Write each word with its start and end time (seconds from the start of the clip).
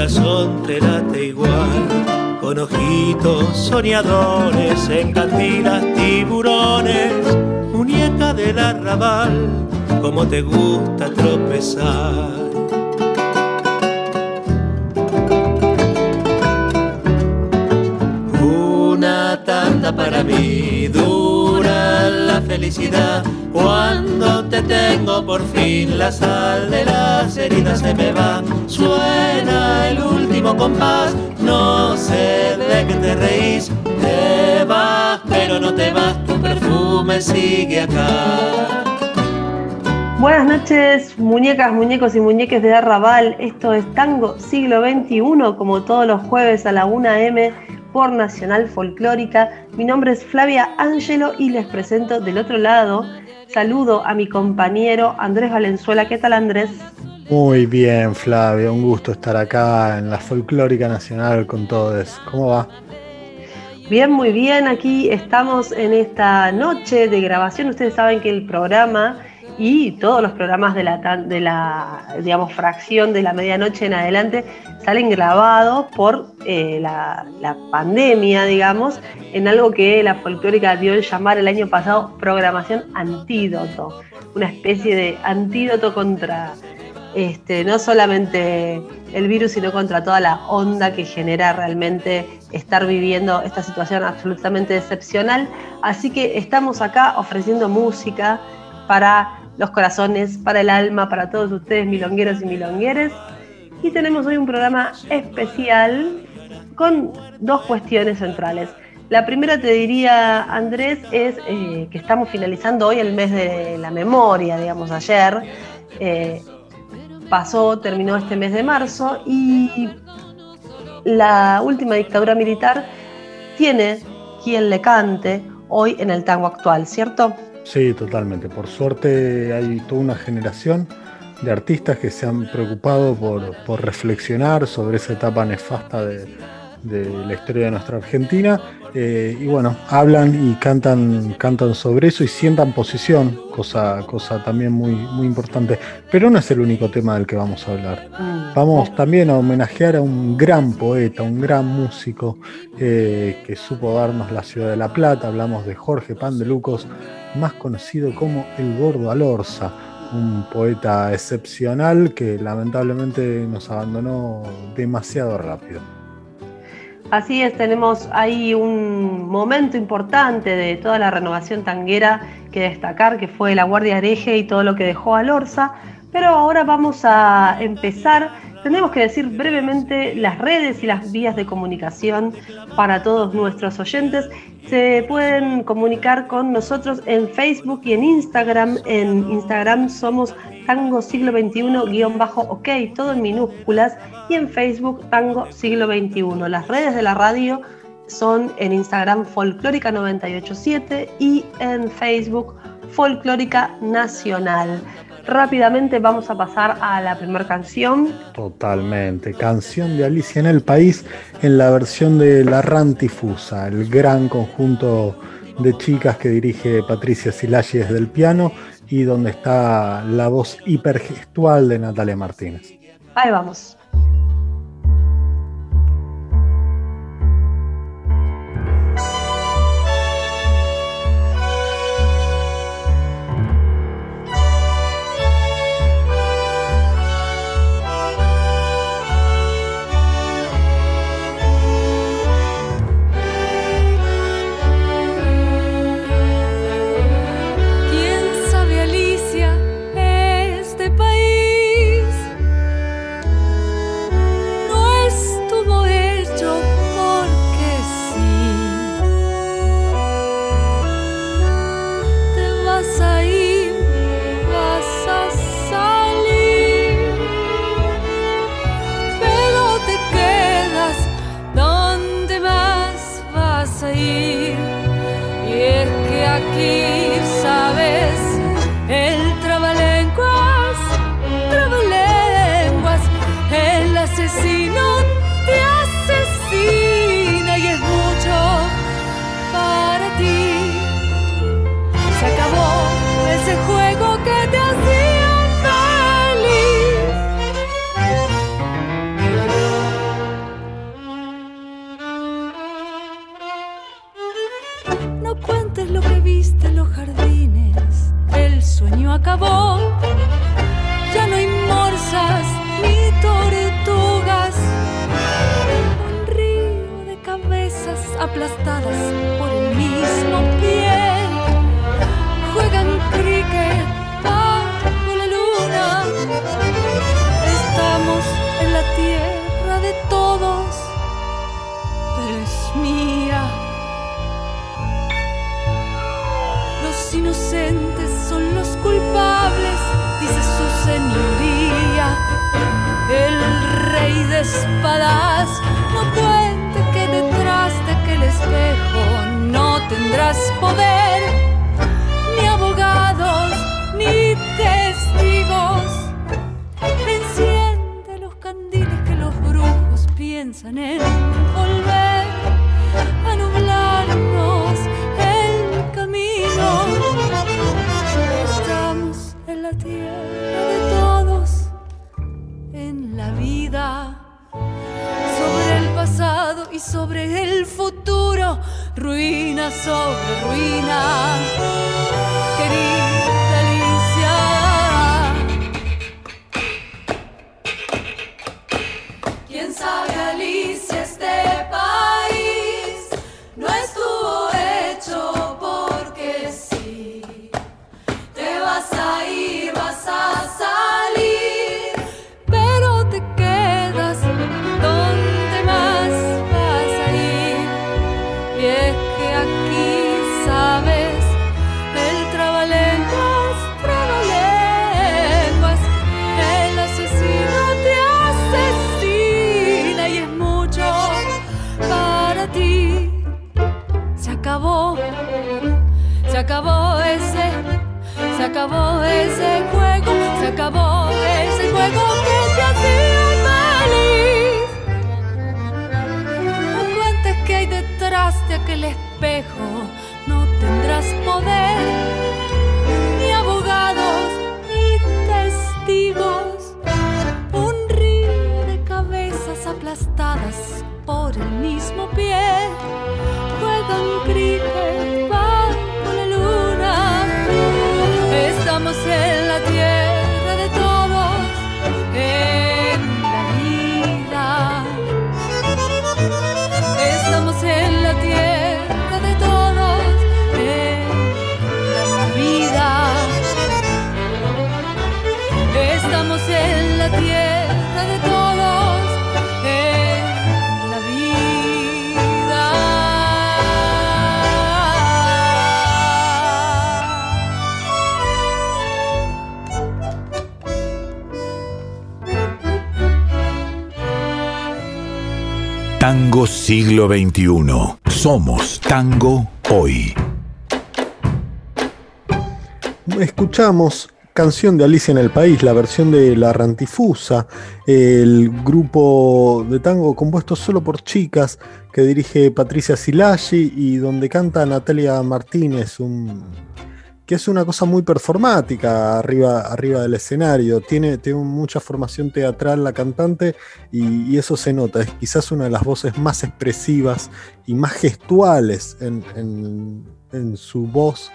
Corazón 0.00 0.62
te 0.66 0.80
late 0.80 1.26
igual. 1.26 2.38
Con 2.40 2.58
ojitos 2.58 3.54
soñadores, 3.54 4.88
en 4.88 5.12
cantinas 5.12 5.84
tiburones, 5.94 7.12
muñeca 7.70 8.32
del 8.32 8.58
arrabal, 8.58 9.68
como 10.00 10.26
te 10.26 10.40
gusta 10.40 11.10
tropezar. 11.10 12.30
Una 18.42 19.44
tanda 19.44 19.94
para 19.94 20.24
mí, 20.24 20.88
dura 20.88 22.08
la 22.08 22.40
felicidad 22.40 23.22
cuando 23.52 24.44
te 24.44 24.62
tengo 24.62 25.24
por 25.24 25.42
fin 25.48 25.98
la 25.98 26.12
sal 26.12 26.70
de 26.70 26.84
las 26.84 27.36
heridas 27.36 27.80
se 27.80 27.94
me 27.94 28.12
va. 28.12 28.42
Suena 28.66 29.88
el 29.88 30.02
último 30.02 30.56
compás, 30.56 31.14
no 31.40 31.96
sé 31.96 32.56
de 32.56 32.86
qué 32.86 32.94
te 32.94 33.14
reís. 33.14 33.70
Te 34.00 34.64
vas, 34.64 35.20
pero 35.28 35.58
no 35.58 35.74
te 35.74 35.90
vas, 35.90 36.24
tu 36.26 36.40
perfume 36.40 37.20
sigue 37.20 37.82
acá. 37.82 38.84
Buenas 40.18 40.46
noches, 40.46 41.18
muñecas, 41.18 41.72
muñecos 41.72 42.14
y 42.14 42.20
muñeques 42.20 42.62
de 42.62 42.74
Arrabal. 42.74 43.36
Esto 43.38 43.72
es 43.72 43.84
Tango 43.94 44.38
Siglo 44.38 44.82
XXI, 44.82 45.56
como 45.56 45.82
todos 45.82 46.06
los 46.06 46.20
jueves 46.24 46.66
a 46.66 46.72
la 46.72 46.84
1 46.84 47.10
m 47.10 47.52
por 47.92 48.12
Nacional 48.12 48.68
Folclórica. 48.68 49.66
Mi 49.76 49.84
nombre 49.84 50.12
es 50.12 50.24
Flavia 50.24 50.68
Ángelo 50.76 51.32
y 51.38 51.48
les 51.48 51.66
presento 51.66 52.20
del 52.20 52.36
otro 52.36 52.58
lado 52.58 53.06
Saludo 53.52 54.06
a 54.06 54.14
mi 54.14 54.28
compañero 54.28 55.16
Andrés 55.18 55.50
Valenzuela. 55.50 56.06
¿Qué 56.06 56.18
tal 56.18 56.34
Andrés? 56.34 56.70
Muy 57.28 57.66
bien, 57.66 58.14
Flavio. 58.14 58.72
Un 58.72 58.82
gusto 58.82 59.10
estar 59.10 59.36
acá 59.36 59.98
en 59.98 60.08
la 60.08 60.18
Folclórica 60.18 60.86
Nacional 60.86 61.46
con 61.46 61.66
todos. 61.66 62.20
¿Cómo 62.30 62.48
va? 62.48 62.68
Bien, 63.88 64.12
muy 64.12 64.30
bien. 64.30 64.68
Aquí 64.68 65.10
estamos 65.10 65.72
en 65.72 65.92
esta 65.92 66.52
noche 66.52 67.08
de 67.08 67.20
grabación. 67.20 67.68
Ustedes 67.70 67.94
saben 67.94 68.20
que 68.20 68.30
el 68.30 68.46
programa 68.46 69.18
y 69.58 69.92
todos 69.92 70.22
los 70.22 70.32
programas 70.32 70.74
de 70.74 70.84
la, 70.84 71.16
de 71.16 71.40
la 71.40 72.16
digamos, 72.22 72.52
fracción 72.52 73.12
de 73.12 73.22
la 73.22 73.32
medianoche 73.32 73.86
en 73.86 73.94
adelante 73.94 74.44
salen 74.84 75.10
grabados 75.10 75.86
por 75.94 76.26
eh, 76.44 76.78
la, 76.80 77.26
pandemia, 77.70 78.44
digamos, 78.44 79.00
en 79.32 79.46
algo 79.48 79.70
que 79.70 80.02
la 80.02 80.16
folclórica 80.16 80.76
dio 80.76 80.94
el 80.94 81.02
llamar 81.02 81.38
el 81.38 81.48
año 81.48 81.68
pasado 81.68 82.16
programación 82.18 82.84
antídoto, 82.94 84.00
una 84.34 84.46
especie 84.46 84.96
de 84.96 85.18
antídoto 85.22 85.94
contra 85.94 86.54
este, 87.14 87.64
no 87.64 87.78
solamente 87.78 88.80
el 89.12 89.28
virus, 89.28 89.52
sino 89.52 89.72
contra 89.72 90.04
toda 90.04 90.20
la 90.20 90.46
onda 90.46 90.92
que 90.92 91.04
genera 91.04 91.52
realmente 91.52 92.26
estar 92.52 92.86
viviendo 92.86 93.42
esta 93.42 93.62
situación 93.62 94.04
absolutamente 94.04 94.76
excepcional. 94.76 95.48
Así 95.82 96.10
que 96.10 96.38
estamos 96.38 96.80
acá 96.80 97.14
ofreciendo 97.16 97.68
música 97.68 98.40
para 98.86 99.39
los 99.60 99.70
corazones, 99.72 100.38
para 100.38 100.62
el 100.62 100.70
alma, 100.70 101.10
para 101.10 101.28
todos 101.28 101.52
ustedes, 101.52 101.86
milongueros 101.86 102.40
y 102.40 102.46
milongueres. 102.46 103.12
Y 103.82 103.90
tenemos 103.90 104.24
hoy 104.24 104.38
un 104.38 104.46
programa 104.46 104.92
especial 105.10 106.22
con 106.76 107.12
dos 107.40 107.66
cuestiones 107.66 108.20
centrales. 108.20 108.70
La 109.10 109.26
primera 109.26 109.60
te 109.60 109.70
diría, 109.72 110.44
Andrés, 110.44 111.00
es 111.12 111.36
eh, 111.46 111.86
que 111.90 111.98
estamos 111.98 112.30
finalizando 112.30 112.86
hoy 112.86 113.00
el 113.00 113.12
mes 113.12 113.32
de 113.32 113.76
la 113.76 113.90
memoria, 113.90 114.56
digamos, 114.56 114.90
ayer. 114.90 115.42
Eh, 115.98 116.40
pasó, 117.28 117.78
terminó 117.80 118.16
este 118.16 118.36
mes 118.36 118.54
de 118.54 118.62
marzo 118.62 119.22
y 119.26 119.90
la 121.04 121.60
última 121.62 121.96
dictadura 121.96 122.34
militar 122.34 122.86
tiene 123.58 123.98
quien 124.42 124.70
le 124.70 124.80
cante 124.80 125.42
hoy 125.68 125.96
en 125.98 126.08
el 126.08 126.24
tango 126.24 126.46
actual, 126.46 126.86
¿cierto? 126.86 127.34
Sí, 127.72 127.94
totalmente. 127.94 128.48
Por 128.48 128.66
suerte 128.66 129.52
hay 129.52 129.78
toda 129.88 130.00
una 130.00 130.14
generación 130.16 130.88
de 131.40 131.52
artistas 131.52 131.98
que 131.98 132.10
se 132.10 132.26
han 132.26 132.50
preocupado 132.50 133.14
por, 133.14 133.80
reflexionar 133.80 134.66
sobre 134.66 134.96
esa 134.96 135.12
etapa 135.12 135.44
nefasta 135.44 136.04
de, 136.04 136.26
la 136.82 137.32
historia 137.32 137.66
de 137.66 137.70
nuestra 137.70 137.98
Argentina. 137.98 138.60
Eh, 138.92 139.38
y 139.40 139.46
bueno, 139.46 139.76
hablan 139.88 140.50
y 140.50 140.54
cantan, 140.54 141.36
cantan 141.38 141.76
sobre 141.76 142.08
eso 142.08 142.24
y 142.24 142.28
sientan 142.28 142.72
posición, 142.72 143.38
cosa, 143.54 144.04
cosa 144.04 144.42
también 144.42 144.72
muy, 144.72 144.90
muy 144.90 145.28
importante. 145.28 145.78
Pero 146.10 146.28
no 146.28 146.40
es 146.40 146.50
el 146.50 146.58
único 146.58 146.90
tema 146.90 147.14
del 147.14 147.24
que 147.24 147.36
vamos 147.36 147.68
a 147.68 147.72
hablar. 147.72 148.08
Mm. 148.18 148.40
Vamos 148.52 148.92
también 148.96 149.30
a 149.30 149.36
homenajear 149.36 149.94
a 149.94 150.00
un 150.00 150.36
gran 150.36 150.72
poeta, 150.72 151.22
un 151.22 151.40
gran 151.40 151.66
músico 151.66 152.36
eh, 152.80 153.44
que 153.46 153.54
supo 153.54 153.94
darnos 153.94 154.32
la 154.32 154.42
ciudad 154.42 154.70
de 154.70 154.76
La 154.76 154.92
Plata. 154.92 155.28
Hablamos 155.28 155.64
de 155.66 155.76
Jorge 155.76 156.16
Pan 156.16 156.36
de 156.36 156.46
Lucos, 156.46 156.88
más 157.36 157.52
conocido 157.54 158.14
como 158.14 158.46
El 158.58 158.78
Gordo 158.78 159.10
Alorza 159.10 159.72
un 160.12 160.44
poeta 160.52 161.12
excepcional 161.12 162.14
que 162.14 162.38
lamentablemente 162.38 163.46
nos 163.48 163.70
abandonó 163.70 164.42
demasiado 164.76 165.38
rápido. 165.38 165.80
Así 167.10 167.42
es, 167.42 167.56
tenemos 167.56 168.08
ahí 168.12 168.54
un 168.54 169.28
momento 169.28 169.76
importante 169.76 170.50
de 170.50 170.76
toda 170.76 170.98
la 170.98 171.10
renovación 171.10 171.64
tanguera 171.64 172.20
que 172.52 172.60
destacar, 172.60 173.18
que 173.18 173.26
fue 173.26 173.54
la 173.54 173.64
Guardia 173.64 173.98
Hereje 173.98 174.36
y 174.36 174.44
todo 174.44 174.62
lo 174.62 174.76
que 174.76 174.84
dejó 174.84 175.16
a 175.16 175.24
Lorza, 175.24 175.72
pero 176.12 176.28
ahora 176.28 176.62
vamos 176.62 177.04
a 177.04 177.56
empezar 177.60 178.30
tenemos 178.62 178.90
que 178.90 179.00
decir 179.00 179.26
brevemente 179.26 180.14
las 180.14 180.38
redes 180.38 180.82
y 180.82 180.86
las 180.86 181.12
vías 181.12 181.36
de 181.36 181.46
comunicación 181.46 182.32
para 182.76 183.02
todos 183.02 183.34
nuestros 183.34 183.78
oyentes. 183.78 184.28
Se 184.68 185.04
pueden 185.08 185.64
comunicar 185.64 186.26
con 186.26 186.52
nosotros 186.52 187.02
en 187.06 187.28
Facebook 187.28 187.80
y 187.84 187.94
en 187.94 188.04
Instagram. 188.04 188.78
En 188.86 189.30
Instagram 189.30 189.88
somos 189.88 190.34
Tango 190.66 191.02
Siglo 191.02 191.32
XXI-OK, 191.32 192.68
todo 192.94 193.12
en 193.12 193.22
minúsculas. 193.22 193.96
Y 194.28 194.34
en 194.34 194.48
Facebook 194.48 195.08
Tango 195.10 195.50
Siglo 195.50 195.86
XXI. 195.86 196.48
Las 196.48 196.68
redes 196.68 196.94
de 196.94 197.02
la 197.02 197.14
radio 197.14 197.62
son 198.06 198.52
en 198.58 198.72
Instagram 198.72 199.24
Folclórica 199.24 199.90
987 199.90 201.08
y 201.18 201.44
en 201.58 201.90
Facebook 201.90 202.54
Folclórica 202.92 203.76
Nacional. 203.80 204.82
Rápidamente 205.30 206.00
vamos 206.00 206.28
a 206.28 206.36
pasar 206.36 206.78
a 206.80 207.00
la 207.00 207.16
primera 207.16 207.46
canción. 207.46 208.12
Totalmente, 208.34 209.32
canción 209.32 209.96
de 209.96 210.04
Alicia 210.04 210.40
en 210.40 210.46
el 210.46 210.60
País 210.60 211.06
en 211.40 211.56
la 211.56 211.70
versión 211.70 212.18
de 212.18 212.44
La 212.44 212.62
Rantifusa, 212.62 213.68
el 213.68 213.88
gran 213.88 214.28
conjunto 214.28 215.16
de 215.60 215.78
chicas 215.78 216.16
que 216.16 216.30
dirige 216.30 216.82
Patricia 216.82 217.30
Silagi 217.30 217.78
desde 217.78 217.96
el 217.96 218.08
piano 218.08 218.50
y 218.88 219.04
donde 219.04 219.30
está 219.30 220.02
la 220.02 220.26
voz 220.26 220.58
hipergestual 220.66 221.68
de 221.68 221.78
Natalia 221.78 222.16
Martínez. 222.16 222.72
Ahí 223.14 223.30
vamos. 223.30 223.78
Tango 496.10 496.44
siglo 496.44 497.06
XXI. 497.06 497.46
Somos 498.10 498.80
tango 498.80 499.48
hoy. 499.70 500.12
Escuchamos 503.20 504.10
canción 504.34 504.76
de 504.76 504.82
Alicia 504.82 505.12
en 505.12 505.18
el 505.18 505.30
País, 505.30 505.62
la 505.62 505.72
versión 505.72 506.10
de 506.10 506.34
La 506.34 506.52
Rantifusa, 506.52 507.46
el 507.86 508.50
grupo 508.64 509.64
de 509.70 509.78
tango 509.78 510.16
compuesto 510.16 510.56
solo 510.56 510.82
por 510.82 511.00
chicas 511.00 511.60
que 511.92 512.02
dirige 512.02 512.50
Patricia 512.50 512.96
Silagi 512.96 513.72
y 513.76 513.98
donde 513.98 514.28
canta 514.28 514.66
Natalia 514.66 515.22
Martínez, 515.22 516.00
un, 516.00 516.42
que 517.30 517.36
es 517.36 517.46
una 517.46 517.64
cosa 517.64 517.84
muy 517.84 518.02
performática 518.02 519.20
arriba, 519.20 519.60
arriba 519.60 520.00
del 520.02 520.14
escenario. 520.14 520.80
Tiene, 520.80 521.16
tiene 521.16 521.38
mucha 521.38 521.78
formación 521.78 522.32
teatral 522.32 522.82
la 522.82 522.92
cantante 522.92 523.54
y, 523.92 524.36
eso 524.36 524.56
se 524.56 524.72
nota. 524.72 525.00
Es 525.02 525.12
quizás 525.12 525.52
una 525.52 525.62
de 525.66 525.70
las 525.70 525.84
voces 525.84 526.18
más 526.18 526.42
expresivas 526.42 527.30
y 527.66 527.74
más 527.74 527.92
gestuales 527.92 528.96
en, 529.00 529.22
en- 529.36 530.04
en 530.32 530.56
su 530.56 530.88
voz 530.88 531.30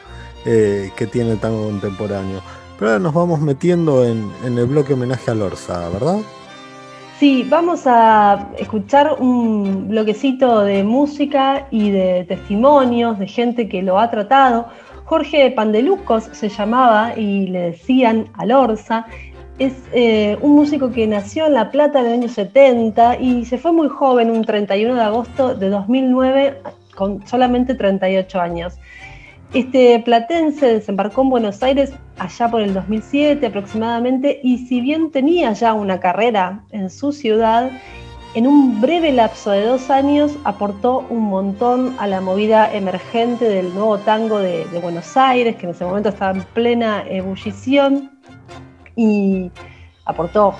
eh, 0.45 0.91
que 0.97 1.07
tiene 1.07 1.31
el 1.31 1.39
tango 1.39 1.63
contemporáneo. 1.69 2.41
Pero 2.77 2.91
ahora 2.91 2.99
nos 3.01 3.13
vamos 3.13 3.39
metiendo 3.39 4.03
en, 4.03 4.29
en 4.43 4.57
el 4.57 4.65
bloque 4.65 4.95
homenaje 4.95 5.31
a 5.31 5.33
Lorza, 5.35 5.87
¿verdad? 5.91 6.17
Sí, 7.21 7.47
vamos 7.49 7.83
a 7.85 8.49
escuchar 8.57 9.15
un 9.19 9.87
bloquecito 9.87 10.59
de 10.59 10.83
música 10.83 11.67
y 11.71 11.89
de 11.89 12.25
testimonios 12.27 13.17
de 13.17 13.27
gente 13.27 13.69
que 13.69 13.81
lo 13.81 13.97
ha 13.97 14.11
tratado. 14.11 14.67
Jorge 15.05 15.51
Pandelucos 15.51 16.25
se 16.31 16.49
llamaba 16.49 17.13
y 17.15 17.47
le 17.47 17.71
decían 17.71 18.27
Alorza. 18.33 19.05
Es 19.59 19.73
eh, 19.93 20.37
un 20.41 20.55
músico 20.55 20.91
que 20.91 21.07
nació 21.07 21.45
en 21.45 21.53
La 21.53 21.71
Plata 21.71 21.99
en 21.99 22.07
el 22.07 22.13
año 22.13 22.27
70 22.27 23.19
y 23.19 23.45
se 23.45 23.57
fue 23.57 23.71
muy 23.71 23.87
joven, 23.87 24.31
un 24.31 24.43
31 24.43 24.95
de 24.95 25.01
agosto 25.01 25.55
de 25.55 25.69
2009, 25.69 26.61
con 26.95 27.25
solamente 27.27 27.75
38 27.75 28.41
años. 28.41 28.73
Este 29.53 30.01
platense 30.03 30.65
desembarcó 30.65 31.21
en 31.21 31.29
Buenos 31.29 31.63
Aires 31.63 31.93
allá 32.17 32.49
por 32.49 32.61
el 32.61 32.73
2007 32.73 33.45
aproximadamente 33.45 34.39
y 34.43 34.67
si 34.67 34.81
bien 34.81 35.11
tenía 35.11 35.53
ya 35.53 35.73
una 35.73 35.99
carrera 35.99 36.63
en 36.71 36.89
su 36.89 37.13
ciudad, 37.13 37.71
en 38.35 38.47
un 38.47 38.81
breve 38.81 39.13
lapso 39.13 39.51
de 39.51 39.65
dos 39.65 39.89
años 39.89 40.33
aportó 40.43 41.05
un 41.09 41.23
montón 41.23 41.95
a 41.99 42.05
la 42.05 42.19
movida 42.19 42.71
emergente 42.73 43.45
del 43.45 43.73
nuevo 43.73 43.97
tango 43.99 44.39
de, 44.39 44.65
Buenos 44.81 45.15
Aires, 45.15 45.55
que 45.55 45.65
en 45.65 45.71
ese 45.71 45.85
momento 45.85 46.09
estaba 46.09 46.37
en 46.37 46.43
plena 46.43 47.05
ebullición, 47.07 48.11
y 48.97 49.51
aportó 50.03 50.53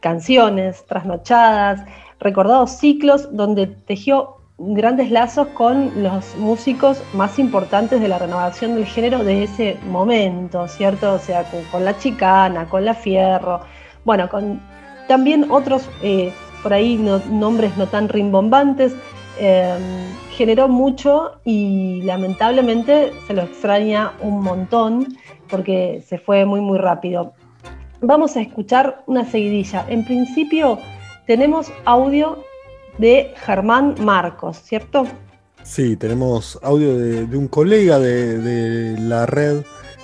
canciones, 0.00 0.84
trasnochadas, 0.86 1.84
recordados 2.18 2.72
ciclos 2.72 3.28
donde 3.36 3.66
tejió 3.66 4.38
grandes 4.56 5.10
lazos 5.10 5.48
con 5.48 6.02
los 6.02 6.34
músicos 6.36 7.02
más 7.12 7.38
importantes 7.38 8.00
de 8.00 8.08
la 8.08 8.18
renovación 8.18 8.74
del 8.74 8.86
género 8.86 9.24
de 9.24 9.44
ese 9.44 9.78
momento, 9.90 10.66
¿cierto? 10.68 11.14
O 11.14 11.18
sea, 11.18 11.44
con, 11.44 11.62
con 11.64 11.84
la 11.84 11.96
chicana, 11.98 12.66
con 12.66 12.84
la 12.84 12.94
fierro, 12.94 13.60
bueno, 14.04 14.28
con 14.30 14.60
también 15.06 15.50
otros, 15.50 15.88
eh, 16.02 16.32
por 16.62 16.72
ahí 16.72 16.96
no- 16.96 17.22
nombres 17.30 17.76
no 17.76 17.86
tan 17.86 18.08
rimbombantes, 18.08 18.94
eh, 19.38 19.76
generó 20.32 20.68
mucho 20.68 21.40
y 21.44 22.02
lamentablemente 22.02 23.12
se 23.26 23.34
lo 23.34 23.42
extraña 23.42 24.12
un 24.20 24.42
montón 24.42 25.16
porque 25.48 26.02
se 26.06 26.18
fue 26.18 26.44
muy 26.44 26.60
muy 26.60 26.78
rápido. 26.78 27.32
Vamos 28.00 28.36
a 28.36 28.40
escuchar 28.40 29.02
una 29.06 29.24
seguidilla. 29.24 29.84
En 29.88 30.04
principio 30.04 30.78
tenemos 31.26 31.70
audio 31.84 32.42
de 32.98 33.32
Germán 33.36 33.94
Marcos, 34.00 34.58
¿cierto? 34.58 35.06
Sí, 35.62 35.96
tenemos 35.96 36.58
audio 36.62 36.96
de, 36.96 37.36
un 37.36 37.48
colega 37.48 37.98
de, 37.98 38.96
la 38.98 39.26
red 39.26 39.62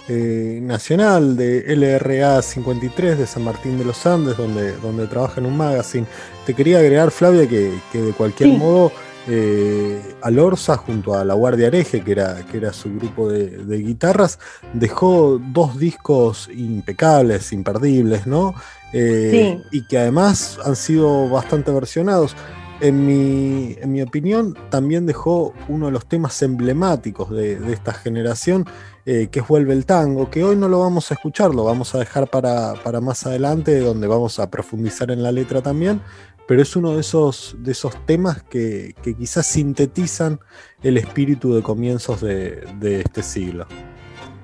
eh, 0.09 0.61
nacional 0.63 1.37
de 1.37 1.65
LRA 1.75 2.41
53 2.41 3.19
de 3.19 3.27
San 3.27 3.43
Martín 3.43 3.77
de 3.77 3.85
los 3.85 4.07
Andes, 4.07 4.37
donde, 4.37 4.77
donde 4.77 5.07
trabaja 5.09 5.41
en 5.41 5.47
un 5.47 5.57
magazine. 5.57 6.07
Te 6.45 6.55
quería 6.55 6.79
agregar, 6.79 7.11
Flavia, 7.11 7.49
que, 7.49 7.73
de 7.93 8.13
cualquier 8.13 8.51
modo 8.57 8.93
eh, 9.27 10.01
Alorza 10.23 10.77
junto 10.77 11.15
a 11.15 11.25
La 11.25 11.35
Guardia 11.35 11.67
Hereje, 11.67 12.03
que 12.03 12.13
era, 12.13 12.47
que 12.51 12.59
era 12.59 12.73
su 12.73 12.95
grupo 12.95 13.29
de, 13.29 13.79
guitarras, 13.79 14.39
dejó 14.73 15.41
dos 15.41 15.77
discos 15.77 16.49
impecables, 16.55 17.53
imperdibles, 17.53 18.29
¿no? 18.29 18.55
Eh, 18.93 19.61
y 19.73 19.83
que 19.89 19.99
además 19.99 20.59
han 20.65 20.77
sido 20.77 21.29
bastante 21.29 21.73
versionados. 21.73 22.37
En 22.80 23.06
mi, 23.06 23.75
en 23.80 23.90
mi, 23.90 24.02
opinión, 24.02 24.54
también 24.68 25.06
dejó 25.06 25.54
uno 25.68 25.87
de 25.87 25.92
los 25.92 26.06
temas 26.06 26.42
emblemáticos 26.42 27.30
de, 27.30 27.73
esta 27.73 27.95
generación, 27.95 28.66
eh, 29.06 29.28
que 29.30 29.40
es 29.40 29.49
Vuelve 29.49 29.73
el 29.73 29.87
Tango, 29.87 30.28
que 30.28 30.45
hoy 30.45 30.56
no 30.56 30.68
lo 30.68 30.80
vamos 30.80 31.11
a 31.11 31.14
escuchar, 31.14 31.54
lo 31.54 31.64
vamos 31.64 31.95
a 31.95 31.99
dejar 31.99 32.28
para, 32.28 32.75
para 32.85 33.00
más 33.00 33.26
adelante, 33.26 33.80
donde 33.80 34.06
vamos 34.06 34.38
a 34.38 34.50
profundizar 34.50 35.11
en 35.11 35.23
la 35.23 35.33
letra 35.33 35.62
también, 35.62 36.02
pero 36.47 36.62
es 36.62 36.76
uno 36.76 36.92
de 36.92 37.00
esos, 37.00 37.56
de 37.59 37.73
esos 37.73 37.95
temas 38.06 38.42
que, 38.45 38.95
quizás 39.02 39.47
sintetizan 39.47 40.38
el 40.83 40.97
espíritu 40.97 41.54
de 41.54 41.62
comienzos 41.62 42.21
de, 42.21 42.64
este 43.00 43.23
siglo. 43.23 43.66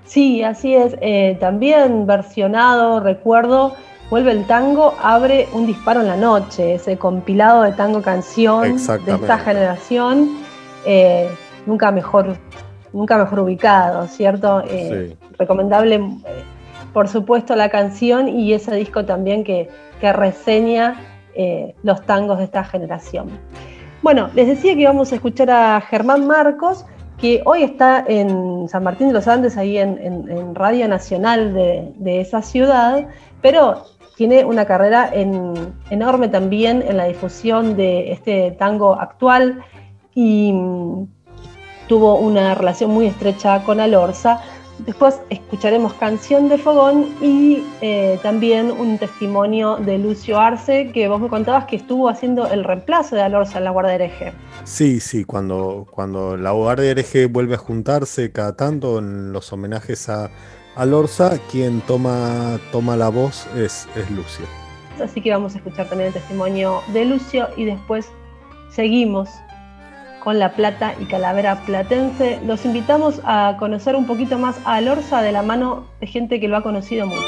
Sí, 0.05 0.43
así 0.43 0.75
es. 0.75 0.97
Eh, 1.01 1.37
también 1.41 2.07
versionado, 2.07 3.01
recuerdo, 3.01 3.75
Vuelve 4.11 4.33
el 4.33 4.45
tango, 4.47 4.95
abre 5.03 5.49
un 5.53 5.67
disparo 5.67 6.03
en 6.03 6.09
la 6.09 6.17
noche, 6.17 6.75
ese 6.75 6.99
compilado 6.99 7.63
de 7.63 7.73
tango 7.73 8.03
canción 8.03 8.77
de 8.77 9.13
esta 9.13 9.39
generación, 9.39 10.39
eh, 10.85 11.31
nunca 11.65 11.91
mejor, 11.91 12.37
nunca 12.93 13.17
mejor 13.17 13.41
ubicado, 13.41 14.07
¿cierto? 14.09 14.63
Eh, 14.69 15.17
recomendable, 15.39 16.01
por 16.93 17.09
supuesto, 17.09 17.57
la 17.57 17.71
canción 17.71 18.29
y 18.29 18.53
ese 18.53 18.75
disco 18.75 19.07
también 19.07 19.45
que, 19.45 19.71
que 20.01 20.13
reseña 20.13 21.01
eh, 21.35 21.75
los 21.83 22.05
tangos 22.05 22.39
de 22.39 22.45
esta 22.45 22.63
generación. 22.63 23.31
Bueno, 24.03 24.29
les 24.35 24.49
decía 24.49 24.75
que 24.75 24.81
íbamos 24.81 25.13
a 25.13 25.15
escuchar 25.15 25.51
a 25.51 25.81
Germán 25.81 26.27
Marcos, 26.27 26.85
que 27.23 27.41
hoy 27.45 27.63
está 27.63 28.05
en 28.09 28.69
San 28.69 28.83
Martín 28.83 29.07
de 29.07 29.15
los 29.15 29.29
Andes, 29.29 29.57
ahí 29.57 29.79
en, 29.79 30.57
Radio 30.57 30.89
Nacional 30.89 31.55
de, 31.55 32.21
esa 32.21 32.43
ciudad, 32.43 33.07
pero 33.41 33.85
tiene 34.17 34.45
una 34.45 34.65
carrera 34.65 35.09
enorme 35.15 36.27
también 36.29 36.83
en 36.83 36.97
la 36.97 37.05
difusión 37.05 37.77
de 37.77 38.11
este 38.11 38.51
tango 38.51 38.95
actual 38.95 39.63
y 40.17 40.53
mm, 40.53 41.07
tuvo 41.87 42.17
una 42.17 42.57
relación 42.57 42.91
muy 42.91 43.07
estrecha 43.07 43.63
con 43.63 43.79
Alorza 43.79 44.41
Después 44.87 45.21
escucharemos 45.31 45.95
Canción 45.95 46.49
de 46.49 46.59
Fogón 46.59 47.07
y 47.21 47.63
eh, 47.83 48.19
también 48.21 48.73
un 48.73 48.99
testimonio 48.99 49.77
de 49.77 49.97
Lucio 49.97 50.41
Arce, 50.41 50.91
que 50.93 51.07
vos 51.07 51.21
me 51.21 51.29
contabas 51.29 51.67
que 51.67 51.77
estuvo 51.77 52.09
haciendo 52.09 52.49
el 52.49 52.65
reemplazo 52.65 53.15
de 53.15 53.23
Alorza 53.23 53.59
en 53.59 53.65
la 53.65 53.71
Guardia 53.71 53.95
Hereje. 53.95 54.33
Sí, 54.65 54.99
sí, 54.99 55.25
cuando, 55.25 55.87
cuando 55.89 56.37
la 56.37 56.51
Guardia 56.51 56.91
Hereje 56.91 57.27
vuelve 57.27 57.55
a 57.55 57.59
juntarse 57.59 58.33
cada 58.33 58.57
tanto 58.57 58.99
en 58.99 59.33
los 59.33 59.53
homenajes 59.53 60.09
a 60.09 60.31
Alorza, 60.75 61.39
quien 61.51 61.81
toma, 61.83 62.59
toma 62.73 62.97
la 62.97 63.09
voz 63.09 63.47
es, 63.57 63.87
es 63.95 64.11
Lucio. 64.11 64.47
Así 65.01 65.21
que 65.21 65.31
vamos 65.31 65.55
a 65.55 65.59
escuchar 65.59 65.89
también 65.89 66.09
el 66.09 66.15
testimonio 66.15 66.81
de 66.93 67.05
Lucio 67.05 67.49
y 67.57 67.67
después 67.67 68.09
seguimos 68.71 69.29
con 70.23 70.39
La 70.39 70.53
Plata 70.53 70.95
y 71.01 71.07
Calavera 71.07 71.65
Platense. 71.67 72.39
Los 72.47 72.65
invitamos 72.65 73.21
a 73.25 73.57
conocer 73.59 73.97
un 73.97 74.07
poquito 74.07 74.39
más 74.39 74.57
a 74.65 74.81
Lorza 74.81 75.21
de 75.23 75.33
la 75.33 75.43
mano 75.43 75.87
de 76.01 76.07
gente 76.07 76.41
que 76.41 76.49
lo 76.49 76.57
ha 76.57 76.63
conocido 76.63 77.07
mucho. 77.07 77.21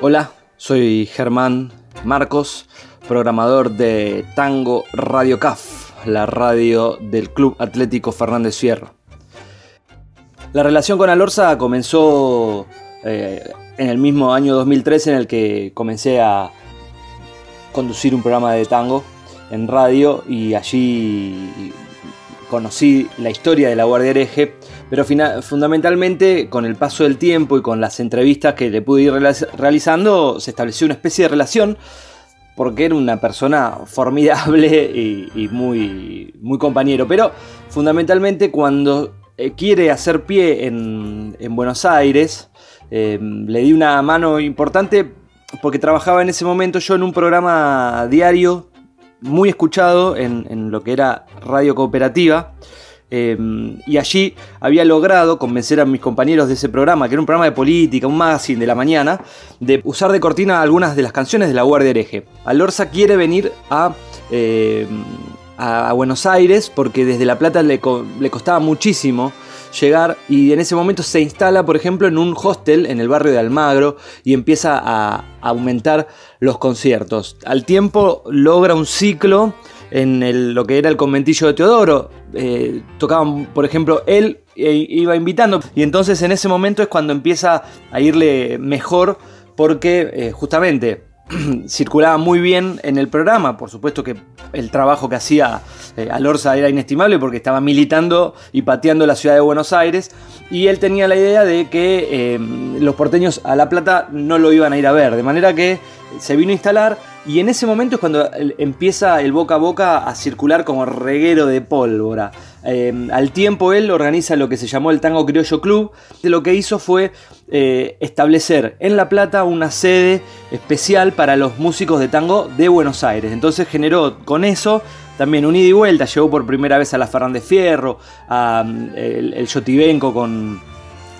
Hola, 0.00 0.30
soy 0.56 1.06
Germán 1.06 1.72
Marcos, 2.04 2.68
programador 3.06 3.70
de 3.70 4.24
Tango 4.34 4.84
Radio 4.92 5.38
CAF, 5.38 6.06
la 6.06 6.26
radio 6.26 6.98
del 7.00 7.30
Club 7.30 7.56
Atlético 7.58 8.12
Fernández 8.12 8.56
Fierro. 8.58 8.94
La 10.52 10.62
relación 10.62 10.98
con 10.98 11.10
Alorza 11.10 11.58
comenzó 11.58 12.66
eh, 13.02 13.50
en 13.76 13.88
el 13.88 13.98
mismo 13.98 14.32
año 14.32 14.54
2013 14.54 15.10
en 15.10 15.16
el 15.16 15.26
que 15.26 15.72
comencé 15.74 16.20
a 16.20 16.50
conducir 17.72 18.14
un 18.14 18.22
programa 18.22 18.52
de 18.52 18.64
tango 18.66 19.02
en 19.50 19.68
radio 19.68 20.24
y 20.28 20.54
allí 20.54 21.72
conocí 22.48 23.08
la 23.18 23.30
historia 23.30 23.68
de 23.68 23.76
la 23.76 23.84
Guardia 23.84 24.10
Hereje, 24.10 24.54
pero 24.88 25.04
fundamentalmente 25.42 26.48
con 26.48 26.64
el 26.64 26.76
paso 26.76 27.04
del 27.04 27.18
tiempo 27.18 27.58
y 27.58 27.62
con 27.62 27.80
las 27.80 28.00
entrevistas 28.00 28.54
que 28.54 28.70
le 28.70 28.82
pude 28.82 29.02
ir 29.02 29.12
realizando 29.56 30.38
se 30.38 30.50
estableció 30.50 30.86
una 30.86 30.94
especie 30.94 31.24
de 31.24 31.28
relación 31.30 31.76
porque 32.54 32.84
era 32.84 32.94
una 32.94 33.20
persona 33.20 33.78
formidable 33.86 34.68
y, 35.34 35.48
muy, 35.50 36.32
muy 36.40 36.58
compañero, 36.58 37.08
pero 37.08 37.32
fundamentalmente 37.68 38.50
cuando 38.50 39.14
eh, 39.36 39.52
quiere 39.56 39.90
hacer 39.90 40.24
pie 40.24 40.66
en, 40.66 41.34
Buenos 41.56 41.84
Aires, 41.84 42.50
eh, 42.90 43.18
le 43.20 43.60
di 43.60 43.72
una 43.72 44.00
mano 44.02 44.38
importante 44.38 45.12
porque 45.62 45.78
trabajaba 45.78 46.22
en 46.22 46.28
ese 46.28 46.44
momento 46.44 46.78
yo 46.78 46.94
en 46.94 47.02
un 47.02 47.12
programa 47.12 48.06
diario 48.08 48.68
muy 49.24 49.48
escuchado 49.48 50.16
en, 50.16 50.70
lo 50.70 50.82
que 50.82 50.92
era 50.92 51.26
radio 51.44 51.74
cooperativa. 51.74 52.52
Eh, 53.10 53.36
y 53.86 53.96
allí 53.96 54.34
había 54.60 54.84
logrado 54.84 55.38
convencer 55.38 55.80
a 55.80 55.84
mis 55.84 56.00
compañeros 56.00 56.48
de 56.48 56.54
ese 56.54 56.68
programa, 56.68 57.08
que 57.08 57.14
era 57.14 57.20
un 57.20 57.26
programa 57.26 57.44
de 57.44 57.52
política, 57.52 58.06
un 58.06 58.16
magazine 58.16 58.60
de 58.60 58.66
la 58.66 58.74
mañana, 58.74 59.20
de 59.60 59.80
usar 59.84 60.10
de 60.10 60.20
cortina 60.20 60.60
algunas 60.60 60.96
de 60.96 61.02
las 61.02 61.12
canciones 61.12 61.48
de 61.48 61.54
la 61.54 61.62
Guardia 61.62 61.90
Hereje. 61.90 62.26
Alorza 62.44 62.90
quiere 62.90 63.16
venir 63.16 63.52
a, 63.70 63.94
eh, 64.30 64.86
a 65.56 65.92
Buenos 65.92 66.26
Aires 66.26 66.70
porque 66.74 67.04
desde 67.04 67.24
La 67.24 67.38
Plata 67.38 67.62
le, 67.62 67.80
le 68.20 68.30
costaba 68.30 68.58
muchísimo 68.58 69.32
llegar 69.80 70.16
y 70.28 70.52
en 70.52 70.60
ese 70.60 70.74
momento 70.74 71.02
se 71.02 71.20
instala, 71.20 71.64
por 71.64 71.76
ejemplo, 71.76 72.08
en 72.08 72.18
un 72.18 72.34
hostel 72.36 72.86
en 72.86 73.00
el 73.00 73.08
barrio 73.08 73.32
de 73.32 73.38
Almagro 73.38 73.96
y 74.22 74.32
empieza 74.32 74.80
a 74.82 75.24
aumentar 75.40 76.08
los 76.40 76.58
conciertos. 76.58 77.36
Al 77.44 77.64
tiempo 77.64 78.22
logra 78.26 78.74
un 78.74 78.86
ciclo 78.86 79.54
en 79.90 80.54
lo 80.54 80.64
que 80.66 80.78
era 80.78 80.88
el 80.88 80.96
conventillo 80.96 81.46
de 81.46 81.54
Teodoro. 81.54 82.10
Eh, 82.32 82.82
tocaban, 82.98 83.46
por 83.46 83.64
ejemplo, 83.64 84.02
él 84.06 84.40
e 84.56 84.72
iba 84.88 85.16
invitando 85.16 85.60
y 85.74 85.82
entonces 85.82 86.20
en 86.22 86.32
ese 86.32 86.48
momento 86.48 86.82
es 86.82 86.88
cuando 86.88 87.12
empieza 87.12 87.62
a 87.90 88.00
irle 88.00 88.58
mejor 88.58 89.18
porque 89.56 90.10
eh, 90.12 90.32
justamente 90.32 91.13
circulaba 91.68 92.16
muy 92.18 92.40
bien 92.40 92.80
en 92.82 92.98
el 92.98 93.08
programa. 93.08 93.56
Por 93.56 93.70
supuesto 93.70 94.04
que 94.04 94.16
el 94.52 94.70
trabajo 94.70 95.08
que 95.08 95.16
hacía 95.16 95.60
eh, 95.96 96.08
Alorza 96.10 96.56
era 96.56 96.68
inestimable 96.68 97.18
porque 97.18 97.38
estaba 97.38 97.60
militando 97.60 98.34
y 98.52 98.62
pateando 98.62 99.06
la 99.06 99.16
ciudad 99.16 99.34
de 99.34 99.40
Buenos 99.40 99.72
Aires. 99.72 100.10
Y 100.50 100.66
él 100.66 100.78
tenía 100.78 101.08
la 101.08 101.16
idea 101.16 101.44
de 101.44 101.68
que 101.68 102.08
eh, 102.10 102.38
los 102.38 102.94
porteños 102.94 103.40
a 103.44 103.56
La 103.56 103.68
Plata 103.68 104.08
no 104.12 104.38
lo 104.38 104.52
iban 104.52 104.72
a 104.72 104.78
ir 104.78 104.86
a 104.86 104.92
ver. 104.92 105.16
De 105.16 105.22
manera 105.22 105.54
que 105.54 105.78
se 106.18 106.36
vino 106.36 106.50
a 106.50 106.52
instalar 106.52 106.98
y 107.26 107.40
en 107.40 107.48
ese 107.48 107.66
momento 107.66 107.96
es 107.96 108.00
cuando 108.00 108.30
empieza 108.58 109.20
el 109.22 109.32
boca 109.32 109.54
a 109.54 109.58
boca 109.58 109.98
a 109.98 110.14
circular 110.14 110.64
como 110.64 110.84
reguero 110.84 111.46
de 111.46 111.62
pólvora. 111.62 112.32
Em, 112.64 113.10
al 113.10 113.30
tiempo 113.30 113.72
él 113.72 113.90
organiza 113.90 114.36
lo 114.36 114.48
que 114.48 114.56
se 114.56 114.66
llamó 114.66 114.90
el 114.90 115.00
Tango 115.00 115.26
Criollo 115.26 115.60
Club. 115.60 115.92
Lo 116.22 116.42
que 116.42 116.54
hizo 116.54 116.78
fue 116.78 117.12
eh, 117.50 117.96
establecer 118.00 118.76
en 118.80 118.96
La 118.96 119.08
Plata 119.08 119.44
una 119.44 119.70
sede 119.70 120.22
especial 120.50 121.12
para 121.12 121.36
los 121.36 121.58
músicos 121.58 122.00
de 122.00 122.08
tango 122.08 122.48
de 122.56 122.68
Buenos 122.68 123.04
Aires. 123.04 123.32
Entonces 123.32 123.68
generó 123.68 124.18
con 124.24 124.44
eso 124.44 124.82
también 125.18 125.44
un 125.44 125.56
ida 125.56 125.68
y 125.68 125.72
vuelta. 125.72 126.06
Llevó 126.06 126.30
por 126.30 126.46
primera 126.46 126.78
vez 126.78 126.94
a 126.94 126.98
la 126.98 127.06
Fernández 127.06 127.44
Fierro, 127.44 127.98
a 128.28 128.64
el, 128.66 129.34
el 129.34 129.46
Yotibenco 129.46 130.14
con 130.14 130.60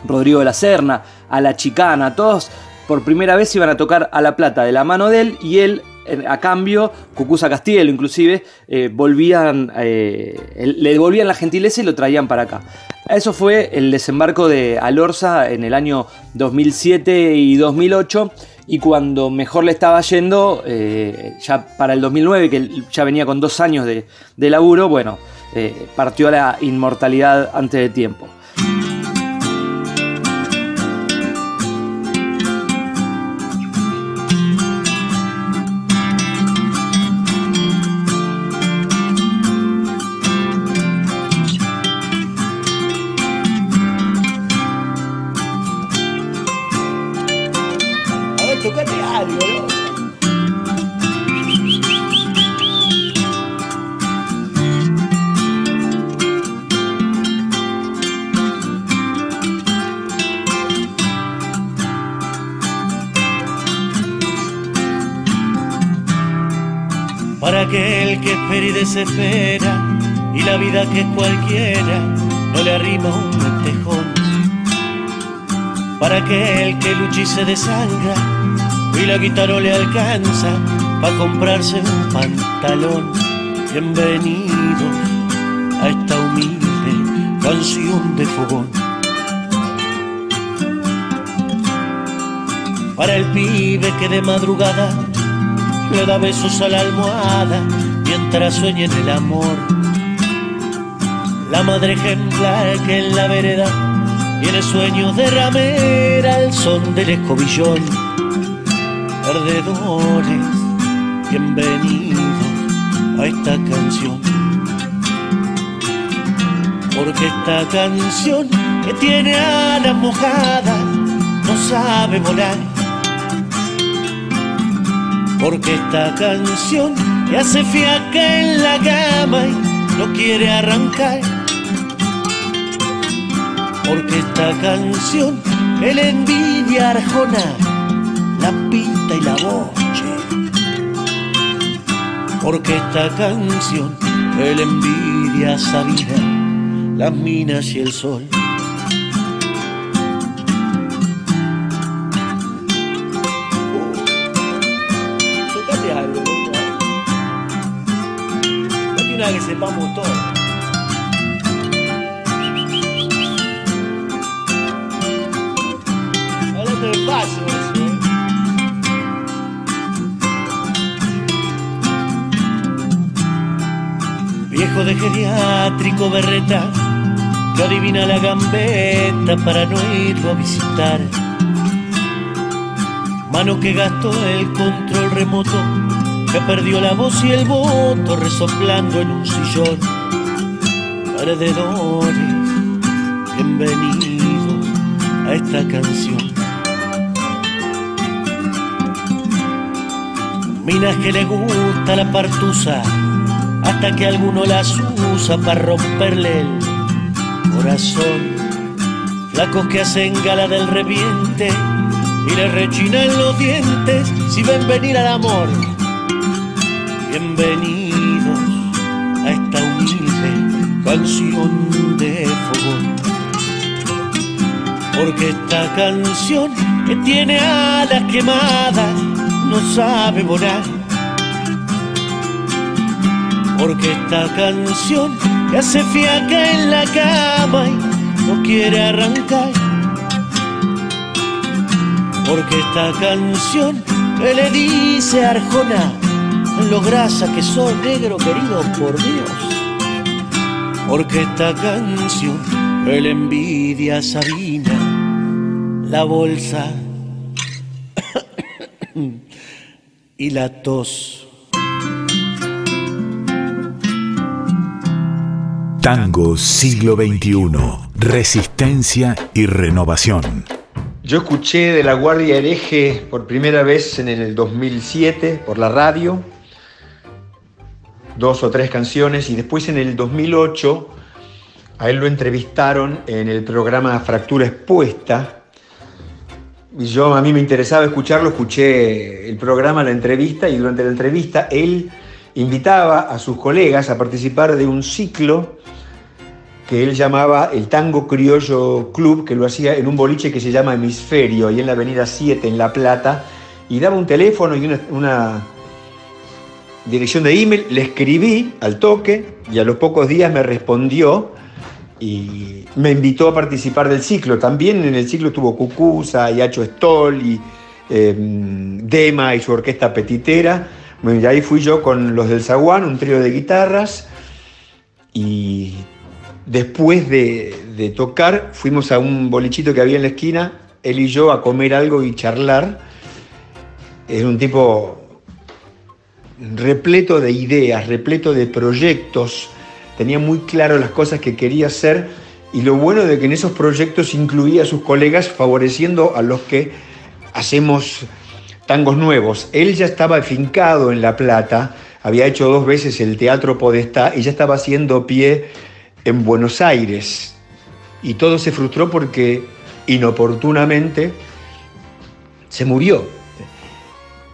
Rodrigo 0.07 0.39
de 0.39 0.45
la 0.47 0.55
Serna, 0.55 1.03
a 1.29 1.41
la 1.41 1.57
Chicana, 1.57 2.15
todos 2.15 2.51
por 2.87 3.03
primera 3.03 3.37
vez 3.37 3.55
iban 3.57 3.71
a 3.71 3.77
tocar 3.77 4.11
a 4.13 4.21
La 4.21 4.37
Plata 4.37 4.63
de 4.65 4.73
la 4.73 4.85
mano 4.85 5.09
de 5.09 5.21
él 5.21 5.39
y 5.43 5.61
él 5.61 5.83
a 6.29 6.39
cambio, 6.39 6.93
Cucuza 7.15 7.49
Castielo 7.49 7.91
inclusive, 7.91 8.45
eh, 8.69 8.91
volvían, 8.93 9.73
eh, 9.77 10.39
le 10.57 10.91
devolvían 10.91 11.29
la 11.29 11.35
gentileza 11.35 11.81
y 11.81 11.85
lo 11.85 11.95
traían 11.95 12.29
para 12.29 12.43
acá. 12.43 12.63
Eso 13.09 13.33
fue 13.33 13.71
el 13.73 13.91
desembarco 13.91 14.49
de 14.49 14.79
Alorza 14.79 15.51
en 15.51 15.65
el 15.65 15.75
año 15.75 16.07
2007 16.35 17.35
y 17.35 17.57
2008 17.57 18.33
y 18.67 18.79
cuando 18.79 19.29
mejor 19.29 19.65
le 19.65 19.73
estaba 19.73 20.01
yendo, 20.01 20.63
eh, 20.67 21.35
ya 21.43 21.77
para 21.77 21.93
el 21.93 22.01
2009, 22.01 22.49
que 22.49 22.71
ya 22.91 23.05
venía 23.05 23.27
con 23.27 23.41
dos 23.41 23.61
años 23.61 23.85
de, 23.85 24.07
de 24.37 24.51
laburo, 24.51 24.89
bueno, 24.89 25.19
partió 25.95 26.29
a 26.29 26.31
la 26.31 26.59
inmortalidad 26.63 27.51
antes 27.55 27.81
de 27.81 27.89
tiempo. 27.89 28.27
Desespera 68.95 69.99
y 70.33 70.41
la 70.43 70.57
vida 70.57 70.89
que 70.89 71.05
cualquiera 71.17 71.99
no 72.53 72.63
le 72.63 72.75
arrima 72.75 73.09
un 73.09 73.65
tejón. 73.65 74.15
Para 75.99 76.19
aquel 76.19 76.79
que 76.79 76.95
lucha 76.95 77.23
y 77.23 77.27
se 77.27 77.45
desangra 77.45 78.15
y 78.97 79.07
la 79.07 79.19
guitarra 79.19 79.59
le 79.59 79.73
alcanza 79.73 80.51
para 81.01 81.17
comprarse 81.17 81.81
un 81.81 82.13
pantalón. 82.13 83.13
Bienvenido 83.73 84.87
a 85.83 85.89
esta 85.89 86.17
humilde 86.21 87.41
canción 87.43 88.15
de 88.15 88.27
fogón. 88.27 88.71
Para 92.95 93.17
el 93.17 93.25
pibe 93.33 93.93
que 93.99 94.09
de 94.09 94.23
madrugada 94.23 94.89
le 95.91 96.07
da 96.07 96.17
besos 96.19 96.61
a 96.61 96.69
la 96.69 96.79
almohada 96.79 97.61
mientras 98.35 98.55
sueña 98.57 98.87
en 98.87 98.93
el 98.93 99.11
amor. 99.11 99.57
La 101.53 101.63
madre 101.63 101.93
ejemplar 101.93 102.77
que 102.85 102.99
en 102.99 103.15
la 103.15 103.29
vereda 103.29 103.67
tiene 104.43 104.61
sueños 104.61 105.17
de 105.17 105.31
ramera 105.31 106.35
al 106.35 106.53
son 106.53 106.97
del 106.97 107.11
escobillón. 107.11 107.79
Perdedores, 109.23 110.47
bienvenidos 111.31 112.21
a 113.21 113.27
esta 113.27 113.53
canción. 113.71 114.21
Porque 116.97 117.27
esta 117.27 117.69
canción 117.69 118.49
que 118.85 118.95
tiene 118.95 119.37
alas 119.37 119.95
mojadas 119.95 120.85
no 121.47 121.57
sabe 121.69 122.19
volar 122.19 122.75
porque 125.45 125.75
esta 125.75 126.15
canción 126.15 126.95
que 127.29 127.37
hace 127.37 127.65
fiaca 127.65 128.41
en 128.41 128.63
la 128.63 128.79
cama 128.79 129.47
y 129.47 129.99
no 129.99 130.13
quiere 130.13 130.51
arrancar. 130.51 131.21
Porque 133.87 134.19
esta 134.19 134.53
canción 134.61 135.41
el 135.83 135.99
envidia 135.99 136.91
arjona 136.91 137.45
la 138.41 138.51
pinta 138.71 139.15
y 139.15 139.21
la 139.21 139.35
boche. 139.35 140.05
Porque 142.43 142.77
esta 142.77 143.09
canción 143.17 143.97
el 144.41 144.61
envidia 144.61 145.59
sabía 145.59 146.17
las 146.97 147.13
minas 147.13 147.67
y 147.67 147.81
el 147.81 147.93
sol. 147.93 148.34
Que 159.33 159.41
sepamos 159.41 159.95
todo. 159.95 160.05
Hablando 166.59 166.87
de 166.87 167.07
paso, 167.07 167.41
¿eh? 167.47 167.99
Viejo 174.51 174.85
de 174.85 174.95
geriátrico 174.95 176.11
berreta, 176.11 176.71
que 177.57 177.63
adivina 177.63 178.07
la 178.07 178.19
gambeta 178.19 179.37
para 179.45 179.65
no 179.65 179.77
irlo 179.95 180.31
a 180.31 180.35
visitar. 180.35 181.01
Mano 183.33 183.59
que 183.59 183.73
gastó 183.73 184.13
el 184.29 184.53
control 184.53 185.11
remoto 185.13 185.94
que 186.35 186.41
perdió 186.41 186.81
la 186.81 186.95
voz 186.95 187.23
y 187.23 187.31
el 187.31 187.45
voto 187.45 188.17
resoplando 188.17 189.01
en 189.01 189.09
un 189.09 189.25
sillón. 189.25 189.79
Perdedores, 191.17 192.17
bienvenidos 193.37 194.67
a 195.29 195.35
esta 195.35 195.65
canción. 195.69 196.33
Minas 200.65 200.97
que 200.97 201.13
le 201.13 201.25
gusta 201.25 201.95
la 201.95 202.11
partusa, 202.11 202.83
hasta 203.63 203.95
que 203.95 204.05
alguno 204.05 204.45
las 204.45 204.75
usa 205.15 205.39
para 205.39 205.61
romperle 205.61 206.41
el 206.41 206.59
corazón. 207.55 208.35
Flacos 209.33 209.69
que 209.69 209.83
hacen 209.83 210.13
gala 210.25 210.49
del 210.49 210.67
reviente 210.67 211.49
y 212.27 212.35
le 212.35 212.49
rechinan 212.49 213.07
los 213.19 213.39
dientes 213.39 214.13
si 214.31 214.43
ven 214.43 214.67
venir 214.67 214.99
al 214.99 215.07
amor 215.07 215.49
Bienvenidos 217.17 218.41
a 219.25 219.31
esta 219.31 219.63
humilde 219.63 220.83
canción 220.85 221.97
de 221.97 222.27
fogón. 222.27 222.97
Porque 224.97 225.29
esta 225.29 225.73
canción 225.77 226.51
que 226.85 226.97
tiene 227.05 227.39
alas 227.39 228.03
quemadas 228.11 229.01
no 229.49 229.61
sabe 229.77 230.25
volar. 230.25 230.65
Porque 233.61 233.93
esta 233.93 234.35
canción 234.35 235.17
que 235.53 235.59
hace 235.59 235.85
fiaca 235.85 236.51
en 236.51 236.71
la 236.73 236.85
cama 236.87 237.69
y 237.69 238.27
no 238.27 238.43
quiere 238.43 238.83
arrancar. 238.83 239.53
Porque 242.27 242.59
esta 242.59 242.91
canción 242.99 243.81
que 244.19 244.35
le 244.35 244.51
dice 244.51 245.25
Arjona 245.25 246.04
lo 246.63 246.81
grasa 246.81 247.33
que 247.35 247.43
soy, 247.43 247.75
negro 247.83 248.17
querido 248.17 248.63
por 248.79 248.97
Dios. 248.97 249.31
Porque 250.89 251.23
esta 251.23 251.55
canción, 251.55 252.39
el 252.87 253.07
envidia 253.07 254.03
Sabina, 254.03 255.83
la 255.89 256.05
bolsa 256.05 256.73
y 260.17 260.31
la 260.31 260.63
tos. 260.63 261.27
Tango 265.81 266.37
siglo 266.37 266.97
XXI, 266.97 267.51
resistencia 267.97 269.15
y 269.35 269.47
renovación. 269.47 270.45
Yo 271.03 271.19
escuché 271.19 271.73
de 271.73 271.83
La 271.83 271.93
Guardia 271.93 272.37
Hereje 272.37 273.07
por 273.11 273.27
primera 273.27 273.63
vez 273.63 273.99
en 273.99 274.09
el 274.09 274.35
2007 274.35 275.43
por 275.45 275.59
la 275.59 275.69
radio 275.69 276.23
dos 278.17 278.43
o 278.43 278.51
tres 278.51 278.71
canciones 278.71 279.31
y 279.31 279.37
después 279.37 279.69
en 279.69 279.79
el 279.79 279.97
2008 279.97 280.89
a 281.79 281.91
él 281.91 281.97
lo 281.97 282.07
entrevistaron 282.07 283.01
en 283.07 283.29
el 283.29 283.43
programa 283.43 283.99
Fractura 284.01 284.47
Expuesta. 284.47 285.43
Y 286.79 286.87
yo 286.87 287.15
a 287.15 287.21
mí 287.21 287.33
me 287.33 287.41
interesaba 287.41 287.85
escucharlo, 287.85 288.31
escuché 288.31 289.29
el 289.29 289.37
programa, 289.37 289.83
la 289.83 289.91
entrevista 289.91 290.49
y 290.49 290.57
durante 290.57 290.85
la 290.85 290.91
entrevista 290.91 291.49
él 291.51 291.91
invitaba 292.35 293.01
a 293.01 293.19
sus 293.19 293.37
colegas 293.37 293.91
a 293.91 293.99
participar 293.99 294.57
de 294.57 294.67
un 294.67 294.83
ciclo 294.83 295.59
que 296.69 296.83
él 296.83 296.95
llamaba 296.95 297.51
el 297.53 297.69
Tango 297.69 298.09
Criollo 298.09 298.91
Club, 298.93 299.25
que 299.25 299.35
lo 299.35 299.45
hacía 299.45 299.77
en 299.77 299.87
un 299.87 299.97
boliche 299.97 300.33
que 300.33 300.41
se 300.41 300.51
llama 300.51 300.75
Hemisferio, 300.75 301.49
ahí 301.49 301.61
en 301.61 301.67
la 301.67 301.73
Avenida 301.73 302.07
7, 302.07 302.49
en 302.49 302.57
La 302.57 302.73
Plata, 302.73 303.25
y 303.69 303.79
daba 303.79 303.97
un 303.97 304.07
teléfono 304.07 304.57
y 304.57 304.79
una 304.91 305.43
dirección 306.87 307.25
de 307.25 307.41
email, 307.41 307.67
le 307.71 307.83
escribí 307.83 308.55
al 308.61 308.79
toque 308.79 309.39
y 309.51 309.59
a 309.59 309.65
los 309.65 309.77
pocos 309.77 310.09
días 310.09 310.33
me 310.33 310.43
respondió 310.43 311.33
y 312.01 312.65
me 312.77 312.91
invitó 312.91 313.29
a 313.29 313.35
participar 313.35 313.89
del 313.89 314.03
ciclo. 314.03 314.39
También 314.39 314.85
en 314.85 314.95
el 314.95 315.09
ciclo 315.09 315.29
estuvo 315.29 315.57
Cucusa 315.57 316.31
y 316.31 316.41
Hacho 316.41 316.65
Stoll 316.65 317.23
y 317.25 317.41
em, 317.89 318.87
Dema 318.87 319.35
y 319.35 319.41
su 319.41 319.53
orquesta 319.53 319.93
petitera. 319.93 320.69
y 321.03 321.27
ahí 321.27 321.41
fui 321.41 321.61
yo 321.61 321.83
con 321.83 322.15
los 322.15 322.29
del 322.29 322.43
Zaguán, 322.43 322.85
un 322.85 322.99
trío 322.99 323.21
de 323.21 323.31
guitarras 323.31 324.09
y 325.13 325.75
después 326.47 327.09
de, 327.09 327.55
de 327.77 327.91
tocar 327.91 328.51
fuimos 328.53 328.93
a 328.93 328.99
un 328.99 329.31
bolichito 329.31 329.73
que 329.73 329.81
había 329.81 329.97
en 329.97 330.03
la 330.03 330.09
esquina, 330.09 330.53
él 330.83 330.99
y 330.99 331.07
yo 331.07 331.33
a 331.33 331.41
comer 331.41 331.75
algo 331.75 332.03
y 332.03 332.15
charlar. 332.15 332.81
Era 334.07 334.29
un 334.29 334.37
tipo 334.37 335.04
repleto 336.41 337.21
de 337.21 337.31
ideas, 337.31 337.87
repleto 337.87 338.33
de 338.35 338.47
proyectos, 338.47 339.49
tenía 339.97 340.19
muy 340.19 340.41
claro 340.41 340.79
las 340.79 340.91
cosas 340.91 341.21
que 341.21 341.37
quería 341.37 341.69
hacer 341.69 342.09
y 342.53 342.63
lo 342.63 342.77
bueno 342.77 343.05
de 343.05 343.19
que 343.19 343.27
en 343.27 343.33
esos 343.33 343.53
proyectos 343.53 344.15
incluía 344.15 344.63
a 344.63 344.67
sus 344.67 344.83
colegas 344.83 345.29
favoreciendo 345.29 346.17
a 346.17 346.23
los 346.23 346.41
que 346.43 346.73
hacemos 347.33 348.01
tangos 348.67 348.97
nuevos. 348.97 349.49
Él 349.53 349.75
ya 349.75 349.87
estaba 349.87 350.17
afincado 350.17 350.93
en 350.93 351.01
La 351.01 351.17
Plata, 351.17 351.77
había 352.03 352.27
hecho 352.27 352.49
dos 352.49 352.67
veces 352.67 353.01
el 353.01 353.17
Teatro 353.17 353.59
Podestá 353.59 354.13
y 354.15 354.23
ya 354.23 354.31
estaba 354.31 354.55
haciendo 354.55 355.07
pie 355.07 355.47
en 356.05 356.25
Buenos 356.25 356.61
Aires. 356.61 357.35
Y 358.03 358.15
todo 358.15 358.39
se 358.39 358.53
frustró 358.53 358.91
porque 358.91 359.45
inoportunamente 359.87 361.13
se 362.49 362.65
murió. 362.65 363.24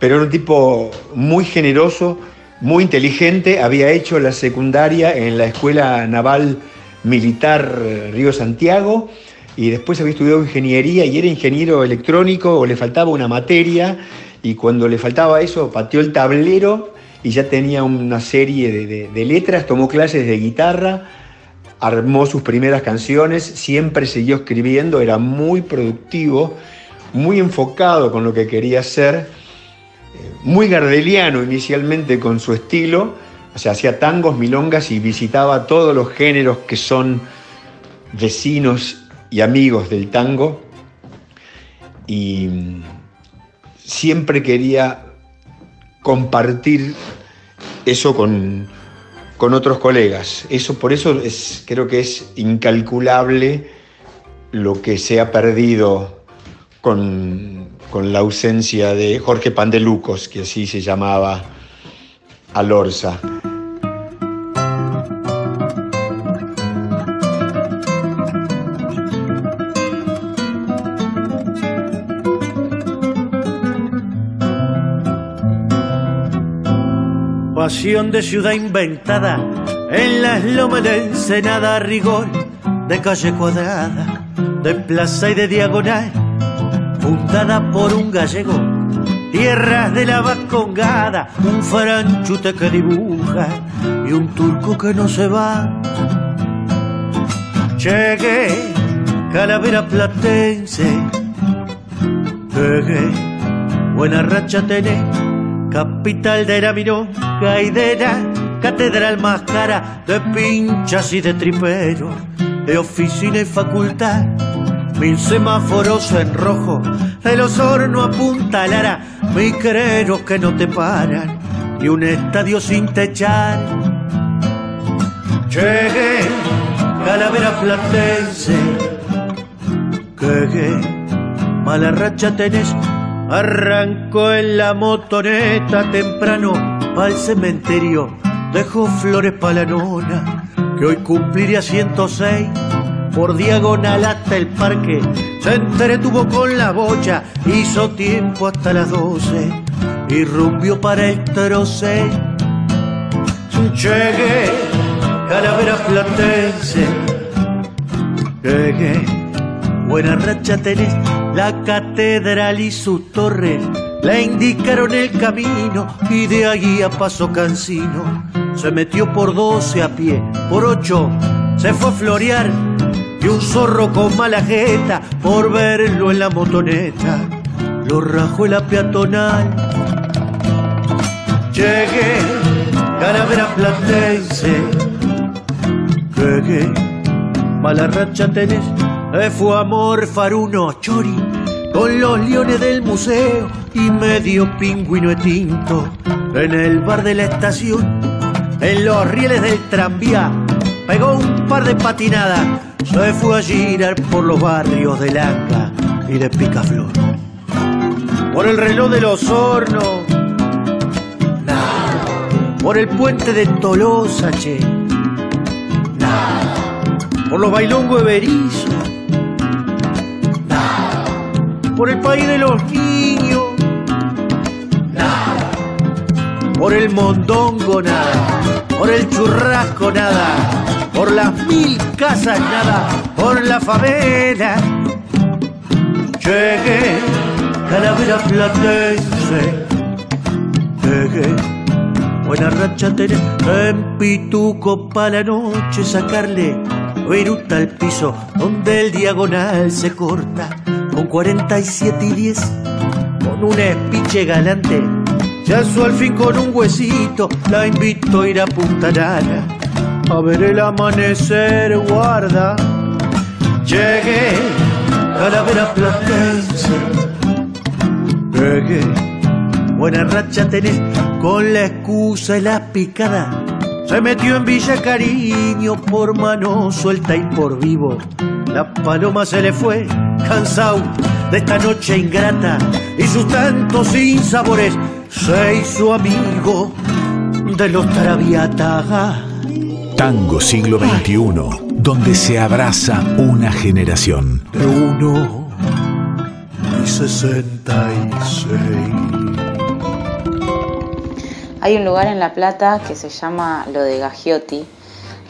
Pero 0.00 0.16
era 0.16 0.24
un 0.24 0.30
tipo 0.30 0.90
muy 1.14 1.44
generoso, 1.44 2.18
muy 2.60 2.82
inteligente, 2.82 3.62
había 3.62 3.92
hecho 3.92 4.18
la 4.18 4.32
secundaria 4.32 5.16
en 5.16 5.38
la 5.38 5.44
Escuela 5.44 6.06
Naval 6.08 6.58
Militar 7.04 7.80
Río 8.12 8.32
Santiago 8.32 9.08
y 9.56 9.70
después 9.70 10.00
había 10.00 10.12
estudiado 10.12 10.42
ingeniería 10.42 11.04
y 11.04 11.18
era 11.18 11.26
ingeniero 11.26 11.84
electrónico 11.84 12.58
o 12.58 12.66
le 12.66 12.76
faltaba 12.76 13.10
una 13.10 13.28
materia 13.28 13.98
y 14.42 14.54
cuando 14.54 14.88
le 14.88 14.98
faltaba 14.98 15.40
eso 15.40 15.70
pateó 15.70 16.00
el 16.00 16.12
tablero 16.12 16.94
y 17.22 17.30
ya 17.30 17.48
tenía 17.48 17.82
una 17.82 18.20
serie 18.20 18.86
de, 19.08 19.24
letras, 19.24 19.66
tomó 19.66 19.88
clases 19.88 20.26
de 20.26 20.38
guitarra, 20.38 21.08
armó 21.78 22.24
sus 22.24 22.42
primeras 22.42 22.82
canciones, 22.82 23.42
siempre 23.42 24.06
siguió 24.06 24.36
escribiendo, 24.36 25.00
era 25.00 25.18
muy 25.18 25.60
productivo, 25.60 26.56
muy 27.12 27.38
enfocado 27.38 28.10
con 28.10 28.24
lo 28.24 28.32
que 28.32 28.46
quería 28.46 28.80
hacer, 28.80 29.16
eh, 29.16 29.39
muy 30.42 30.68
gardeliano 30.68 31.42
inicialmente 31.42 32.18
con 32.18 32.40
su 32.40 32.52
estilo, 32.52 33.14
o 33.54 33.58
sea, 33.58 33.72
hacía 33.72 33.98
tangos, 33.98 34.38
milongas 34.38 34.90
y 34.90 34.98
visitaba 34.98 35.66
todos 35.66 35.94
los 35.94 36.10
géneros 36.10 36.58
que 36.58 36.76
son 36.76 37.20
vecinos 38.12 39.04
y 39.28 39.40
amigos 39.40 39.90
del 39.90 40.08
tango. 40.10 40.60
Y 42.06 42.48
siempre 43.76 44.42
quería 44.42 45.06
compartir 46.02 46.94
eso 47.84 48.14
con, 48.14 48.68
otros 49.38 49.78
colegas. 49.78 50.46
Eso, 50.50 50.78
por 50.78 50.92
eso 50.92 51.20
es, 51.20 51.64
creo 51.66 51.86
que 51.86 52.00
es 52.00 52.30
incalculable 52.36 53.70
lo 54.52 54.80
que 54.82 54.98
se 54.98 55.20
ha 55.20 55.32
perdido 55.32 56.24
con, 56.80 57.59
con 57.90 58.12
la 58.12 58.20
ausencia 58.20 58.94
de 58.94 59.18
Jorge 59.18 59.50
Pandelucos, 59.50 60.28
que 60.28 60.42
así 60.42 60.66
se 60.66 60.80
llamaba 60.80 61.42
Alorza. 62.54 63.20
de 77.82 78.22
ciudad 78.22 78.52
inventada 78.52 79.38
en 79.90 80.20
las 80.20 80.44
lomas 80.44 80.82
de 80.82 81.06
Ensenada, 81.06 81.78
rigor 81.78 82.26
de 82.88 83.00
calle 83.00 83.32
cuadrada, 83.32 84.26
de 84.62 84.74
plaza 84.74 85.30
y 85.30 85.34
de 85.34 85.48
diagonal, 85.48 86.12
fundada 87.00 87.70
por 87.70 87.92
un 87.94 88.10
gallego, 88.10 88.54
tierras 89.32 89.92
de 89.94 90.06
la 90.06 90.20
vascongada, 90.20 91.28
un 91.42 91.62
faranchute 91.62 92.54
que 92.54 92.70
dibuja 92.70 93.48
y 94.06 94.12
un 94.12 94.28
turco 94.28 94.76
que 94.76 94.94
no 94.94 95.08
se 95.08 95.26
va. 95.26 95.80
Llegué, 97.78 98.48
calavera 99.32 99.86
platense, 99.86 100.90
llegué, 102.54 103.10
buena 103.94 104.22
racha 104.22 104.62
tenés, 104.66 105.02
capital 105.70 106.46
de 106.46 106.60
la 106.60 106.72
Gaidera, 107.40 108.18
catedral 108.60 109.18
más 109.18 109.42
cara 109.42 110.02
de 110.06 110.20
pinchas 110.20 111.12
y 111.14 111.22
de 111.22 111.32
triperos, 111.32 112.14
de 112.66 112.76
oficina 112.76 113.38
y 113.38 113.44
facultad. 113.46 114.49
Mil 115.00 115.18
semáforos 115.18 116.12
en 116.12 116.34
rojo, 116.34 116.82
de 117.24 117.34
los 117.34 117.58
hornos 117.58 118.08
a 118.08 118.10
Punta 118.10 118.66
Lara, 118.66 119.00
creros 119.58 120.20
que 120.20 120.38
no 120.38 120.54
te 120.54 120.66
paran, 120.68 121.38
y 121.80 121.88
un 121.88 122.02
estadio 122.02 122.60
sin 122.60 122.86
techar. 122.86 123.58
Llegué, 125.48 126.20
calavera 127.06 127.58
platense, 127.62 128.54
que 130.18 130.80
mala 131.64 131.92
racha 131.92 132.36
tenés, 132.36 132.76
arrancó 133.30 134.34
en 134.34 134.58
la 134.58 134.74
motoneta 134.74 135.90
temprano 135.90 136.52
al 136.94 137.14
cementerio, 137.14 138.18
dejó 138.52 138.86
flores 138.86 139.32
para 139.32 139.54
la 139.54 139.64
nona, 139.64 140.44
que 140.78 140.84
hoy 140.84 140.96
cumpliría 140.96 141.62
106. 141.62 142.48
Por 143.14 143.36
diagonal 143.36 144.04
hasta 144.04 144.36
el 144.36 144.46
parque, 144.46 145.00
se 145.42 145.54
entretuvo 145.54 146.28
con 146.28 146.56
la 146.56 146.70
bocha, 146.70 147.24
hizo 147.44 147.90
tiempo 147.90 148.46
hasta 148.46 148.72
las 148.72 148.90
12 148.90 149.50
y 150.08 150.24
rumbió 150.24 150.80
para 150.80 151.06
el 151.06 151.24
troce. 151.24 152.04
Llegué, 153.74 154.50
calavera 155.28 155.76
platense, 155.86 156.86
llegué, 158.42 159.04
buena 159.86 160.16
racha 160.16 160.56
tenés, 160.58 160.94
la 161.34 161.62
catedral 161.64 162.60
y 162.60 162.70
su 162.70 163.00
torre. 163.10 163.60
Le 164.02 164.22
indicaron 164.22 164.94
el 164.94 165.10
camino 165.10 165.86
y 166.08 166.26
de 166.26 166.46
allí 166.46 166.80
a 166.80 166.88
paso 166.88 167.30
cansino 167.32 168.30
se 168.54 168.70
metió 168.70 169.12
por 169.12 169.34
doce 169.34 169.82
a 169.82 169.94
pie, 169.94 170.22
por 170.48 170.64
ocho 170.64 171.10
se 171.56 171.74
fue 171.74 171.90
a 171.90 171.92
florear 171.92 172.69
y 173.22 173.28
un 173.28 173.40
zorro 173.40 173.92
con 173.92 174.16
mala 174.16 174.42
jeta 174.42 175.00
por 175.22 175.52
verlo 175.52 176.10
en 176.10 176.18
la 176.18 176.30
motoneta. 176.30 177.20
Lo 177.86 178.00
rajó 178.00 178.46
la 178.46 178.66
peatonal. 178.66 179.54
Llegué, 181.52 182.16
calavera 183.00 183.54
platense, 183.54 184.62
llegué, 186.16 186.72
mala 187.60 187.86
racha 187.88 188.32
tenés, 188.32 188.64
fue 189.36 189.58
amor 189.58 190.06
faruno 190.06 190.72
chori 190.80 191.14
con 191.74 192.00
los 192.00 192.18
leones 192.20 192.60
del 192.60 192.82
museo 192.82 193.48
y 193.74 193.90
medio 193.90 194.56
pingüino 194.58 195.14
tinto 195.16 195.88
en 196.34 196.52
el 196.52 196.80
bar 196.80 197.02
de 197.02 197.14
la 197.14 197.24
estación, 197.24 198.00
en 198.60 198.84
los 198.84 199.10
rieles 199.10 199.42
del 199.42 199.58
tranvía, 199.68 200.30
pegó 200.86 201.14
un 201.14 201.29
par 201.50 201.64
de 201.64 201.74
patinadas, 201.74 202.46
se 202.84 203.12
fue 203.12 203.40
a 203.40 203.42
girar 203.42 203.96
por 204.12 204.22
los 204.22 204.38
barrios 204.38 205.00
de 205.00 205.10
Langa 205.10 205.72
y 206.08 206.12
de 206.12 206.30
Picaflor. 206.30 206.92
Por 208.32 208.46
el 208.46 208.56
reloj 208.56 208.88
de 208.88 209.00
los 209.00 209.28
hornos, 209.28 210.06
nada. 211.44 212.56
Por 212.62 212.78
el 212.78 212.86
puente 212.86 213.32
de 213.32 213.46
Tolosa, 213.46 214.30
che, 214.30 214.60
nada. 215.98 216.54
Por 217.28 217.40
los 217.40 217.50
bailongos 217.50 217.98
de 217.98 218.04
Berizo, 218.04 218.68
nada. 220.48 221.04
Por 221.76 221.90
el 221.90 221.98
país 221.98 222.28
de 222.28 222.38
los 222.38 222.62
niños, 222.70 223.42
por 226.56 226.72
el 226.72 226.90
mondongo 226.90 227.82
nada, 227.82 228.54
por 228.78 228.88
el 228.88 229.08
churrasco 229.08 229.90
nada, 229.90 230.59
por 231.00 231.12
las 231.12 231.32
mil 231.46 231.78
casas 231.96 232.38
nada, 232.38 232.90
por 233.16 233.42
la 233.42 233.58
favela. 233.58 234.56
Llegué, 236.22 236.98
calavera 237.70 238.18
platense, 238.18 239.64
llegué, 240.82 241.34
buena 242.26 242.50
racha 242.50 242.94
tenés, 242.94 243.18
en 243.48 243.96
pituco 243.96 244.90
para 244.90 245.08
la 245.08 245.24
noche 245.24 245.84
sacarle 245.84 246.62
viruta 247.08 247.56
al 247.56 247.68
piso 247.68 248.14
donde 248.36 248.82
el 248.82 248.92
diagonal 248.92 249.70
se 249.70 249.96
corta 249.96 250.50
con 250.92 251.06
47 251.06 251.96
y 252.04 252.12
10 252.12 252.52
con 253.24 253.42
un 253.42 253.58
espiche 253.58 254.26
galante. 254.26 254.82
Ya 255.46 255.64
su 255.64 255.82
al 255.82 255.92
fin 255.92 256.12
con 256.12 256.36
un 256.36 256.50
huesito 256.52 257.26
la 257.50 257.66
invito 257.66 258.20
a 258.20 258.28
ir 258.28 258.38
a 258.42 258.44
Punta 258.44 258.92
Nara 258.92 259.59
a 260.10 260.20
ver 260.20 260.42
el 260.42 260.58
amanecer, 260.58 261.78
guarda. 261.78 262.56
Llegué, 263.64 264.32
calavera 264.90 265.72
platense. 265.74 266.68
Llegué, 268.32 268.80
buena 269.76 270.04
racha 270.04 270.48
tenés 270.48 270.80
con 271.20 271.52
la 271.52 271.66
excusa 271.66 272.38
y 272.38 272.40
la 272.40 272.72
picada. 272.72 273.44
Se 273.86 274.00
metió 274.00 274.36
en 274.36 274.44
Villa 274.44 274.80
Cariño 274.82 275.80
por 275.80 276.16
mano 276.18 276.72
suelta 276.72 277.14
y 277.14 277.22
por 277.36 277.58
vivo. 277.60 277.98
La 278.52 278.72
paloma 278.74 279.24
se 279.24 279.42
le 279.42 279.52
fue, 279.52 279.86
cansado 280.26 280.82
de 281.30 281.38
esta 281.38 281.58
noche 281.58 281.98
ingrata 281.98 282.58
y 282.98 283.02
sus 283.04 283.26
tantos 283.28 283.88
sinsabores 283.88 284.76
se 285.08 285.56
hizo 285.56 285.94
amigo 285.94 286.72
de 287.56 287.68
los 287.68 287.88
traviata. 287.90 289.29
Tango 290.00 290.40
siglo 290.40 290.78
XXI, 290.78 291.14
donde 291.72 292.14
se 292.14 292.38
abraza 292.38 293.04
una 293.18 293.52
generación. 293.52 294.42
De 294.50 294.64
uno 294.64 295.50
y 296.82 296.86
sesenta 296.88 297.86
y 297.92 298.10
seis. 298.24 298.94
Hay 301.60 301.76
un 301.76 301.84
lugar 301.84 302.06
en 302.06 302.18
La 302.18 302.32
Plata 302.32 302.80
que 302.88 302.96
se 302.96 303.10
llama 303.10 303.66
lo 303.70 303.82
de 303.82 303.98
Gagiotti. 303.98 304.64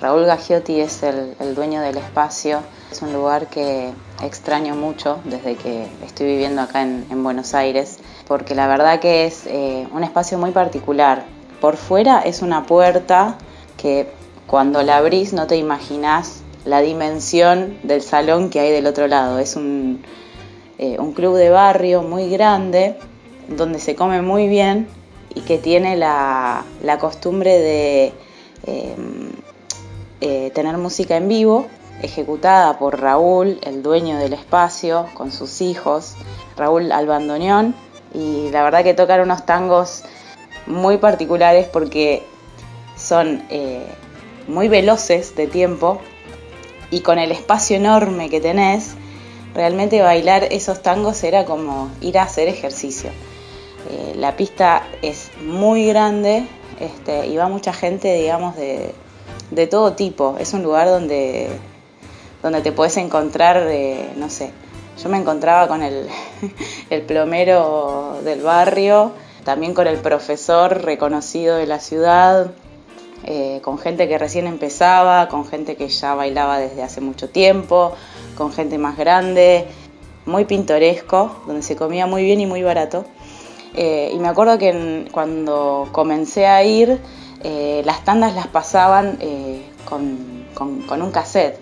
Raúl 0.00 0.24
Gagiotti 0.26 0.78
es 0.78 1.02
el, 1.02 1.34
dueño 1.56 1.80
del 1.80 1.96
espacio. 1.96 2.60
Es 2.92 3.02
un 3.02 3.12
lugar 3.12 3.48
que 3.48 3.90
extraño 4.22 4.76
mucho 4.76 5.18
desde 5.24 5.56
que 5.56 5.88
estoy 6.06 6.28
viviendo 6.28 6.62
acá 6.62 6.82
en, 6.82 7.24
Buenos 7.24 7.54
Aires, 7.54 7.98
porque 8.28 8.54
la 8.54 8.68
verdad 8.68 9.00
que 9.00 9.26
es 9.26 9.48
eh, 9.48 9.88
un 9.90 10.04
espacio 10.04 10.38
muy 10.38 10.52
particular. 10.52 11.24
Por 11.60 11.76
fuera 11.76 12.20
es 12.20 12.40
una 12.40 12.66
puerta 12.66 13.36
que 13.76 14.19
cuando 14.50 14.82
la 14.82 14.96
abrís 14.96 15.32
no 15.32 15.46
te 15.46 15.56
imaginas 15.56 16.42
la 16.64 16.80
dimensión 16.80 17.78
del 17.84 18.02
salón 18.02 18.50
que 18.50 18.58
hay 18.58 18.72
del 18.72 18.88
otro 18.88 19.06
lado. 19.06 19.38
Es 19.38 19.54
un, 19.54 20.02
eh, 20.78 20.98
club 21.14 21.36
de 21.36 21.50
barrio 21.50 22.02
muy 22.02 22.28
grande 22.28 22.96
donde 23.46 23.78
se 23.78 23.94
come 23.94 24.22
muy 24.22 24.48
bien 24.48 24.88
y 25.36 25.42
que 25.42 25.58
tiene 25.58 25.96
la, 25.96 26.64
costumbre 26.98 27.60
de 27.60 28.12
em, 28.66 29.30
eh, 30.20 30.50
tener 30.52 30.76
música 30.78 31.16
en 31.16 31.28
vivo, 31.28 31.66
ejecutada 32.02 32.76
por 32.76 33.00
Raúl, 33.00 33.60
el 33.62 33.84
dueño 33.84 34.18
del 34.18 34.32
espacio, 34.32 35.06
con 35.14 35.30
sus 35.30 35.60
hijos, 35.60 36.16
Raúl 36.56 36.90
Albandoneón, 36.90 37.72
y 38.12 38.50
la 38.50 38.64
verdad 38.64 38.82
que 38.82 38.94
tocan 38.94 39.20
unos 39.20 39.46
tangos 39.46 40.02
muy 40.66 40.98
particulares 40.98 41.68
porque 41.68 42.24
son 42.96 43.44
eh, 43.48 43.86
muy 44.50 44.68
veloces 44.68 45.34
de 45.36 45.46
tiempo 45.46 46.00
y 46.90 47.00
con 47.00 47.18
el 47.18 47.32
espacio 47.32 47.76
enorme 47.76 48.28
que 48.28 48.40
tenés, 48.40 48.94
realmente 49.54 50.02
bailar 50.02 50.44
esos 50.50 50.82
tangos 50.82 51.22
era 51.24 51.44
como 51.44 51.90
ir 52.00 52.18
a 52.18 52.24
hacer 52.24 52.48
ejercicio. 52.48 53.10
Eh, 53.90 54.14
la 54.16 54.36
pista 54.36 54.82
es 55.02 55.30
muy 55.42 55.86
grande 55.86 56.46
este, 56.78 57.26
y 57.26 57.36
va 57.36 57.48
mucha 57.48 57.72
gente, 57.72 58.14
digamos, 58.14 58.56
de, 58.56 58.92
todo 59.68 59.92
tipo. 59.92 60.36
Es 60.38 60.52
un 60.52 60.62
lugar 60.62 60.88
donde, 60.88 61.48
donde 62.42 62.60
te 62.60 62.72
puedes 62.72 62.96
encontrar, 62.96 63.66
no 64.16 64.30
sé, 64.30 64.52
yo 65.02 65.08
me 65.08 65.18
encontraba 65.18 65.66
con 65.68 65.82
el, 66.90 67.02
plomero 67.06 68.20
del 68.24 68.42
barrio, 68.42 69.12
también 69.44 69.74
con 69.74 69.86
el 69.86 69.98
profesor 69.98 70.82
reconocido 70.82 71.56
de 71.56 71.66
la 71.66 71.80
ciudad, 71.80 72.50
eh, 73.24 73.60
con 73.62 73.78
gente 73.78 74.08
que 74.08 74.18
recién 74.18 74.46
empezaba, 74.46 75.28
con 75.28 75.46
gente 75.46 75.76
que 75.76 75.88
ya 75.88 76.14
bailaba 76.14 76.58
desde 76.58 76.82
hace 76.82 77.00
mucho 77.00 77.28
tiempo, 77.28 77.92
con 78.36 78.52
gente 78.52 78.78
más 78.78 78.96
grande, 78.96 79.66
muy 80.26 80.44
pintoresco, 80.44 81.36
donde 81.46 81.62
se 81.62 81.76
comía 81.76 82.06
muy 82.06 82.24
bien 82.24 82.40
y 82.40 82.46
muy 82.46 82.62
barato. 82.62 83.04
Eh, 83.74 84.10
y 84.12 84.18
me 84.18 84.28
acuerdo 84.28 84.58
que 84.58 85.06
cuando 85.12 85.88
comencé 85.92 86.46
a 86.46 86.64
ir, 86.64 87.00
eh, 87.42 87.82
las 87.84 88.04
tandas 88.04 88.34
las 88.34 88.46
pasaban 88.48 89.16
eh, 89.20 89.62
con, 89.84 90.40
un 90.90 91.10
cassette. 91.12 91.58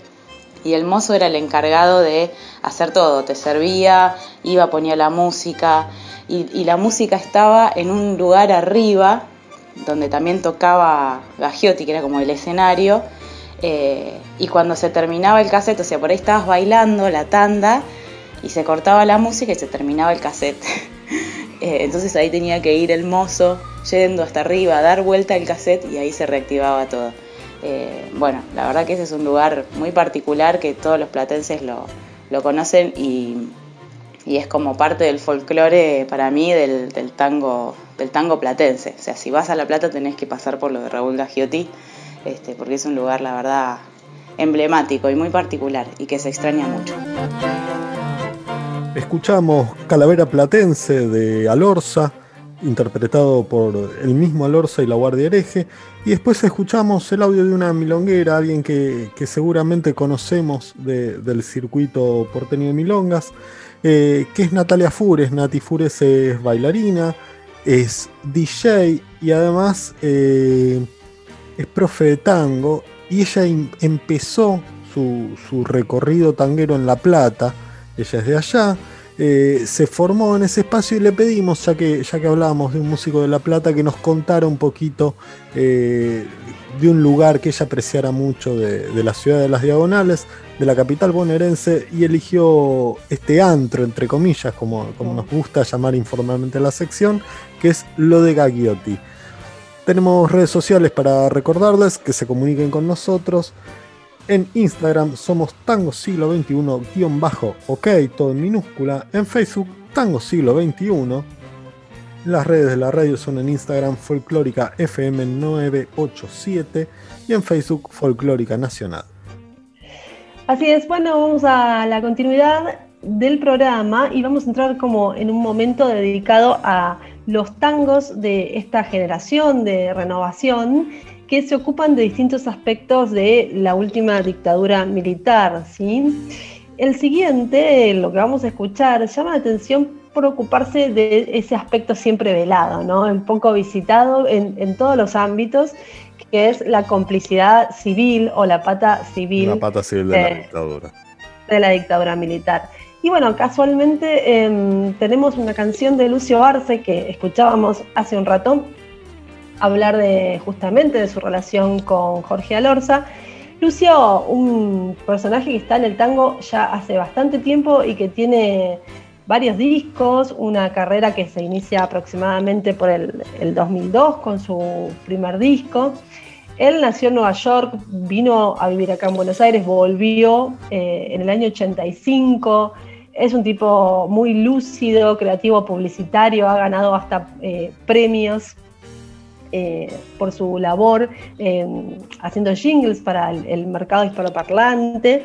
Y 0.64 0.73
el 0.73 0.85
mozo 0.85 1.14
era 1.14 1.27
el 1.27 1.37
encargado 1.37 2.01
de 2.01 2.31
hacer 2.62 2.92
todo, 2.92 3.23
te 3.23 3.35
servía, 3.35 4.16
iba, 4.42 4.71
ponía 4.71 4.97
la 4.97 5.11
música. 5.11 5.88
Y, 6.29 6.64
la 6.64 6.77
música 6.77 7.16
estaba 7.16 7.71
en 7.75 7.90
un 7.90 8.18
lugar 8.18 8.53
arriba, 8.53 9.23
donde 9.87 10.09
también 10.09 10.43
tocaba 10.43 11.23
Gagiotti, 11.38 11.85
que 11.85 11.93
era 11.93 12.03
como 12.03 12.21
el 12.21 12.31
escenario. 12.31 13.03
y 14.38 14.47
cuando 14.49 14.77
se 14.77 14.91
terminaba 14.91 15.41
el 15.41 15.51
cassette, 15.51 15.81
o 15.81 15.85
sea, 15.85 15.99
por 15.99 16.11
ahí 16.11 16.17
estabas 16.17 16.47
bailando 16.47 17.11
la 17.11 17.25
tanda 17.25 17.83
y 18.43 18.51
se 18.51 18.64
cortaba 18.64 19.05
la 19.05 19.19
música 19.19 19.53
y 19.53 19.55
se 19.55 19.67
terminaba 19.67 20.12
el 20.12 20.21
cassette. 20.21 20.62
Eh, 21.61 21.79
entonces 21.81 22.14
ahí 22.14 22.31
tenía 22.31 22.62
que 22.62 22.77
ir 22.77 22.93
el 22.93 23.03
mozo 23.03 23.59
yendo 23.91 24.23
hasta 24.23 24.43
arriba, 24.43 24.81
dar 24.81 25.03
vuelta 25.03 25.35
al 25.35 25.45
cassette 25.45 25.91
y 25.91 25.97
ahí 25.97 26.12
se 26.12 26.25
reactivaba 26.25 26.87
todo. 26.87 27.12
Eh, 27.64 28.12
bueno, 28.14 28.43
la 28.55 28.69
verdad 28.69 28.87
que 28.87 28.93
ese 28.93 29.03
es 29.03 29.11
un 29.11 29.25
lugar 29.25 29.64
muy 29.77 29.91
particular 29.91 30.61
que 30.61 30.75
todos 30.75 31.01
los 31.01 31.09
platenses 31.09 31.62
lo, 31.62 31.87
conocen 32.43 32.95
y, 32.97 33.49
es 34.25 34.47
como 34.47 34.77
parte 34.77 35.03
del 35.03 35.19
folclore 35.19 36.07
para 36.09 36.31
mí 36.31 36.53
del, 36.53 36.93
tango, 37.17 37.75
del 37.99 38.11
tango 38.11 38.41
platense. 38.41 38.95
O 38.99 39.03
sea, 39.03 39.17
si 39.17 39.31
vas 39.31 39.51
a 39.51 39.57
La 39.57 39.67
Plata 39.67 39.91
tenés 39.91 40.15
que 40.15 40.27
pasar 40.27 40.59
por 40.59 40.73
lo 40.73 40.81
de 40.81 40.89
Raúl 40.89 41.17
Gagiotti, 41.17 41.69
este, 42.25 42.55
porque 42.55 42.75
es 42.75 42.87
un 42.87 42.95
lugar, 42.95 43.21
la 43.21 43.35
verdad, 43.35 43.79
emblemático 44.39 45.11
y 45.11 45.17
muy 45.17 45.31
particular 45.31 45.87
y 45.99 46.07
que 46.07 46.19
se 46.19 46.29
extraña 46.29 46.67
mucho. 46.67 46.95
Escuchamos 48.95 49.69
Calavera 49.87 50.27
Platense 50.27 51.09
de 51.09 51.49
Alorza, 51.49 52.13
interpretado 52.63 53.45
por 53.45 53.77
el 54.03 54.15
mismo 54.15 54.45
Alorza 54.45 54.83
y 54.83 54.87
la 54.87 54.97
Guardia 54.97 55.27
Hereje, 55.27 55.67
y 56.05 56.11
después 56.11 56.43
escuchamos 56.43 57.11
el 57.13 57.23
audio 57.23 57.45
de 57.45 57.55
una 57.55 57.73
milonguera, 57.73 58.37
alguien 58.37 58.63
que, 58.63 59.11
seguramente 59.27 59.95
conocemos 59.95 60.75
del 60.77 61.43
circuito 61.43 62.29
porteño 62.33 62.67
de 62.67 62.73
milongas, 62.73 63.33
eh, 63.83 64.27
que 64.35 64.43
es 64.43 64.53
Natalia 64.53 64.91
Fures. 64.91 65.31
Nati 65.31 65.61
Fures 65.61 66.03
es 66.03 66.43
bailarina, 66.43 67.15
es 67.64 68.09
DJ 68.25 69.03
y 69.21 69.31
además 69.31 69.94
eh, 70.03 70.85
es 71.57 71.66
profe 71.66 72.05
de 72.05 72.16
tango, 72.16 72.85
y 73.11 73.23
ella 73.23 73.44
em, 73.44 73.71
empezó 73.81 74.61
su, 74.92 75.37
su 75.49 75.64
recorrido 75.64 76.33
tanguero 76.33 76.77
en 76.77 76.87
La 76.87 76.97
Plata, 76.97 77.55
ella 77.97 78.18
es 78.18 78.27
de 78.27 78.37
allá, 78.37 78.77
eh, 79.21 79.64
se 79.66 79.88
formó 79.88 80.37
en 80.37 80.44
ese 80.44 80.61
espacio 80.61 80.97
y 80.97 81.01
le 81.01 81.11
pedimos, 81.11 81.64
ya 81.64 81.75
que, 81.75 82.05
ya 82.05 82.21
que 82.21 82.27
hablábamos 82.29 82.73
de 82.73 82.79
un 82.79 82.88
músico 82.88 83.21
de 83.21 83.27
La 83.27 83.40
Plata, 83.40 83.75
que 83.75 83.83
nos 83.83 83.97
contara 83.97 84.47
un 84.47 84.59
poquito 84.59 85.16
eh, 85.57 86.25
de 86.81 86.88
un 86.88 87.03
lugar 87.03 87.40
que 87.40 87.49
ella 87.49 87.66
apreciara 87.66 88.12
mucho 88.12 88.57
de, 88.57 89.03
la 89.03 89.12
ciudad 89.14 89.40
de 89.40 89.49
las 89.49 89.62
Diagonales, 89.62 90.27
de 90.59 90.66
la 90.66 90.75
capital 90.75 91.12
bonaerense, 91.12 91.88
y 91.92 92.05
eligió 92.05 92.97
este 93.09 93.40
antro, 93.40 93.85
entre 93.85 94.09
comillas, 94.09 94.53
como, 94.55 94.90
como 94.99 95.14
nos 95.14 95.31
gusta 95.31 95.62
llamar 95.62 95.94
informalmente 95.94 96.59
la 96.59 96.71
sección, 96.71 97.23
que 97.61 97.68
es 97.68 97.87
lo 97.97 98.23
de 98.23 98.35
Gagliotti. 98.35 98.99
Tenemos 99.87 100.31
redes 100.31 100.51
sociales 100.51 100.90
para 100.90 101.29
recordarles 101.29 101.97
que 101.97 102.12
se 102.12 102.27
comuniquen 102.27 102.71
con 102.71 102.87
nosotros. 102.87 103.55
En 104.27 104.47
Instagram 104.53 105.16
somos 105.16 105.55
Tango 105.64 105.92
Siglo 105.92 106.31
XXI-ok, 106.31 107.88
todo 108.14 108.33
en 108.33 108.42
minúscula. 108.42 109.07
En 109.14 109.25
Facebook, 109.25 109.68
Tango 109.94 110.21
Siglo 110.21 110.61
XXI. 110.61 111.23
Las 112.27 112.47
redes 112.47 112.68
de 112.68 112.77
la 112.77 112.90
radio 112.90 113.16
son 113.16 113.38
en 113.38 113.49
Instagram 113.49 113.97
Folclórica 113.97 114.75
FM 114.77 115.25
987 115.25 116.88
y 117.27 117.33
en 117.33 117.42
Facebook 117.42 117.88
Folclórica 117.90 118.59
Nacional. 118.59 119.07
Así 120.49 120.71
es, 120.71 120.89
bueno, 120.89 121.21
vamos 121.21 121.45
a 121.45 121.85
la 121.85 122.01
continuidad 122.01 122.79
del 123.03 123.39
programa 123.39 124.09
y 124.11 124.23
vamos 124.23 124.45
a 124.45 124.47
entrar 124.47 124.79
como 124.79 125.13
en 125.15 125.29
un 125.29 125.43
momento 125.43 125.87
dedicado 125.87 126.59
a 126.65 126.97
los 127.27 127.55
tangos 127.59 128.19
de 128.19 128.57
esta 128.57 128.83
generación 128.83 129.63
de 129.65 129.93
renovación 129.93 130.89
que 131.27 131.43
se 131.43 131.55
ocupan 131.55 131.97
de 131.97 132.05
distintos 132.05 132.47
aspectos 132.47 133.11
de 133.11 133.51
la 133.57 133.75
última 133.75 134.23
dictadura 134.23 134.87
militar. 134.87 135.65
¿sí? 135.71 136.19
El 136.79 136.95
siguiente, 136.95 137.93
lo 137.93 138.11
que 138.11 138.17
vamos 138.17 138.43
a 138.43 138.49
escuchar, 138.49 139.07
llama 139.07 139.33
la 139.33 139.37
atención 139.37 139.99
por 140.15 140.25
ocuparse 140.25 140.89
de 140.89 141.29
ese 141.35 141.55
aspecto 141.55 141.95
siempre 141.95 142.33
velado, 142.33 142.83
¿no? 142.83 143.03
un 143.03 143.25
poco 143.25 143.53
visitado 143.53 144.27
en, 144.27 144.77
todos 144.77 144.97
los 144.97 145.15
ámbitos, 145.15 145.75
que 146.31 146.51
es 146.51 146.61
la 146.67 146.85
complicidad 146.85 147.71
civil 147.71 148.31
o 148.35 148.45
la 148.45 148.62
pata 148.62 149.05
civil. 149.05 149.51
La 149.51 149.57
pata 149.57 149.83
civil 149.83 150.09
de, 150.09 150.23
la 150.23 150.29
dictadura. 150.35 150.93
De 151.49 151.61
la 151.61 151.71
dictadura 151.71 152.17
militar. 152.17 152.69
Y 153.03 153.11
bueno, 153.11 153.37
casualmente 153.37 154.45
em, 154.45 154.93
tenemos 154.95 155.37
una 155.37 155.55
canción 155.55 155.97
de 155.97 156.09
Lucio 156.09 156.43
Arce 156.43 156.83
que 156.83 157.09
escuchábamos 157.11 157.83
hace 157.95 158.17
un 158.17 158.27
rato, 158.27 158.64
hablar 159.61 159.97
de 159.97 160.41
justamente 160.45 160.99
de 160.99 161.09
su 161.09 161.21
relación 161.21 161.79
con 161.81 162.23
Jorge 162.23 162.57
Alorza. 162.57 163.07
Lucio, 163.61 164.23
un 164.23 164.97
personaje 165.07 165.51
que 165.51 165.57
está 165.57 165.77
en 165.77 165.85
el 165.85 165.97
tango 165.97 166.38
ya 166.41 166.64
hace 166.64 166.97
bastante 166.97 167.38
tiempo 167.38 167.83
y 167.83 167.95
que 167.95 168.09
tiene 168.09 168.79
varios 169.29 169.59
discos, 169.59 170.35
una 170.37 170.73
carrera 170.73 171.14
que 171.14 171.29
se 171.29 171.43
inicia 171.43 171.85
aproximadamente 171.85 172.73
por 172.73 172.88
el, 172.88 173.25
2002 173.55 174.17
con 174.17 174.41
su 174.41 174.91
primer 175.05 175.38
disco. 175.38 175.93
Él 176.59 176.81
nació 176.81 177.09
en 177.09 177.14
Nueva 177.14 177.33
York, 177.33 177.75
vino 177.87 178.57
a 178.59 178.68
vivir 178.68 178.90
acá 178.90 179.09
en 179.09 179.14
Buenos 179.14 179.40
Aires, 179.40 179.64
volvió 179.64 180.55
eh, 180.71 181.09
en 181.12 181.23
el 181.23 181.31
año 181.31 181.47
85, 181.49 182.73
es 183.12 183.33
un 183.33 183.44
tipo 183.44 184.09
muy 184.09 184.35
lúcido, 184.35 185.16
creativo, 185.16 185.64
publicitario, 185.64 186.49
ha 186.49 186.57
ganado 186.57 186.97
hasta 186.97 187.29
eh, 187.40 187.73
premios 187.87 188.57
eh, 189.53 189.92
por 190.18 190.33
su 190.33 190.59
labor 190.59 191.09
haciendo 192.21 192.55
jingles 192.55 193.01
para 193.01 193.31
el, 193.31 193.66
mercado 193.66 194.05
hispanoparlante 194.05 195.25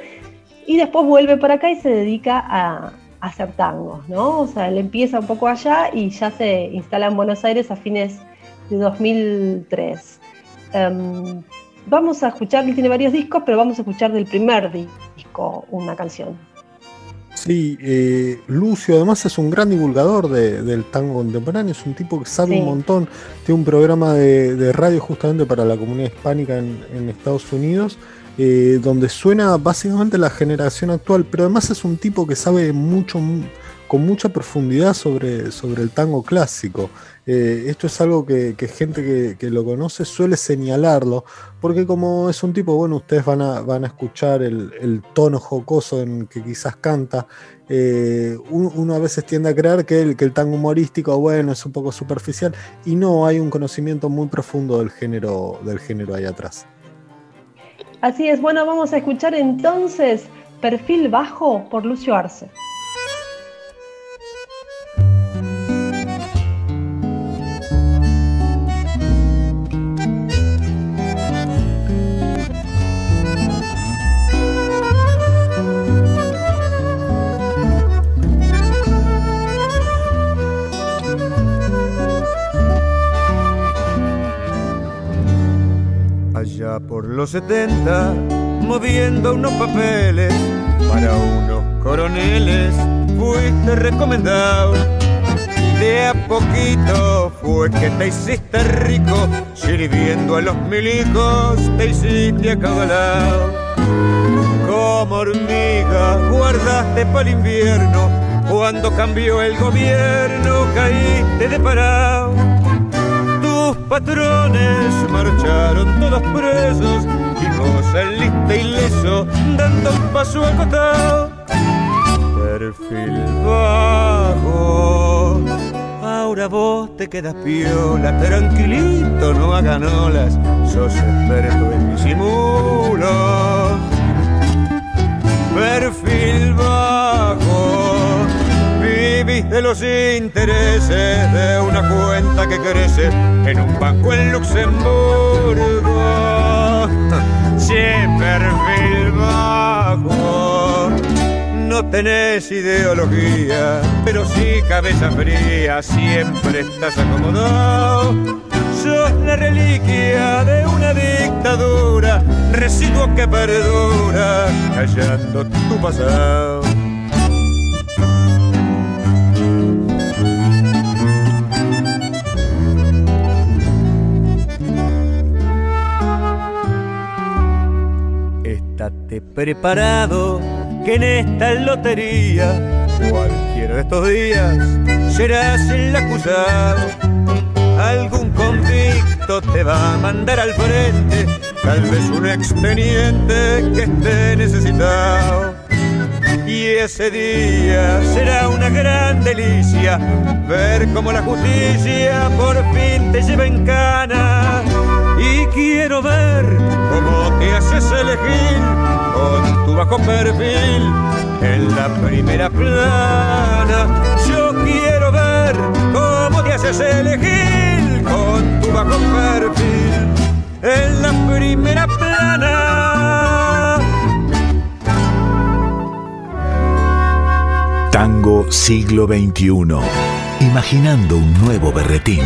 y 0.66 0.78
después 0.78 1.06
vuelve 1.06 1.36
para 1.38 1.56
acá 1.56 1.72
y 1.72 1.76
se 1.76 1.90
dedica 1.90 2.44
a, 2.48 2.94
hacer 3.22 3.54
tangos, 3.54 4.08
¿no? 4.10 4.42
O 4.42 4.48
sea, 4.48 4.68
él 4.68 4.78
empieza 4.78 5.20
un 5.20 5.28
poco 5.28 5.48
allá 5.48 5.90
y 5.94 6.10
ya 6.10 6.30
se 6.30 6.66
instala 6.74 7.08
en 7.08 7.16
Buenos 7.16 7.46
Aires 7.46 7.72
a 7.72 7.78
fines 7.78 8.20
de 8.70 8.76
2003. 8.76 10.20
Em, 10.74 11.42
vamos 11.86 12.24
a 12.24 12.30
escuchar, 12.30 12.68
él 12.68 12.74
tiene 12.74 12.90
varios 12.90 13.14
discos, 13.14 13.44
pero 13.46 13.58
vamos 13.58 13.78
a 13.78 13.82
escuchar 13.82 14.12
del 14.12 14.26
primer 14.26 14.72
disco 14.72 15.66
una 15.70 15.96
canción. 15.96 16.38
Sí, 17.36 17.78
eh, 17.82 18.40
Lucio 18.48 18.96
además 18.96 19.26
es 19.26 19.38
un 19.38 19.50
gran 19.50 19.70
divulgador 19.70 20.30
del 20.30 20.86
tango 20.86 21.16
contemporáneo, 21.16 21.72
es 21.72 21.86
un 21.86 21.94
tipo 21.94 22.20
que 22.20 22.26
sabe 22.26 22.60
un 22.60 22.66
montón, 22.66 23.10
tiene 23.46 23.60
un 23.60 23.66
programa 23.66 24.14
de, 24.14 24.72
radio 24.72 25.02
justamente 25.02 25.46
para 25.46 25.66
la 25.66 25.76
comunidad 25.76 26.12
hispánica 26.14 26.58
en, 26.58 27.10
Estados 27.10 27.52
Unidos, 27.52 27.98
eh, 28.38 28.80
donde 28.82 29.10
suena 29.10 29.58
básicamente 29.58 30.18
la 30.18 30.30
generación 30.30 30.92
actual, 30.92 31.26
pero 31.30 31.44
además 31.44 31.70
es 31.70 31.84
un 31.84 31.98
tipo 31.98 32.26
que 32.26 32.36
sabe 32.36 32.72
mucho, 32.72 33.20
con 33.94 34.08
mucha 34.08 34.30
profundidad 34.30 34.96
sobre, 34.96 35.52
sobre 35.52 35.84
el 35.84 35.92
tango 35.92 36.24
clásico. 36.24 36.90
Eh, 37.28 37.66
esto 37.68 37.86
es 37.86 38.02
algo 38.02 38.26
que, 38.26 38.56
gente 38.76 39.38
que, 39.40 39.50
lo 39.52 39.64
conoce 39.64 40.04
suele 40.04 40.36
señalarlo, 40.36 41.26
porque 41.62 41.86
como 41.86 42.28
es 42.28 42.42
un 42.42 42.54
tipo, 42.54 42.76
bueno, 42.76 42.96
ustedes 42.96 43.24
van 43.24 43.44
a, 43.44 43.62
van 43.62 43.84
a 43.84 43.88
escuchar 43.88 44.42
el, 44.42 45.04
tono 45.14 45.40
jocoso 45.40 46.02
en 46.02 46.26
que 46.26 46.42
quizás 46.42 46.76
canta, 46.78 47.28
eh, 47.70 48.36
uno, 48.50 48.96
a 48.96 48.98
veces 48.98 49.28
tiende 49.28 49.50
a 49.50 49.56
creer 49.56 49.86
que 49.86 50.02
el, 50.02 50.16
que 50.16 50.26
el 50.26 50.34
tango 50.34 50.56
humorístico, 50.56 51.16
bueno, 51.20 51.52
es 51.52 51.64
un 51.64 51.72
poco 51.72 51.92
superficial, 51.92 52.52
y 52.86 52.96
no, 52.96 53.28
hay 53.28 53.40
un 53.40 53.52
conocimiento 53.52 54.10
muy 54.10 54.26
profundo 54.26 54.80
del 54.80 54.90
género, 54.90 55.60
del 55.64 55.78
género 55.78 56.16
ahí 56.16 56.26
atrás. 56.26 56.66
Así 58.02 58.28
es, 58.28 58.42
bueno, 58.42 58.66
vamos 58.66 58.92
a 58.92 58.98
escuchar 58.98 59.36
entonces 59.36 60.24
Perfil 60.62 61.10
Bajo 61.10 61.70
por 61.70 61.86
Lucio 61.86 62.16
Arce. 62.16 62.50
Por 86.88 87.06
los 87.06 87.32
70, 87.32 88.14
moviendo 88.62 89.34
unos 89.34 89.52
papeles 89.54 90.34
para 90.90 91.14
unos 91.14 91.84
coroneles, 91.84 92.74
fuiste 93.18 93.76
recomendado. 93.76 94.74
De 95.80 96.06
a 96.06 96.14
poquito 96.28 97.34
fue 97.42 97.70
que 97.70 97.90
te 97.90 98.08
hiciste 98.08 98.64
rico, 98.64 99.28
sirviendo 99.54 100.38
a 100.38 100.42
los 100.42 100.56
milicos 100.70 101.60
te 101.78 101.88
hiciste 101.88 102.52
acabalado. 102.52 103.52
Como 104.66 105.16
hormiga 105.16 106.30
guardaste 106.30 107.06
para 107.08 107.30
el 107.30 107.36
invierno, 107.36 108.10
cuando 108.50 108.90
cambió 108.96 109.42
el 109.42 109.58
gobierno 109.58 110.66
caíste 110.74 111.50
de 111.50 111.60
parado 111.60 112.53
patrones 113.94 114.92
marcharon 115.12 115.88
todos 116.00 116.24
presos 116.34 117.06
y 117.40 117.46
vos 117.60 117.86
saliste 117.92 118.62
ileso 118.62 119.28
dando 119.56 119.92
un 119.92 120.08
paso 120.12 120.44
acotado. 120.44 121.30
Perfil 122.44 123.14
bajo, 123.46 125.42
ahora 126.02 126.48
vos 126.48 126.98
te 126.98 127.08
quedas 127.08 127.36
piola, 127.44 128.18
tranquilito, 128.18 129.32
no 129.36 129.54
hagan 129.54 129.84
olas, 129.84 130.40
sos 130.74 130.96
experto 130.96 131.72
en 131.72 131.96
disimulo. 131.96 133.12
Perfil 135.54 136.56
bajo 136.56 137.43
de 139.42 139.62
los 139.62 139.82
intereses 139.82 141.34
de 141.34 141.60
una 141.60 141.90
cuenta 141.90 142.48
que 142.48 142.58
crece 142.60 143.08
en 143.08 143.60
un 143.60 143.80
banco 143.80 144.14
en 144.14 144.32
Luxemburgo. 144.32 145.58
Siempre 147.58 148.28
perfil 148.28 149.12
bajo. 149.14 150.92
No 151.68 151.84
tenés 151.90 152.52
ideología, 152.52 153.82
pero 154.06 154.24
sí 154.26 154.62
cabeza 154.70 155.10
fría, 155.12 155.82
siempre 155.82 156.60
estás 156.60 156.96
acomodado. 157.00 158.14
Sos 158.84 159.12
la 159.26 159.36
reliquia 159.36 160.44
de 160.44 160.68
una 160.68 160.94
dictadura, 160.94 162.22
residuo 162.52 163.16
que 163.16 163.28
perdura, 163.28 164.46
callando 164.76 165.46
tu 165.46 165.82
pasado. 165.82 166.63
Preparado 179.22 180.42
que 180.86 180.96
en 180.96 181.04
esta 181.04 181.54
lotería, 181.54 182.88
cualquiera 183.10 183.76
de 183.76 183.82
estos 183.82 184.10
días, 184.10 185.16
serás 185.16 185.70
el 185.70 185.96
acusado. 185.96 186.88
Algún 187.80 188.30
convicto 188.32 189.42
te 189.42 189.64
va 189.64 189.94
a 189.94 189.98
mandar 189.98 190.40
al 190.40 190.54
frente, 190.54 191.26
tal 191.64 191.82
vez 191.82 192.10
un 192.10 192.28
expediente 192.28 193.64
que 193.74 193.84
esté 193.84 194.36
necesitado. 194.36 195.54
Y 196.48 196.66
ese 196.66 197.10
día 197.10 198.02
será 198.14 198.50
una 198.50 198.70
gran 198.70 199.24
delicia 199.24 199.98
ver 200.48 200.88
cómo 200.94 201.12
la 201.12 201.22
justicia 201.22 202.30
por 202.38 202.56
fin 202.74 203.12
te 203.12 203.22
lleva 203.22 203.46
en 203.46 203.66
cana. 203.66 204.62
Quiero 205.54 206.02
ver 206.02 206.58
cómo 206.92 207.40
te 207.40 207.54
haces 207.56 207.86
elegir 207.92 208.60
con 209.14 209.66
tu 209.66 209.76
bajo 209.76 209.98
perfil 209.98 210.82
en 211.42 211.76
la 211.76 211.90
primera 212.02 212.50
plana. 212.50 214.04
Yo 214.28 214.52
quiero 214.64 215.12
ver 215.12 215.56
cómo 215.94 216.42
te 216.44 216.54
haces 216.54 216.80
elegir 216.80 218.04
con 218.04 218.62
tu 218.62 218.72
bajo 218.72 218.98
perfil 218.98 220.08
en 220.64 221.02
la 221.02 221.12
primera 221.32 221.86
plana. 221.86 223.80
Tango 227.92 228.52
siglo 228.52 229.06
XXI. 229.06 229.52
Imaginando 230.40 231.18
un 231.18 231.34
nuevo 231.46 231.72
berretín. 231.72 232.24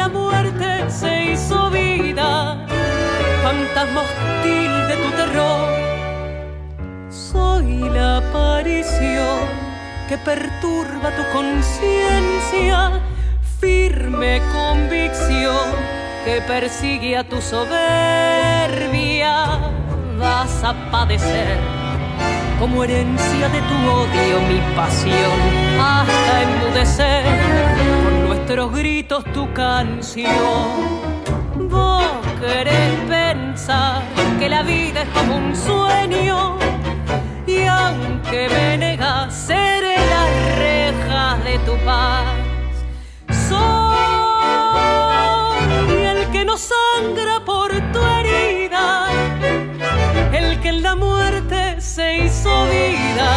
La 0.00 0.08
muerte 0.08 0.88
se 0.88 1.32
hizo 1.32 1.68
vida, 1.68 2.56
fantasma 3.44 4.00
hostil 4.00 4.72
de 4.88 4.96
tu 5.02 5.10
terror. 5.20 5.68
Soy 7.10 7.68
la 7.96 8.16
aparición 8.16 9.40
que 10.08 10.16
perturba 10.16 11.08
tu 11.18 11.24
conciencia, 11.36 12.78
firme 13.60 14.40
convicción 14.58 15.66
que 16.24 16.40
persigue 16.52 17.18
a 17.18 17.24
tu 17.24 17.38
soberbia. 17.42 19.34
Vas 20.18 20.64
a 20.64 20.72
padecer 20.90 21.58
como 22.58 22.84
herencia 22.84 23.46
de 23.54 23.60
tu 23.68 23.76
odio 24.02 24.36
mi 24.48 24.60
pasión, 24.74 25.38
hasta 25.78 26.32
enmudecer 26.46 27.99
nuestros 28.50 28.72
gritos 28.80 29.22
tu 29.32 29.52
canción. 29.52 30.28
Vos 31.70 32.02
querés 32.40 32.98
pensar 33.08 34.02
que 34.40 34.48
la 34.48 34.64
vida 34.64 35.02
es 35.02 35.08
como 35.10 35.36
un 35.36 35.54
sueño 35.54 36.58
y 37.46 37.62
aunque 37.66 38.48
me 38.48 38.76
negas 38.76 39.32
seré 39.32 39.94
las 39.96 40.58
rejas 40.58 41.44
de 41.44 41.58
tu 41.60 41.76
paz. 41.84 42.24
Soy 43.48 43.60
el 46.12 46.28
que 46.32 46.44
no 46.44 46.56
sangra 46.56 47.44
por 47.44 47.70
tu 47.92 48.00
herida, 48.00 49.06
el 50.32 50.58
que 50.60 50.70
en 50.70 50.82
la 50.82 50.96
muerte 50.96 51.80
se 51.80 52.24
hizo 52.24 52.64
vida, 52.64 53.30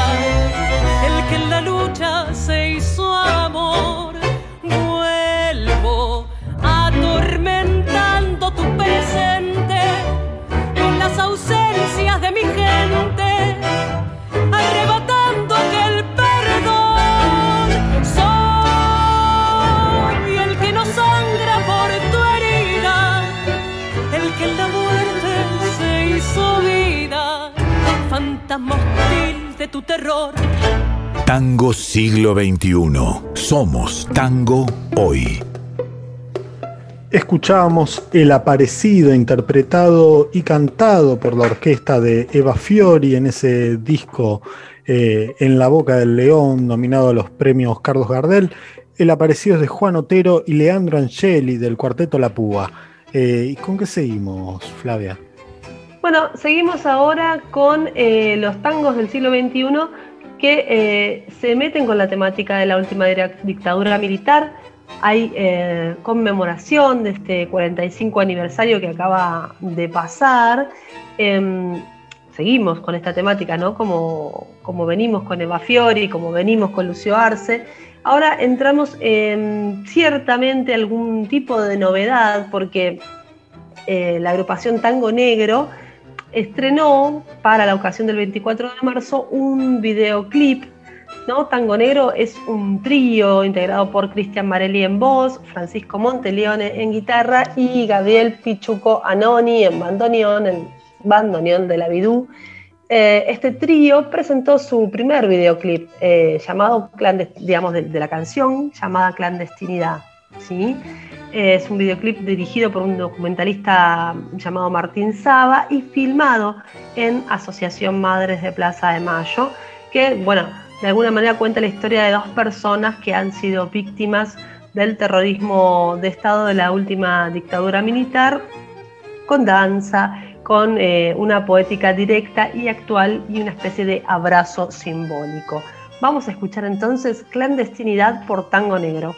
el 1.06 1.24
que 1.28 1.36
en 1.36 1.50
la 1.52 1.62
lucha 1.62 2.34
se 2.34 2.70
hizo 2.72 2.93
tu 29.74 29.82
terror. 29.82 30.36
Tango 31.26 31.74
siglo 31.74 32.36
XXI. 32.36 32.74
Somos 33.34 34.08
tango 34.14 34.68
hoy. 34.96 35.40
Escuchábamos 37.10 38.04
El 38.14 38.32
Aparecido, 38.32 39.16
interpretado 39.16 40.30
y 40.32 40.44
cantado 40.44 41.20
por 41.20 41.36
la 41.36 41.46
orquesta 41.46 42.00
de 42.00 42.28
Eva 42.34 42.54
Fiori 42.54 43.16
en 43.16 43.26
ese 43.26 43.78
disco 43.78 44.44
eh, 44.86 45.34
En 45.40 45.58
la 45.58 45.70
Boca 45.70 45.98
del 45.98 46.16
León, 46.18 46.68
nominado 46.68 47.10
a 47.10 47.14
los 47.14 47.32
premios 47.32 47.82
Carlos 47.82 48.08
Gardel. 48.08 48.52
El 48.98 49.10
Aparecido 49.10 49.56
es 49.56 49.62
de 49.62 49.68
Juan 49.68 49.96
Otero 49.96 50.44
y 50.46 50.54
Leandro 50.54 51.00
Angeli 51.00 51.58
del 51.58 51.78
cuarteto 51.78 52.20
La 52.20 52.30
Púa. 52.30 52.72
Eh, 53.12 53.48
¿Y 53.50 53.56
con 53.56 53.80
qué 53.80 53.88
seguimos, 53.88 54.64
Flavia? 54.84 55.18
Bueno, 56.04 56.32
seguimos 56.34 56.86
ahora 56.86 57.42
con 57.50 57.90
eh, 57.96 58.36
los 58.36 58.62
tangos 58.62 58.98
del 58.98 59.08
siglo 59.08 59.30
XXI 59.30 59.64
que 60.38 60.66
eh, 60.68 61.26
se 61.40 61.56
meten 61.56 61.86
con 61.86 61.98
la 61.98 62.10
temática 62.10 62.58
de 62.58 62.66
la 62.66 62.76
última 62.76 63.06
dictadura 63.06 63.98
militar. 63.98 64.52
Hay 65.02 65.32
eh, 65.34 65.96
conmemoración 66.04 67.04
de 67.04 67.12
este 67.12 67.48
45 67.48 68.20
aniversario 68.20 68.82
que 68.82 68.90
acaba 68.90 69.56
de 69.62 69.88
pasar. 69.88 70.68
Em, 71.18 71.82
seguimos 72.36 72.82
con 72.82 72.96
esta 72.96 73.14
temática, 73.14 73.56
¿no? 73.56 73.74
Como, 73.74 74.48
como 74.62 74.86
venimos 74.86 75.24
con 75.24 75.40
Eva 75.40 75.60
Fiori, 75.60 76.10
como 76.10 76.34
venimos 76.34 76.72
con 76.72 76.86
Lucio 76.86 77.16
Arce. 77.16 77.66
Ahora 78.04 78.36
entramos 78.42 78.98
en 79.00 79.86
ciertamente 79.88 80.74
algún 80.74 81.30
tipo 81.30 81.62
de 81.62 81.78
novedad, 81.78 82.48
porque 82.52 83.00
la 83.88 84.32
agrupación 84.32 84.82
Tango 84.82 85.12
Negro 85.12 85.70
estrenó 86.34 87.24
para 87.42 87.66
la 87.66 87.76
ocasión 87.76 88.08
del 88.08 88.18
24 88.18 88.70
de 88.70 88.76
marzo 88.82 89.28
un 89.32 89.82
videoclip. 89.82 90.66
¿no? 91.28 91.46
Tango 91.46 91.78
Negro 91.78 92.12
es 92.14 92.36
un 92.48 92.82
trío 92.82 93.44
integrado 93.44 93.92
por 93.92 94.12
Cristian 94.12 94.48
Marelli 94.48 94.84
en 94.84 95.00
voz, 95.00 95.40
Francisco 95.54 95.98
Monteleone 95.98 96.82
en 96.82 96.92
guitarra 96.92 97.54
y 97.56 97.88
Gabriel 97.88 98.40
Pichuco 98.44 99.02
Anoni 99.06 99.64
en 99.64 99.80
bandoneón, 99.80 100.48
el 100.48 100.68
bandoneón 101.04 101.68
de 101.68 101.78
la 101.78 101.88
Bidú. 101.88 102.28
Eh, 102.90 103.26
este 103.28 103.52
trío 103.52 104.10
presentó 104.10 104.60
su 104.60 104.90
primer 104.92 105.28
videoclip 105.28 105.90
eh, 106.02 106.42
llamado, 106.46 106.92
digamos, 107.40 107.74
de, 107.74 107.84
de, 107.84 108.00
la 108.00 108.08
canción 108.08 108.72
llamada 108.72 109.14
Clandestinidad. 109.14 110.02
¿sí? 110.40 110.76
Es 111.34 111.68
un 111.72 111.80
videoclip 111.80 112.20
dirigido 112.20 112.72
por 112.72 112.84
un 112.84 112.96
documentalista 112.96 114.14
llamado 114.34 114.70
Martín 114.70 115.14
Saba 115.14 115.66
y 115.68 115.82
filmado 115.82 116.58
en 116.96 117.24
Asociación 117.28 118.00
Madres 118.00 118.44
de 118.44 118.52
Plaza 118.52 118.92
de 118.92 119.00
Mayo, 119.00 119.50
que, 119.92 120.14
bueno, 120.14 120.46
de 120.84 120.90
alguna 120.90 121.10
manera 121.10 121.34
cuenta 121.40 121.60
la 121.60 121.66
historia 121.66 122.04
de 122.04 122.12
dos 122.12 122.28
personas 122.36 122.98
que 122.98 123.16
han 123.16 123.32
sido 123.32 123.66
víctimas 123.66 124.38
del 124.76 124.96
terrorismo 124.96 125.98
de 126.00 126.10
Estado 126.10 126.46
de 126.46 126.54
la 126.54 126.72
última 126.72 127.32
dictadura 127.32 127.82
militar, 127.82 128.44
con 129.26 129.44
danza, 129.44 130.24
con 130.44 130.78
eh, 130.78 131.16
una 131.18 131.48
poética 131.48 131.94
directa 131.94 132.54
y 132.54 132.68
actual 132.68 133.24
y 133.28 133.42
una 133.42 133.52
especie 133.52 133.86
de 133.86 134.04
abrazo 134.06 134.70
simbólico. 134.70 135.64
Vamos 136.00 136.28
a 136.28 136.32
escuchar 136.32 136.66
entonces 136.66 137.26
Clandestinidad 137.32 138.28
por 138.28 138.52
Tango 138.52 138.78
Negro. 138.78 139.16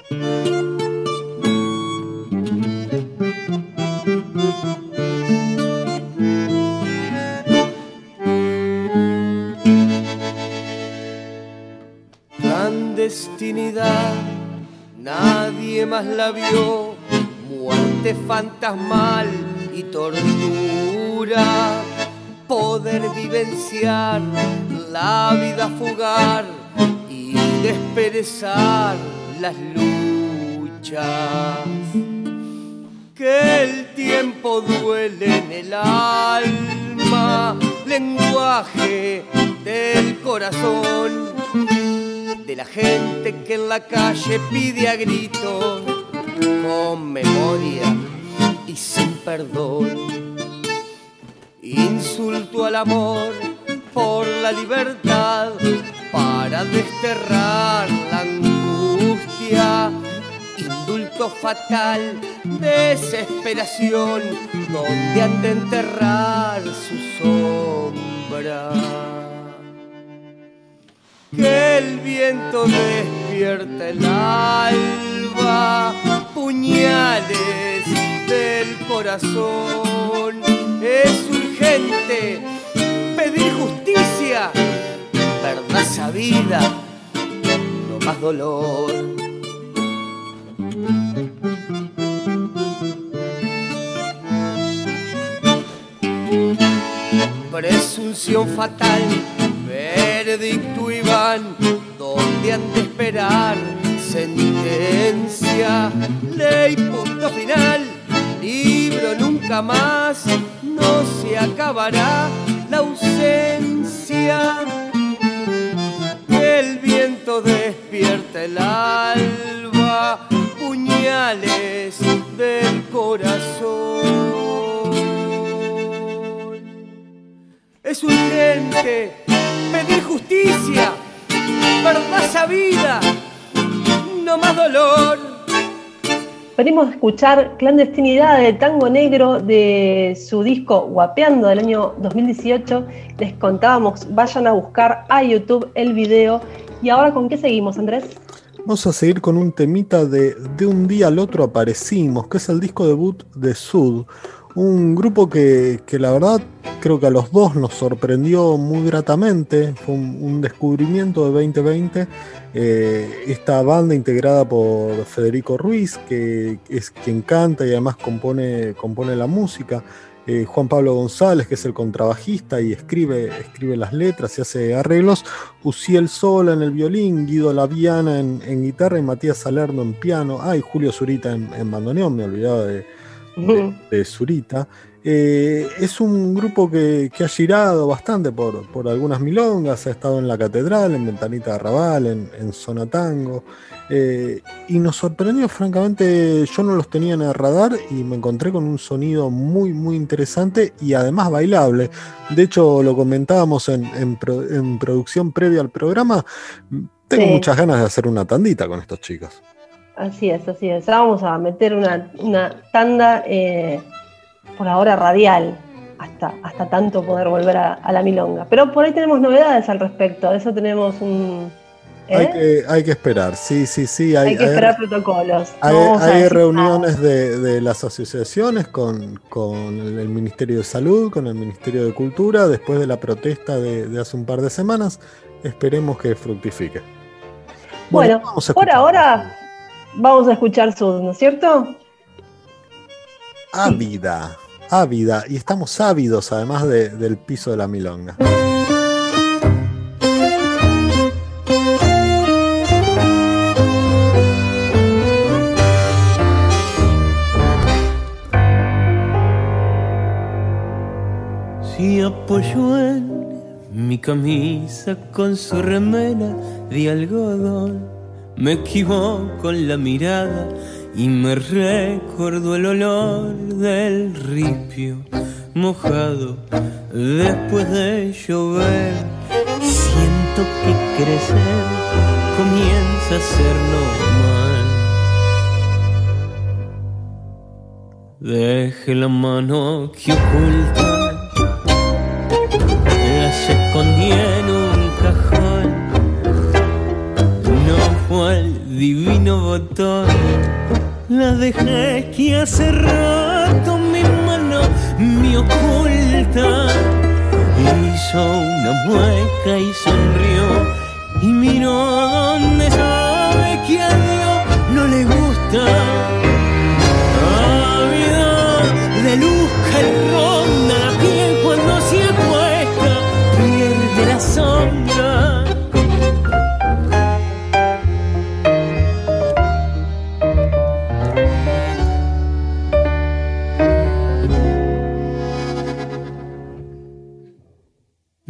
Nadie 14.97 15.86
más 15.86 16.05
la 16.05 16.31
vio, 16.31 16.95
muerte 17.49 18.15
fantasmal 18.25 19.27
y 19.73 19.83
tortura, 19.83 21.43
poder 22.47 23.01
vivenciar 23.13 24.21
la 24.89 25.38
vida 25.38 25.67
fugar 25.67 26.45
y 27.09 27.33
desperezar 27.61 28.95
las 29.41 29.55
luchas. 29.75 31.59
Que 33.13 33.63
el 33.63 33.93
tiempo 33.95 34.61
duele 34.61 35.39
en 35.39 35.51
el 35.51 35.73
alma, 35.73 37.57
lenguaje 37.86 39.25
del 39.65 40.21
corazón, 40.21 41.34
de 42.46 42.56
la 42.56 42.66
gente 42.66 43.43
que 43.43 43.56
en 43.56 43.70
la 43.70 43.80
calle 43.80 44.39
pide 44.52 44.88
a 44.88 44.96
gritos 44.96 45.82
con 46.62 47.12
memoria 47.12 47.96
y 48.68 48.76
sin 48.76 49.14
perdón. 49.26 50.36
Insulto 51.62 52.66
al 52.66 52.76
amor 52.76 53.34
por 53.93 54.28
la 54.28 54.52
libertad 54.52 55.54
para 56.12 56.64
desterrar 56.66 57.89
la 58.12 58.20
angustia. 58.22 59.91
Indulto 60.58 61.30
fatal, 61.30 62.20
desesperación, 62.43 64.22
donde 64.72 65.22
han 65.22 65.41
de 65.41 65.52
enterrar 65.52 66.62
su 66.64 66.96
sombra. 67.24 69.14
Que 71.36 71.77
el 71.77 71.99
viento 71.99 72.65
despierta 72.65 73.89
el 73.89 74.05
alba, 74.05 75.93
puñales 76.33 77.83
del 78.27 78.77
corazón. 78.88 80.41
Es 80.81 81.29
urgente 81.29 82.41
pedir 83.15 83.53
justicia, 83.53 84.51
verdad 85.43 85.86
sabida, 85.86 86.59
no 87.89 88.05
más 88.05 88.21
dolor. 88.21 88.91
Presunción 97.51 98.47
fatal, 98.49 99.01
veredicto 100.26 100.89
y 100.89 101.01
van, 101.01 101.55
donde 101.99 102.53
han 102.53 102.73
de 102.73 102.80
esperar 102.82 103.55
sentencia, 104.11 105.91
ley, 106.36 106.76
punto 106.76 107.30
final, 107.30 107.86
libro 108.41 109.13
nunca 109.19 109.61
más, 109.61 110.26
no 110.63 111.03
se 111.21 111.38
acabará 111.38 112.28
la 112.71 112.78
ausencia. 112.78 114.65
El 116.28 116.80
viento 116.80 117.41
despierta 117.41 118.45
el 118.45 118.57
alba, 118.57 120.28
puñales 120.59 121.99
del 122.36 122.84
corazón. 122.91 123.76
Es 127.84 128.03
urgente 128.03 129.26
pedir 129.76 130.03
justicia, 130.03 130.93
verdad 131.84 132.32
sabida, 132.32 133.01
no 134.23 134.38
más 134.38 134.55
dolor. 134.55 135.17
Venimos 136.57 136.88
a 136.88 136.91
escuchar 136.91 137.57
Clandestinidad 137.57 138.39
de 138.39 138.53
Tango 138.53 138.89
Negro 138.89 139.41
de 139.41 140.17
su 140.30 140.43
disco 140.43 140.88
Guapeando 140.88 141.49
del 141.49 141.59
año 141.59 141.93
2018. 141.97 142.86
Les 143.19 143.34
contábamos, 143.34 144.07
vayan 144.15 144.47
a 144.47 144.53
buscar 144.53 145.03
a 145.09 145.21
YouTube 145.23 145.69
el 145.76 145.93
video. 145.93 146.39
¿Y 146.82 146.88
ahora 146.88 147.13
con 147.13 147.28
qué 147.28 147.38
seguimos, 147.38 147.78
Andrés? 147.78 148.05
Vamos 148.59 148.88
a 148.88 148.93
seguir 148.93 149.19
con 149.19 149.38
un 149.38 149.51
temita 149.51 150.05
de 150.05 150.36
De 150.57 150.65
un 150.65 150.88
día 150.88 151.07
al 151.07 151.19
otro 151.19 151.43
aparecimos, 151.43 152.28
que 152.30 152.38
es 152.38 152.47
el 152.47 152.61
disco 152.61 152.88
debut 152.88 153.23
de 153.36 153.53
Sud. 153.53 154.05
Un 154.56 154.95
grupo 154.95 155.30
que, 155.30 155.82
que 155.86 155.99
la 155.99 156.12
verdad 156.12 156.41
creo 156.86 156.99
que 156.99 157.08
a 157.08 157.10
los 157.10 157.32
dos 157.32 157.56
nos 157.56 157.74
sorprendió 157.74 158.58
muy 158.58 158.86
gratamente. 158.86 159.74
Fue 159.74 159.95
un, 159.95 160.39
descubrimiento 160.39 161.26
de 161.26 161.32
2020 161.32 162.08
eh, 162.53 163.24
esta 163.26 163.64
banda 163.64 163.95
integrada 163.95 164.47
por 164.47 165.03
Federico 165.06 165.58
Ruiz, 165.58 165.97
que 166.08 166.60
es 166.70 166.91
quien 166.91 167.24
canta 167.24 167.66
y 167.66 167.72
además 167.72 167.95
compone, 167.95 168.76
compone 168.76 169.16
la 169.16 169.26
música. 169.26 169.84
Eh, 170.28 170.45
Juan 170.45 170.68
Pablo 170.68 170.93
González, 170.93 171.47
que 171.47 171.56
es 171.56 171.66
el 171.66 171.74
contrabajista 171.74 172.62
y 172.62 172.72
escribe, 172.72 173.30
escribe 173.39 173.76
las 173.76 173.91
letras 173.91 174.38
y 174.38 174.41
hace 174.41 174.76
arreglos. 174.76 175.26
Uciel 175.64 176.08
Sola 176.08 176.53
en 176.53 176.62
el 176.62 176.70
violín, 176.70 177.26
Guido 177.26 177.51
Laviana 177.51 178.20
en, 178.20 178.64
guitarra 178.64 178.99
y 178.99 179.01
Matías 179.01 179.38
Salerno 179.38 179.82
en 179.82 179.93
piano. 179.95 180.38
Ah, 180.39 180.56
Julio 180.62 180.91
Zurita 180.91 181.32
en, 181.32 181.51
en 181.53 181.72
bandoneón, 181.72 182.16
me 182.16 182.26
olvidaba 182.26 182.64
de, 182.66 182.86
de, 183.36 183.73
de 183.91 184.05
Zurita. 184.05 184.67
Eh, 185.07 185.67
es 185.77 186.01
un 186.01 186.33
grupo 186.33 186.69
que, 186.69 187.11
que, 187.15 187.23
ha 187.23 187.27
girado 187.27 187.86
bastante 187.86 188.31
por, 188.31 188.65
por, 188.71 188.88
algunas 188.88 189.19
milongas, 189.19 189.86
ha 189.86 189.91
estado 189.91 190.17
en 190.17 190.27
la 190.27 190.36
Catedral, 190.36 190.95
en 190.95 191.05
Ventanita 191.05 191.51
de 191.51 191.55
Arrabal, 191.57 192.07
en, 192.07 192.31
en 192.39 192.51
Zona 192.51 192.88
Tango, 192.88 193.43
eh, 193.88 194.41
y 194.67 194.79
nos 194.79 194.95
sorprendió, 194.95 195.47
francamente, 195.47 196.43
yo 196.47 196.63
no 196.63 196.75
los 196.75 196.89
tenía 196.89 197.13
en 197.13 197.21
el 197.21 197.36
radar 197.36 197.77
y 197.91 198.03
me 198.03 198.15
encontré 198.15 198.51
con 198.51 198.63
un 198.63 198.79
sonido 198.79 199.29
muy, 199.29 199.73
muy 199.73 199.95
interesante 199.95 200.73
y 200.81 200.93
además 200.95 201.29
bailable. 201.29 201.91
De 202.31 202.41
hecho, 202.41 202.81
lo 202.81 202.95
comentábamos 202.95 203.69
en, 203.69 203.86
en, 203.86 204.15
pro, 204.15 204.41
en 204.41 204.79
producción 204.79 205.31
previa 205.31 205.61
al 205.61 205.69
programa, 205.69 206.25
tengo 207.07 207.25
sí. 207.25 207.29
muchas 207.29 207.55
ganas 207.55 207.77
de 207.79 207.86
hacer 207.86 208.07
una 208.07 208.25
tandita 208.25 208.67
con 208.67 208.79
estos 208.79 209.01
chicos. 209.01 209.39
Así 209.96 210.30
es, 210.30 210.48
así 210.48 210.70
es. 210.70 210.86
Vamos 210.86 211.24
a 211.24 211.38
meter 211.38 211.74
una, 211.74 212.12
una 212.20 212.56
tanda. 212.72 213.24
Eh 213.26 213.82
por 214.58 214.68
ahora 214.68 214.96
radial, 214.96 215.58
hasta, 215.98 216.34
hasta 216.43 216.70
tanto 216.70 217.04
poder 217.04 217.28
volver 217.28 217.58
a, 217.58 217.74
a, 217.74 217.91
la 217.91 218.02
milonga. 218.02 218.46
Pero 218.50 218.72
por 218.72 218.86
ahí 218.86 218.93
tenemos 218.93 219.20
novedades 219.20 219.68
al 219.70 219.80
respecto, 219.80 220.32
de 220.32 220.38
eso 220.38 220.54
tenemos 220.54 220.96
un... 221.02 221.52
¿eh? 222.08 222.16
Hay, 222.18 222.28
que, 222.28 222.64
hay, 222.68 222.84
que, 222.84 222.91
esperar, 222.91 223.36
sí, 223.36 223.66
sí, 223.66 223.88
sí. 223.88 224.16
Hay, 224.16 224.30
hay 224.30 224.38
que 224.38 224.46
esperar 224.46 224.76
hay, 224.80 224.88
protocolos. 224.88 225.54
Hay, 225.62 225.76
hay 225.76 226.28
reuniones 226.28 227.00
de, 227.00 227.39
de, 227.39 227.62
las 227.62 227.84
asociaciones 227.84 228.68
con, 228.68 229.20
con, 229.30 230.00
el 230.00 230.10
Ministerio 230.10 230.60
de 230.60 230.64
Salud, 230.64 231.12
con 231.12 231.28
el 231.28 231.36
Ministerio 231.36 231.86
de 231.86 231.93
Cultura, 231.93 232.48
después 232.48 232.80
de 232.80 232.88
la 232.88 233.00
protesta 233.00 233.58
de, 233.58 233.88
de 233.88 234.00
hace 234.00 234.16
un 234.18 234.26
par 234.26 234.41
de 234.41 234.50
semanas. 234.50 235.00
Esperemos 235.43 235.98
que 235.98 236.16
fructifique. 236.16 236.82
Bueno, 237.91 238.20
bueno 238.20 238.54
por 238.54 238.70
ahora 238.72 239.38
vamos 239.98 240.28
a 240.28 240.34
escuchar 240.34 240.76
Sud, 240.78 241.02
¿no 241.02 241.12
es 241.12 241.18
cierto? 241.18 241.68
Ávida 243.54 244.38
ávida 244.70 245.24
y 245.28 245.36
estamos 245.36 245.80
ávidos 245.80 246.32
además 246.32 246.68
de, 246.68 246.89
del 246.89 247.18
piso 247.18 247.52
de 247.52 247.58
la 247.58 247.68
milonga. 247.68 248.16
Si 261.76 262.02
apoyó 262.02 262.78
en 262.78 263.88
mi 263.88 263.98
camisa 263.98 264.96
con 265.12 265.36
su 265.36 265.62
remera 265.62 266.34
de 266.70 266.89
algodón, 266.89 267.95
me 268.38 268.53
equivoco 268.53 269.49
en 269.49 269.67
la 269.67 269.77
mirada 269.77 270.49
y 270.95 271.07
me 271.07 271.36
recordó 271.36 272.55
el 272.55 272.65
olor 272.65 273.36
del 273.36 274.13
ripio 274.15 274.97
mojado 275.53 276.38
después 276.93 277.69
de 277.71 278.13
llover. 278.13 278.93
Siento 279.61 280.43
que 280.61 281.03
crecer 281.03 281.65
comienza 282.38 283.15
a 283.15 283.19
ser 283.19 283.55
normal. 283.75 284.65
Deje 288.19 288.95
la 288.95 289.07
mano 289.07 289.91
que 289.91 290.11
oculta, 290.11 290.83
la 292.89 293.29
escondí 293.29 294.11
divino 298.76 299.39
botón 299.39 300.07
la 301.07 301.32
dejé 301.32 302.11
que 302.15 302.36
hace 302.36 302.71
rato 302.71 303.78
mi 303.78 304.03
mano 304.26 304.61
me 304.99 305.38
oculta. 305.38 306.67
Hizo 307.57 308.21
una 308.21 308.73
mueca 308.86 309.57
y 309.57 309.71
sonrió 309.84 310.45
y 311.21 311.28
miró 311.28 311.71
donde 311.71 312.69
sabe 312.71 313.61
que 313.67 313.82
a 313.82 313.89
Dios 313.89 314.41
no 314.73 314.88
le 314.88 315.03
gusta. 315.05 315.65
Ávido 317.78 319.03
de 319.03 319.17
luz 319.17 319.49
que 319.69 319.82
ronda 320.11 320.84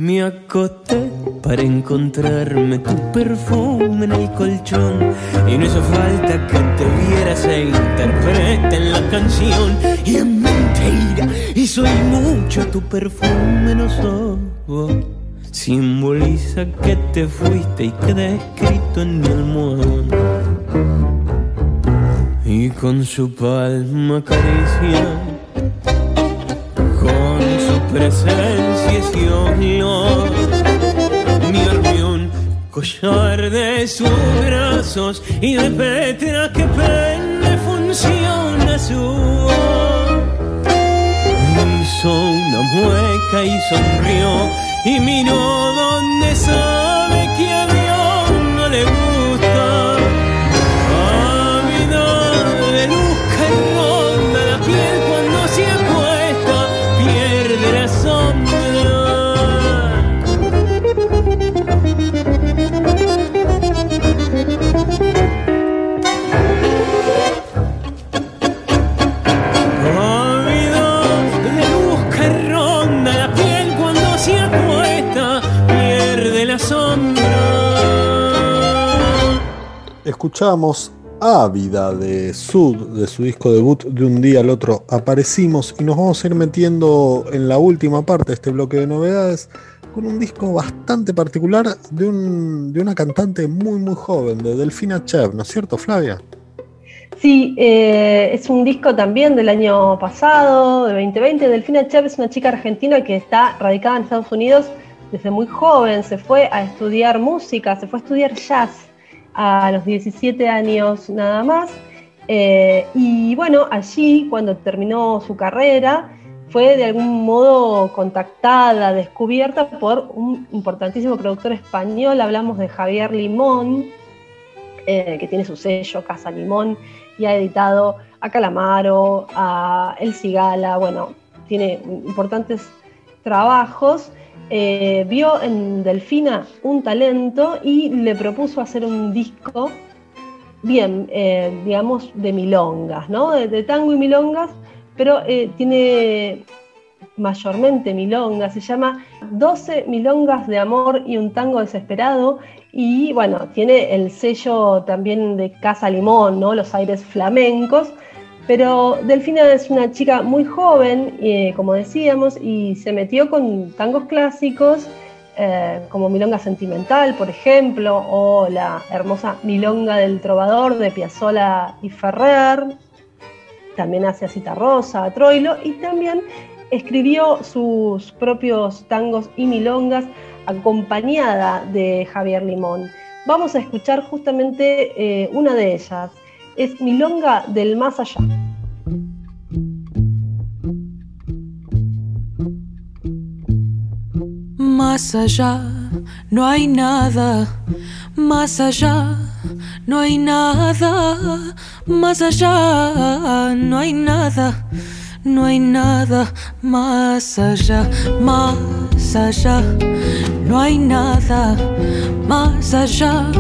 Me 0.06 0.22
acosté 0.22 1.10
para 1.42 1.64
encontrarme 1.64 2.78
tu 2.78 2.96
perfume 3.12 4.06
en 4.06 4.12
el 4.12 4.32
colchón. 4.34 5.00
Y 5.48 5.58
no 5.58 5.66
hizo 5.66 5.82
falta 5.82 6.46
que 6.46 6.60
te 6.78 6.86
vieras 7.08 7.44
e 7.46 7.64
interpreten 7.64 8.92
la 8.92 9.02
canción. 9.10 9.76
Y 10.06 10.18
es 10.18 10.26
mentira, 10.28 11.28
y 11.56 11.66
soy 11.66 11.90
mucho 12.12 12.68
tu 12.68 12.82
perfume, 12.82 13.74
no 13.74 13.90
soy. 13.90 15.06
Simboliza 15.50 16.66
que 16.84 16.96
te 17.12 17.28
fuiste 17.28 17.86
y 17.86 17.92
queda 18.06 18.28
escrito 18.28 19.02
en 19.02 19.22
mi 19.22 19.28
almohadón. 19.28 20.06
Y 22.46 22.70
con 22.70 23.04
su 23.04 23.34
palma 23.34 24.18
acaricia, 24.18 25.04
con 27.00 27.40
su 27.66 27.76
presencia 27.92 28.66
mi 29.16 29.28
armión, 29.28 29.95
collar 32.76 33.50
de 33.50 33.88
sus 33.88 34.10
brazos 34.46 35.24
y 35.40 35.56
de 35.56 35.72
Petra 35.72 36.52
que 36.52 36.66
pende 36.66 37.58
funciona 37.60 38.78
su 38.78 39.00
voz. 39.00 39.54
Hizo 41.82 42.12
una 42.12 42.62
mueca 42.74 43.44
y 43.46 43.58
sonrió 43.70 44.50
y 44.84 45.00
miró 45.00 45.74
donde 45.74 46.36
sabe 46.36 46.85
Escuchamos 80.26 80.92
Ávida 81.22 81.94
de 81.94 82.34
Sud, 82.34 82.98
de 83.00 83.06
su 83.06 83.22
disco 83.22 83.52
debut 83.54 83.84
de 83.84 84.04
un 84.06 84.20
día 84.24 84.40
al 84.40 84.50
otro. 84.50 84.84
Aparecimos 84.90 85.76
y 85.80 85.84
nos 85.84 85.96
vamos 85.98 86.24
a 86.24 86.28
ir 86.28 86.34
metiendo 86.34 87.26
en 87.32 87.48
la 87.48 87.60
última 87.60 88.04
parte 88.04 88.30
de 88.30 88.34
este 88.34 88.50
bloque 88.50 88.78
de 88.78 88.88
novedades 88.88 89.52
con 89.94 90.08
un 90.08 90.18
disco 90.18 90.52
bastante 90.52 91.14
particular 91.14 91.68
de, 91.92 92.10
un- 92.10 92.74
de 92.74 92.82
una 92.82 92.96
cantante 92.96 93.48
muy 93.48 93.78
muy 93.78 93.94
joven, 93.94 94.40
de 94.40 94.56
Delfina 94.56 95.06
Chev, 95.06 95.36
¿no 95.36 95.44
es 95.44 95.48
cierto, 95.50 95.78
Flavia? 95.78 96.20
Sí, 97.22 97.54
eh, 97.60 98.32
es 98.34 98.50
un 98.50 98.64
disco 98.64 98.96
también 98.96 99.36
del 99.36 99.48
año 99.50 100.00
pasado, 100.00 100.88
de 100.88 100.94
2020. 100.94 101.48
Delfina 101.50 101.88
Chev 101.88 102.06
es 102.08 102.18
una 102.18 102.32
chica 102.32 102.50
argentina 102.50 103.04
que 103.04 103.16
está 103.18 103.56
radicada 103.60 103.98
en 103.98 104.04
Estados 104.06 104.32
Unidos 104.32 104.66
desde 105.12 105.30
muy 105.30 105.46
joven. 105.46 106.04
Se 106.04 106.18
fue 106.18 106.50
a 106.52 106.64
estudiar 106.64 107.20
música, 107.20 107.80
se 107.80 107.86
fue 107.86 108.00
a 108.00 108.02
estudiar 108.02 108.34
jazz 108.34 108.72
a 109.36 109.72
los 109.72 109.86
17 109.86 110.48
años 110.48 111.10
nada 111.10 111.44
más. 111.44 111.72
Eh, 112.28 112.88
y 112.96 113.36
bueno, 113.36 113.68
allí, 113.70 114.28
cuando 114.30 114.58
terminó 114.58 115.22
su 115.22 115.36
carrera, 115.36 116.10
fue 116.50 116.78
de 116.78 116.86
algún 116.86 117.26
modo 117.26 117.92
contactada, 117.94 118.94
descubierta 118.94 119.70
por 119.80 120.10
un 120.14 120.48
importantísimo 120.52 121.18
productor 121.18 121.52
español. 121.52 122.22
Hablamos 122.22 122.58
de 122.58 122.70
Javier 122.70 123.12
Limón, 123.14 123.86
eh, 124.88 125.18
que 125.20 125.28
tiene 125.28 125.46
su 125.46 125.56
sello 125.56 126.04
Casa 126.04 126.32
Limón 126.32 126.78
y 127.18 127.26
ha 127.26 127.36
editado 127.36 127.98
a 128.20 128.30
Calamaro, 128.30 129.28
a 129.36 129.96
El 130.00 130.14
Cigala, 130.14 130.78
bueno, 130.78 131.14
tiene 131.48 131.80
importantes 131.86 132.68
trabajos. 133.24 134.12
Eh, 134.50 135.06
vio 135.10 135.42
en 135.42 135.84
Delfina 135.84 136.46
un 136.62 136.84
talento 136.84 137.58
y 137.64 137.90
le 137.90 138.14
propuso 138.16 138.62
hacer 138.62 138.86
un 138.86 139.12
disco 139.12 139.72
bien, 140.62 141.08
eh, 141.12 141.52
digamos, 141.66 142.12
de 142.14 142.32
milongas, 142.32 143.10
¿no? 143.10 143.32
De, 143.32 143.64
tango 143.64 143.94
y 143.94 143.98
milongas, 143.98 144.52
pero 144.96 145.22
eh, 145.26 145.50
tiene 145.58 146.44
mayormente 147.18 147.94
milongas, 147.94 148.54
se 148.54 148.60
llama 148.60 149.04
12 149.32 149.86
milongas 149.88 150.48
de 150.48 150.60
amor 150.60 151.02
y 151.06 151.18
un 151.18 151.32
tango 151.34 151.60
desesperado 151.60 152.40
y 152.72 153.14
bueno, 153.14 153.48
tiene 153.54 153.96
el 153.96 154.12
sello 154.12 154.84
también 154.84 155.38
de 155.38 155.52
Casa 155.54 155.90
Limón, 155.90 156.40
¿no? 156.40 156.54
Los 156.54 156.76
aires 156.76 157.04
flamencos, 157.04 157.92
pero 158.48 159.00
Delfina 159.04 159.52
es 159.54 159.70
una 159.70 159.92
chica 159.92 160.22
muy 160.22 160.46
joven, 160.46 161.18
eh, 161.22 161.54
como 161.56 161.74
decíamos, 161.74 162.38
y 162.42 162.76
se 162.76 162.94
metió 162.94 163.30
con 163.30 163.72
tangos 163.74 164.06
clásicos 164.06 164.88
eh, 165.38 165.82
como 165.90 166.10
Milonga 166.10 166.40
Sentimental, 166.40 167.16
por 167.16 167.30
ejemplo, 167.30 167.98
o 168.10 168.48
la 168.50 168.82
hermosa 168.90 169.36
Milonga 169.44 169.98
del 169.98 170.22
Trovador 170.22 170.78
de 170.78 170.92
Piazzolla 170.92 171.76
y 171.82 171.90
Ferrer. 171.90 172.78
También 173.76 174.06
hace 174.06 174.26
a 174.26 174.28
Cita 174.30 174.56
Rosa, 174.56 175.04
a 175.04 175.14
Troilo, 175.14 175.58
y 175.64 175.72
también 175.74 176.22
escribió 176.72 177.44
sus 177.44 178.12
propios 178.14 178.86
tangos 178.88 179.30
y 179.36 179.46
milongas 179.46 180.06
acompañada 180.46 181.66
de 181.74 182.08
Javier 182.12 182.44
Limón. 182.44 182.90
Vamos 183.26 183.56
a 183.56 183.60
escuchar 183.60 184.04
justamente 184.04 184.94
eh, 184.96 185.30
una 185.34 185.54
de 185.54 185.74
ellas. 185.74 186.12
Es 186.56 186.80
Milonga 186.80 187.46
del 187.48 187.76
Más 187.76 188.00
Allá. 188.00 188.22
Más 194.58 195.16
allá 195.16 195.62
no 196.32 196.46
hay 196.46 196.68
nada, 196.68 197.48
más 198.16 198.60
allá 198.60 199.18
no 199.86 200.00
hay 200.00 200.18
nada, 200.18 201.56
más 201.86 202.22
allá 202.22 203.54
no 203.56 203.78
hay 203.78 203.94
nada, 203.94 204.68
no 205.24 205.46
hay 205.46 205.60
nada, 205.60 206.32
más 206.62 207.38
allá, 207.38 207.90
más 208.22 208.85
allá 209.16 209.62
no 210.48 210.60
hay 210.60 210.78
nada, 210.78 211.56
más 212.28 212.74
allá 212.74 213.32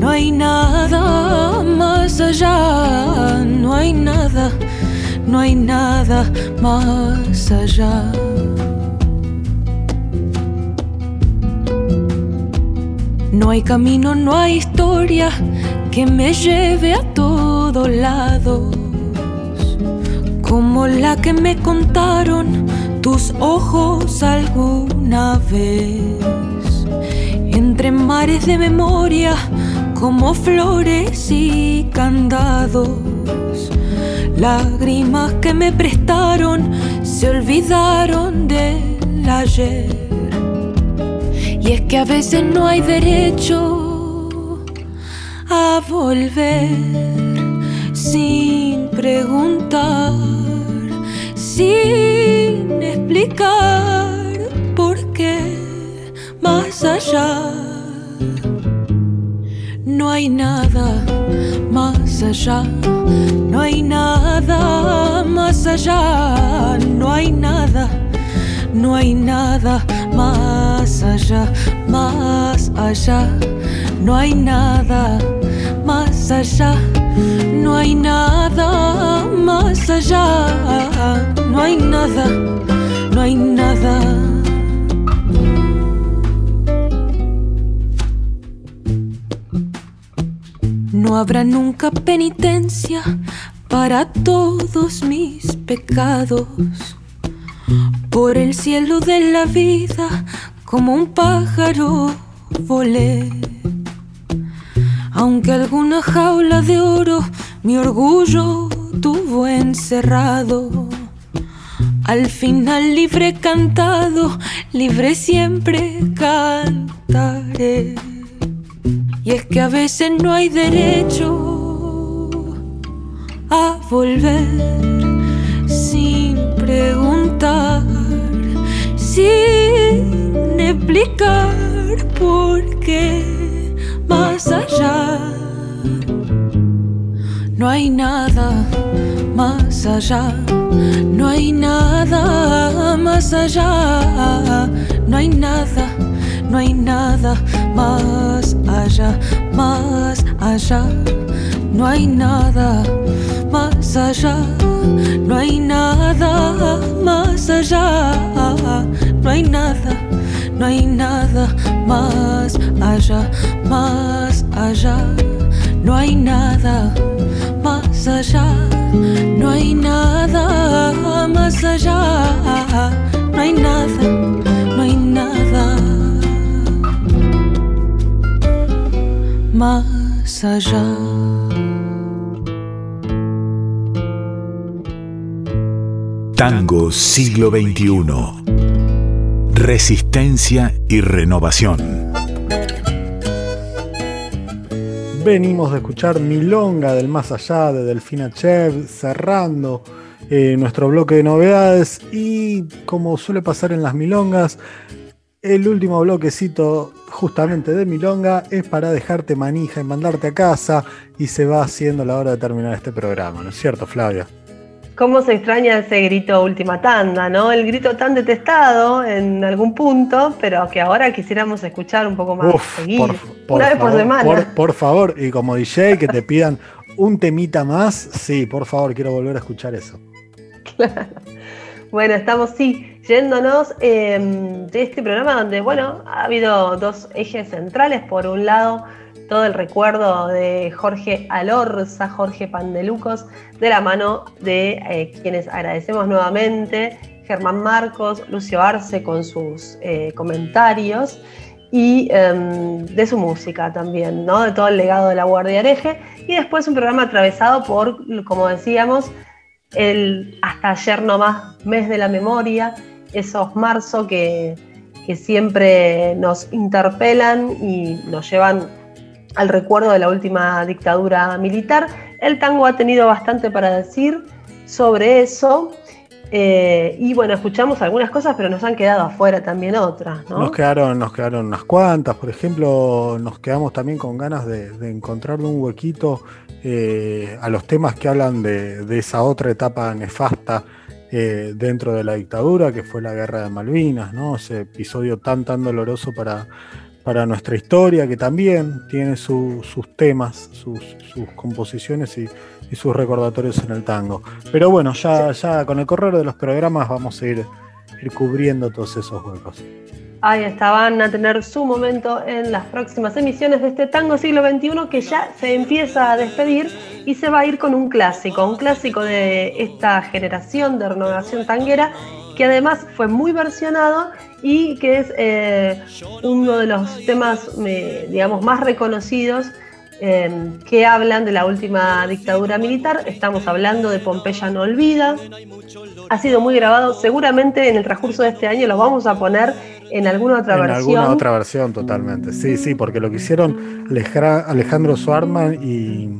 no 0.00 0.08
hay 0.08 0.32
nada, 0.32 1.62
más 1.62 2.20
allá 2.20 3.44
no 3.44 3.74
hay 3.74 3.92
nada, 3.92 4.50
no 5.26 5.38
hay 5.38 5.54
nada 5.54 6.30
más 6.60 7.50
allá. 7.50 8.12
No 13.32 13.50
hay 13.50 13.62
camino, 13.62 14.14
no 14.14 14.36
hay 14.36 14.56
historia 14.56 15.30
que 15.90 16.06
me 16.06 16.32
lleve 16.34 16.94
a 16.94 17.02
todos 17.14 17.88
lados, 17.88 18.76
como 20.42 20.86
la 20.86 21.16
que 21.16 21.32
me 21.32 21.56
contaron 21.56 22.66
tus 23.02 23.34
ojos 23.40 24.22
alguna 24.22 25.38
vez. 25.50 26.86
Entre 27.52 27.90
mares 27.90 28.46
de 28.46 28.56
memoria, 28.56 29.34
como 29.98 30.32
flores 30.34 31.30
y 31.30 31.88
candados, 31.92 32.88
lágrimas 34.36 35.34
que 35.34 35.52
me 35.52 35.72
prestaron 35.72 36.72
se 37.02 37.28
olvidaron 37.30 38.48
del 38.48 39.28
ayer. 39.28 39.90
Y 41.60 41.72
es 41.72 41.80
que 41.82 41.98
a 41.98 42.04
veces 42.04 42.44
no 42.44 42.66
hay 42.66 42.80
derecho 42.80 44.64
a 45.50 45.80
volver 45.88 46.70
sin 47.92 48.88
preguntar, 48.88 50.12
sin 51.56 52.82
explicar 52.82 54.38
por 54.74 54.96
qué 55.12 55.36
más 56.40 56.82
allá. 56.82 57.52
No 59.84 60.10
hay 60.10 60.28
nada 60.30 61.04
más 61.70 62.22
allá, 62.22 62.62
no 63.50 63.60
hay 63.60 63.82
nada 63.82 65.24
más 65.24 65.66
allá, 65.66 66.78
no 66.98 67.12
hay 67.12 67.30
nada, 67.30 67.86
no 68.72 68.94
hay 68.94 69.12
nada 69.14 69.84
más 70.14 71.02
allá, 71.02 71.52
más 71.86 72.70
allá, 72.76 73.28
no 74.02 74.16
hay 74.16 74.34
nada 74.34 75.18
más 75.84 76.30
allá, 76.30 76.74
no 77.52 77.76
hay 77.76 77.94
nada 77.94 79.26
más 79.26 79.90
allá, 79.90 81.31
no 81.52 81.60
hay 81.60 81.76
nada, 81.76 82.26
no 83.14 83.20
hay 83.20 83.34
nada. 83.34 84.00
No 90.92 91.16
habrá 91.16 91.44
nunca 91.44 91.90
penitencia 91.90 93.02
para 93.68 94.10
todos 94.10 95.02
mis 95.02 95.56
pecados. 95.66 96.46
Por 98.08 98.38
el 98.38 98.54
cielo 98.54 99.00
de 99.00 99.32
la 99.32 99.44
vida, 99.44 100.24
como 100.64 100.94
un 100.94 101.08
pájaro, 101.08 102.14
volé. 102.60 103.30
Aunque 105.12 105.52
alguna 105.52 106.00
jaula 106.00 106.62
de 106.62 106.80
oro 106.80 107.20
mi 107.62 107.76
orgullo 107.76 108.70
tuvo 109.02 109.46
encerrado. 109.46 110.91
Al 112.04 112.26
final 112.26 112.94
libre 112.94 113.34
cantado, 113.34 114.38
libre 114.72 115.14
siempre 115.14 115.98
cantaré. 116.14 117.94
Y 119.24 119.30
es 119.30 119.46
que 119.46 119.60
a 119.60 119.68
veces 119.68 120.10
no 120.20 120.32
hay 120.32 120.48
derecho 120.48 122.28
a 123.50 123.78
volver 123.88 124.46
sin 125.66 126.36
preguntar, 126.56 127.82
sin 128.96 130.58
explicar 130.58 131.54
por 132.18 132.80
qué 132.80 133.76
más 134.08 134.48
allá 134.48 135.18
no 137.56 137.68
hay 137.68 137.90
nada 137.90 138.66
más 139.34 139.86
allá, 139.86 140.34
no 141.04 141.28
hay 141.28 141.52
nada 141.52 142.96
más 142.96 143.32
allá, 143.32 144.68
no 145.06 145.16
hay 145.16 145.28
nada, 145.28 145.88
no 146.50 146.58
hay 146.58 146.74
nada 146.74 147.34
más 147.74 148.56
allá, 148.68 149.18
más 149.54 150.24
allá, 150.40 150.84
no 151.72 151.86
hay 151.86 152.06
nada 152.06 152.82
más 153.50 153.96
allá, 153.96 154.36
no 155.26 155.36
hay 155.36 155.58
nada 155.60 156.78
más 157.02 157.48
allá, 157.48 158.12
no 159.22 159.30
hay 159.30 159.42
nada, 159.42 159.94
no 160.58 160.66
hay 160.66 160.86
nada 160.86 161.48
más 161.86 162.58
allá, 162.80 163.30
más 163.68 164.44
allá, 164.52 164.98
no 165.82 165.94
hay 165.94 166.14
nada 166.14 166.92
más 168.04 168.08
allá, 168.08 168.68
no 169.38 169.50
hay 169.50 169.74
nada 169.74 170.92
más 171.28 171.62
allá, 171.62 172.90
no 173.32 173.40
hay 173.40 173.52
nada, 173.52 174.08
no 174.76 174.82
hay 174.82 174.96
nada 174.96 175.76
más 179.52 180.44
allá. 180.44 180.84
Tango 186.34 186.90
siglo 186.90 187.50
XXI. 187.50 188.02
Resistencia 189.54 190.74
y 190.88 191.00
renovación. 191.02 192.11
Venimos 195.24 195.70
de 195.70 195.76
escuchar 195.76 196.18
Milonga 196.18 196.94
del 196.94 197.06
Más 197.06 197.30
Allá 197.30 197.72
de 197.72 197.84
Delfina 197.84 198.32
Chev, 198.32 198.88
cerrando 198.88 199.84
eh, 200.28 200.56
nuestro 200.58 200.88
bloque 200.88 201.14
de 201.14 201.22
novedades 201.22 202.00
y 202.10 202.64
como 202.86 203.16
suele 203.16 203.40
pasar 203.40 203.70
en 203.70 203.84
las 203.84 203.94
Milongas, 203.94 204.58
el 205.40 205.68
último 205.68 206.00
bloquecito 206.00 206.92
justamente 207.08 207.72
de 207.72 207.86
Milonga 207.86 208.42
es 208.50 208.66
para 208.66 208.90
dejarte 208.90 209.36
manija 209.36 209.80
y 209.80 209.84
mandarte 209.84 210.26
a 210.28 210.34
casa 210.34 210.84
y 211.18 211.28
se 211.28 211.44
va 211.44 211.62
haciendo 211.62 212.04
la 212.04 212.16
hora 212.16 212.32
de 212.32 212.38
terminar 212.38 212.74
este 212.74 212.90
programa, 212.90 213.44
¿no 213.44 213.50
es 213.50 213.56
cierto 213.56 213.86
Flavia? 213.86 214.26
¿Cómo 215.02 215.20
se 215.20 215.32
extraña 215.32 215.78
ese 215.78 216.00
grito 216.02 216.44
última 216.44 216.80
tanda, 216.80 217.28
no? 217.28 217.50
El 217.50 217.66
grito 217.66 217.96
tan 217.96 218.14
detestado 218.14 219.02
en 219.02 219.42
algún 219.42 219.74
punto, 219.74 220.32
pero 220.40 220.68
que 220.70 220.80
ahora 220.80 221.12
quisiéramos 221.12 221.64
escuchar 221.64 222.06
un 222.06 222.14
poco 222.14 222.36
más 222.36 222.62
seguido. 222.76 223.12
Una 223.48 223.70
vez 223.70 223.78
por 223.78 223.92
semana. 223.94 224.52
Por, 224.54 224.72
favor, 224.72 225.16
y 225.18 225.32
como 225.32 225.56
DJ, 225.56 225.98
que 225.98 226.06
te 226.06 226.22
pidan 226.22 226.56
un 226.96 227.18
temita 227.18 227.64
más, 227.64 227.96
sí, 227.96 228.46
por 228.46 228.64
favor, 228.64 228.94
quiero 228.94 229.10
volver 229.10 229.34
a 229.34 229.40
escuchar 229.40 229.74
eso. 229.74 229.98
Claro. 230.76 231.06
Bueno, 231.90 232.14
estamos 232.14 232.50
sí, 232.56 232.98
yéndonos 233.06 233.74
em, 233.80 234.66
de 234.68 234.82
este 234.82 235.02
programa 235.02 235.34
donde, 235.34 235.60
bueno, 235.60 236.02
ha 236.06 236.24
habido 236.24 236.78
dos 236.78 237.08
ejes 237.14 237.50
centrales. 237.50 238.00
Por 238.04 238.26
un 238.26 238.46
lado, 238.46 238.86
todo 239.32 239.46
el 239.46 239.54
recuerdo 239.54 240.28
de 240.28 240.70
Jorge 240.72 241.26
Alorza, 241.30 242.06
Jorge 242.06 242.48
Pandelucos, 242.48 243.24
de 243.58 243.70
la 243.70 243.80
mano 243.80 244.26
de 244.40 244.72
eh, 244.90 245.10
quienes 245.22 245.48
agradecemos 245.48 246.06
nuevamente, 246.06 246.98
Germán 247.24 247.62
Marcos, 247.62 248.22
Lucio 248.28 248.60
Arce 248.60 249.02
con 249.02 249.24
sus 249.24 249.78
eh, 249.80 250.12
comentarios 250.14 251.18
y 251.70 252.10
em, 252.12 252.84
de 252.84 253.06
su 253.06 253.16
música 253.16 253.72
también, 253.72 254.26
¿no? 254.26 254.42
de 254.42 254.52
todo 254.52 254.68
el 254.68 254.76
legado 254.76 255.08
de 255.08 255.14
la 255.14 255.24
Guardia 255.24 255.60
Hereje, 255.60 255.98
y 256.28 256.36
después 256.36 256.68
un 256.68 256.74
programa 256.74 257.04
atravesado 257.04 257.64
por, 257.64 258.04
como 258.24 258.48
decíamos, 258.48 259.10
el 259.74 260.38
hasta 260.42 260.72
ayer 260.72 261.00
nomás 261.00 261.64
mes 261.64 261.88
de 261.88 261.96
la 261.96 262.08
memoria, 262.08 262.74
esos 263.14 263.56
marzo 263.56 264.06
que, 264.06 264.56
que 265.06 265.16
siempre 265.16 266.16
nos 266.16 266.52
interpelan 266.52 267.56
y 267.62 267.98
nos 268.10 268.30
llevan 268.30 268.81
al 269.34 269.48
recuerdo 269.48 269.90
de 269.92 269.98
la 269.98 270.08
última 270.08 270.64
dictadura 270.66 271.36
militar. 271.38 271.86
El 272.20 272.38
tango 272.38 272.66
ha 272.66 272.76
tenido 272.76 273.06
bastante 273.06 273.50
para 273.50 273.70
decir 273.76 274.24
sobre 274.66 275.20
eso. 275.20 275.72
Eh, 276.34 276.96
y 276.98 277.12
bueno, 277.12 277.34
escuchamos 277.34 277.82
algunas 277.82 278.10
cosas, 278.10 278.34
pero 278.36 278.48
nos 278.48 278.64
han 278.64 278.74
quedado 278.74 279.02
afuera 279.02 279.42
también 279.42 279.76
otras. 279.76 280.28
Nos, 280.30 280.50
quedaron, 280.50 280.98
nos 280.98 281.12
quedaron 281.12 281.46
unas 281.46 281.64
cuantas. 281.64 282.16
Por 282.16 282.30
ejemplo, 282.30 283.18
nos 283.20 283.38
quedamos 283.38 283.72
también 283.74 283.98
con 283.98 284.16
ganas 284.16 284.46
de, 284.46 284.70
encontrarle 284.88 285.46
un 285.46 285.62
huequito 285.62 286.24
eh, 286.64 287.38
a 287.40 287.50
los 287.50 287.66
temas 287.66 287.96
que 287.96 288.08
hablan 288.08 288.42
de, 288.42 288.98
esa 288.98 289.22
otra 289.22 289.50
etapa 289.50 289.94
nefasta 289.94 290.64
eh, 291.10 291.52
dentro 291.54 291.92
de 291.92 292.02
la 292.02 292.14
dictadura, 292.14 292.72
que 292.72 292.82
fue 292.82 293.02
la 293.02 293.12
guerra 293.12 293.42
de 293.42 293.50
Malvinas, 293.50 294.14
¿no? 294.14 294.36
Ese 294.36 294.60
episodio 294.60 295.18
tan, 295.18 295.44
tan 295.44 295.62
doloroso 295.62 296.14
para, 296.14 296.46
para 297.02 297.26
nuestra 297.26 297.56
historia, 297.56 298.06
que 298.06 298.16
también 298.16 298.86
tiene 298.88 299.16
sus 299.16 299.64
temas, 299.96 300.50
sus, 300.52 300.80
composiciones 301.36 302.16
y, 302.18 302.28
sus 302.74 302.96
recordatorios 302.96 303.62
en 303.64 303.72
el 303.72 303.84
tango. 303.84 304.22
Pero 304.50 304.70
bueno, 304.70 304.94
ya, 304.94 305.30
ya 305.32 305.66
con 305.66 305.78
el 305.78 305.84
correr 305.84 306.16
de 306.16 306.24
los 306.24 306.34
programas 306.36 306.88
vamos 306.88 307.20
a 307.20 307.26
ir, 307.26 307.44
ir 308.00 308.12
cubriendo 308.12 308.70
todos 308.70 308.96
esos 308.96 309.22
huecos. 309.22 309.62
Ahí 310.24 310.44
está, 310.44 310.70
van 310.70 311.02
a 311.02 311.10
tener 311.10 311.42
su 311.42 311.64
momento 311.64 312.24
en 312.24 312.52
las 312.52 312.64
próximas 312.66 313.16
emisiones 313.16 313.60
de 313.60 313.68
este 313.68 313.88
Tango 313.88 314.16
Siglo 314.16 314.40
XXI 314.48 314.88
que 314.88 315.00
ya 315.00 315.32
se 315.36 315.54
empieza 315.54 316.12
a 316.12 316.16
despedir 316.16 316.70
y 317.04 317.16
se 317.16 317.28
va 317.28 317.40
a 317.40 317.46
ir 317.46 317.58
con 317.58 317.74
un 317.74 317.88
clásico, 317.88 318.48
un 318.48 318.56
clásico 318.56 319.02
de 319.02 319.60
esta 319.60 320.00
generación 320.00 320.78
de 320.78 320.90
renovación 320.90 321.44
tanguera 321.44 321.92
que 322.36 322.44
además 322.44 322.86
fue 322.96 323.08
muy 323.08 323.32
versionado 323.32 324.12
y 324.42 324.76
que 324.76 324.98
es 324.98 325.12
eh, 325.16 325.82
uno 326.22 326.58
de 326.58 326.66
los 326.66 327.04
temas, 327.06 327.48
digamos, 327.56 328.44
más 328.44 328.60
reconocidos 328.60 329.46
em, 330.00 330.58
que 330.60 330.84
hablan 330.84 331.24
de 331.24 331.32
la 331.32 331.46
última 331.46 332.06
dictadura 332.08 332.58
militar. 332.58 333.04
Estamos 333.06 333.46
hablando 333.46 333.88
de 333.88 334.00
Pompeya 334.00 334.50
no 334.50 334.62
olvida. 334.62 335.16
Ha 336.10 336.18
sido 336.18 336.40
muy 336.40 336.56
grabado, 336.56 336.94
seguramente 336.94 337.68
en 337.68 337.76
el 337.76 337.84
transcurso 337.84 338.24
de 338.24 338.30
este 338.30 338.48
año 338.48 338.66
lo 338.66 338.76
vamos 338.76 339.06
a 339.06 339.16
poner 339.16 339.54
en 339.92 340.06
alguna 340.08 340.40
otra 340.40 340.56
versión. 340.56 340.70
En 340.70 340.76
alguna 340.76 341.08
otra 341.10 341.30
versión, 341.30 341.72
totalmente. 341.72 342.32
Sí, 342.32 342.56
sí, 342.56 342.74
porque 342.74 342.98
lo 342.98 343.10
que 343.10 343.16
hicieron 343.16 343.86
Alejandro 343.88 344.96
Suarman 344.96 345.62
y 345.62 346.10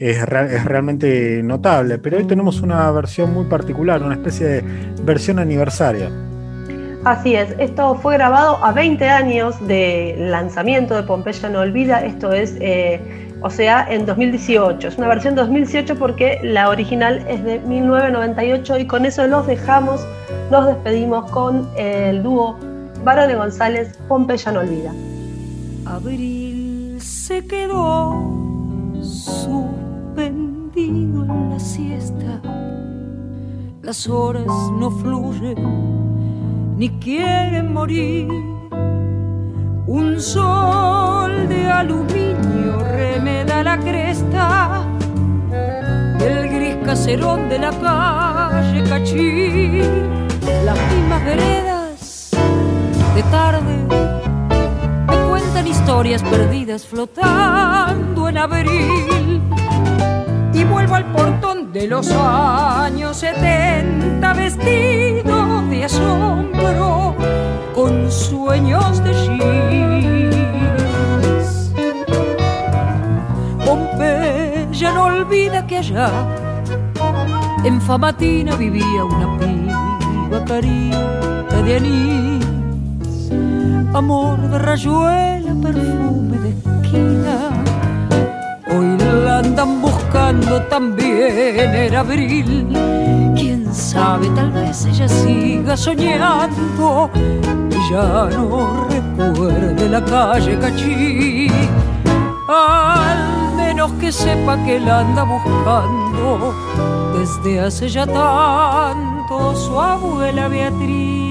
es, 0.00 0.18
es, 0.18 0.64
realmente 0.64 1.40
notable. 1.44 1.98
Pero 1.98 2.16
hoy 2.16 2.24
tenemos 2.24 2.62
una 2.62 2.90
versión 2.90 3.32
muy 3.32 3.44
particular, 3.44 4.02
una 4.02 4.14
especie 4.14 4.46
de 4.46 4.64
versión 5.04 5.38
aniversaria. 5.38 6.10
Así 7.04 7.34
es, 7.34 7.54
esto 7.58 7.94
fue 7.94 8.14
grabado 8.14 8.62
a 8.62 8.72
20 8.72 9.08
años 9.08 9.66
del 9.66 10.30
lanzamiento 10.30 10.94
de 10.94 11.02
Pompeya 11.02 11.48
no 11.48 11.60
olvida, 11.60 12.04
esto 12.04 12.30
es, 12.30 12.58
eh, 12.60 13.00
o 13.40 13.48
sea, 13.48 13.86
en 13.90 14.04
2018. 14.04 14.88
Es 14.88 14.98
una 14.98 15.08
versión 15.08 15.34
2018 15.34 15.96
porque 15.96 16.38
la 16.42 16.68
original 16.68 17.24
es 17.26 17.42
de 17.42 17.58
1998 17.60 18.80
y 18.80 18.86
con 18.86 19.06
eso 19.06 19.26
los 19.26 19.46
dejamos, 19.46 20.06
nos 20.50 20.66
despedimos 20.66 21.30
con 21.30 21.70
el 21.78 22.22
dúo 22.22 22.58
Barone 23.02 23.34
González, 23.34 23.98
Pompeya 24.06 24.52
no 24.52 24.60
olvida. 24.60 24.92
Abril 25.86 26.98
se 27.00 27.46
quedó 27.46 28.12
suspendido 29.02 30.44
en 31.24 31.50
la 31.50 31.58
siesta, 31.58 32.42
las 33.80 34.06
horas 34.06 34.44
no 34.78 34.90
fluyen 34.90 36.19
ni 36.80 36.88
quieren 36.98 37.74
morir. 37.74 38.26
Un 39.86 40.18
sol 40.18 41.46
de 41.46 41.66
aluminio 41.70 42.78
remeda 42.78 43.62
la 43.62 43.76
cresta 43.78 44.86
del 46.18 46.48
gris 46.48 46.76
caserón 46.82 47.50
de 47.50 47.58
la 47.58 47.70
calle 47.70 48.82
Cachí. 48.88 49.82
Las 50.64 50.78
mismas 50.90 51.22
veredas 51.22 52.30
de 53.14 53.22
tarde 53.24 53.76
me 55.10 55.16
cuentan 55.28 55.66
historias 55.66 56.22
perdidas 56.22 56.86
flotando 56.86 58.26
en 58.30 58.38
abril. 58.38 59.42
Y 60.54 60.64
vuelvo 60.64 60.94
al 60.94 61.12
portón 61.12 61.74
de 61.74 61.88
los 61.88 62.10
años 62.10 63.18
70 63.18 64.32
vestido 64.32 65.39
de 65.70 65.84
asombro 65.84 67.14
con 67.74 68.10
sueños 68.10 69.02
de 69.04 69.12
jeans. 69.22 70.36
Pompeya 73.64 74.92
no 74.92 75.04
olvida 75.04 75.66
que 75.66 75.76
allá 75.78 76.10
en 77.64 77.80
Famatina 77.80 78.56
vivía 78.56 79.04
una 79.04 79.38
piba 79.38 80.44
carita 80.44 81.62
de 81.64 81.76
anís, 81.76 83.30
amor 83.94 84.38
de 84.50 84.58
rayuela, 84.58 85.54
perfume 85.62 86.36
de 86.38 86.50
esquina. 86.50 87.36
Hoy 88.72 88.98
la 89.24 89.38
andan 89.38 89.80
buscando 89.80 90.62
también 90.62 91.74
en 91.74 91.94
abril. 91.94 92.66
Sabe, 93.90 94.30
tal 94.36 94.52
vez 94.52 94.86
ella 94.86 95.08
siga 95.08 95.76
soñando 95.76 97.10
y 97.70 97.92
ya 97.92 98.28
no 98.30 98.86
recuerde 98.88 99.88
la 99.88 100.04
calle 100.04 100.56
Cachí. 100.60 101.48
Al 102.46 103.56
menos 103.56 103.90
que 103.94 104.12
sepa 104.12 104.56
que 104.64 104.78
la 104.78 105.00
anda 105.00 105.24
buscando 105.24 106.54
desde 107.18 107.58
hace 107.58 107.88
ya 107.88 108.06
tanto 108.06 109.56
su 109.56 109.80
abuela 109.80 110.46
Beatriz. 110.46 111.29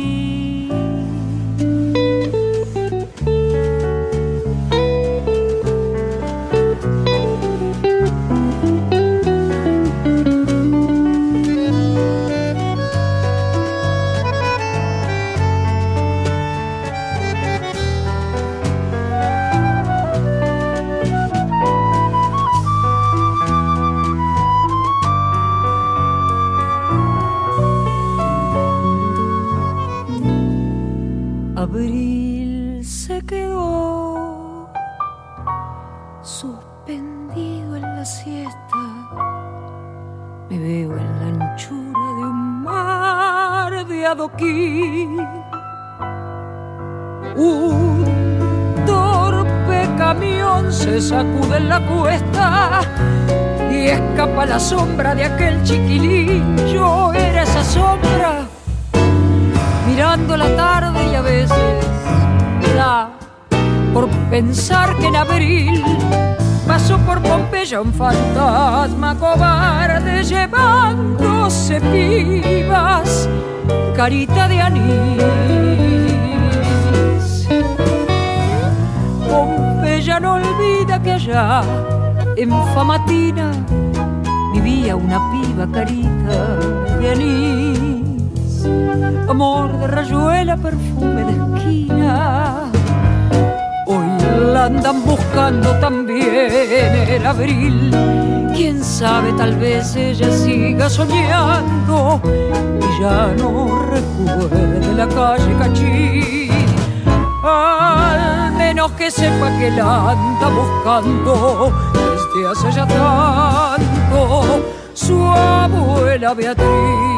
Sombra 54.59 55.15
de 55.15 55.23
aquel 55.23 55.63
chiquilín. 55.63 56.57
Yo 56.71 57.13
era 57.13 57.43
esa 57.43 57.63
sombra 57.63 58.45
mirando 59.87 60.35
la 60.35 60.55
tarde 60.55 61.11
y 61.11 61.15
a 61.15 61.21
veces 61.21 61.85
da 62.75 63.09
por 63.93 64.07
pensar 64.29 64.95
que 64.97 65.07
en 65.07 65.15
abril 65.15 65.83
pasó 66.67 66.97
por 66.99 67.21
Pompeya 67.21 67.81
un 67.81 67.93
fantasma 67.93 69.15
cobarde 69.17 70.23
llevándose 70.23 71.81
pibas, 71.81 73.27
carita 73.95 74.47
de 74.47 74.61
anís. 74.61 75.23
Pompeya 79.29 80.19
no 80.19 80.33
olvida 80.33 81.01
que 81.01 81.11
allá 81.13 81.61
en 82.35 82.49
Famatina 82.73 83.51
una 84.95 85.19
piba 85.31 85.65
carita 85.71 86.37
de 86.99 87.11
anís 87.11 88.65
amor 89.27 89.79
de 89.79 89.87
rayuela, 89.87 90.57
perfume 90.57 91.23
de 91.23 91.33
esquina. 91.57 92.71
Hoy 93.87 94.07
la 94.53 94.65
andan 94.65 95.03
buscando 95.05 95.69
también 95.79 97.09
en 97.15 97.25
abril. 97.25 97.91
Quién 98.55 98.83
sabe, 98.83 99.33
tal 99.33 99.55
vez 99.55 99.95
ella 99.95 100.31
siga 100.31 100.89
soñando 100.89 102.21
y 102.25 103.01
ya 103.01 103.33
no 103.37 103.89
recuerde 103.93 104.93
la 104.95 105.07
calle 105.07 105.55
Cachí. 105.57 106.49
Al 107.43 108.53
menos 108.53 108.91
que 108.91 109.09
sepa 109.09 109.49
que 109.57 109.71
la 109.71 110.11
anda 110.11 110.47
buscando 110.49 111.71
desde 111.93 112.47
hace 112.47 112.71
ya 112.71 112.85
tanto 112.87 113.88
su 114.93 115.15
abuela 115.25 116.33
Beatriz. 116.33 117.08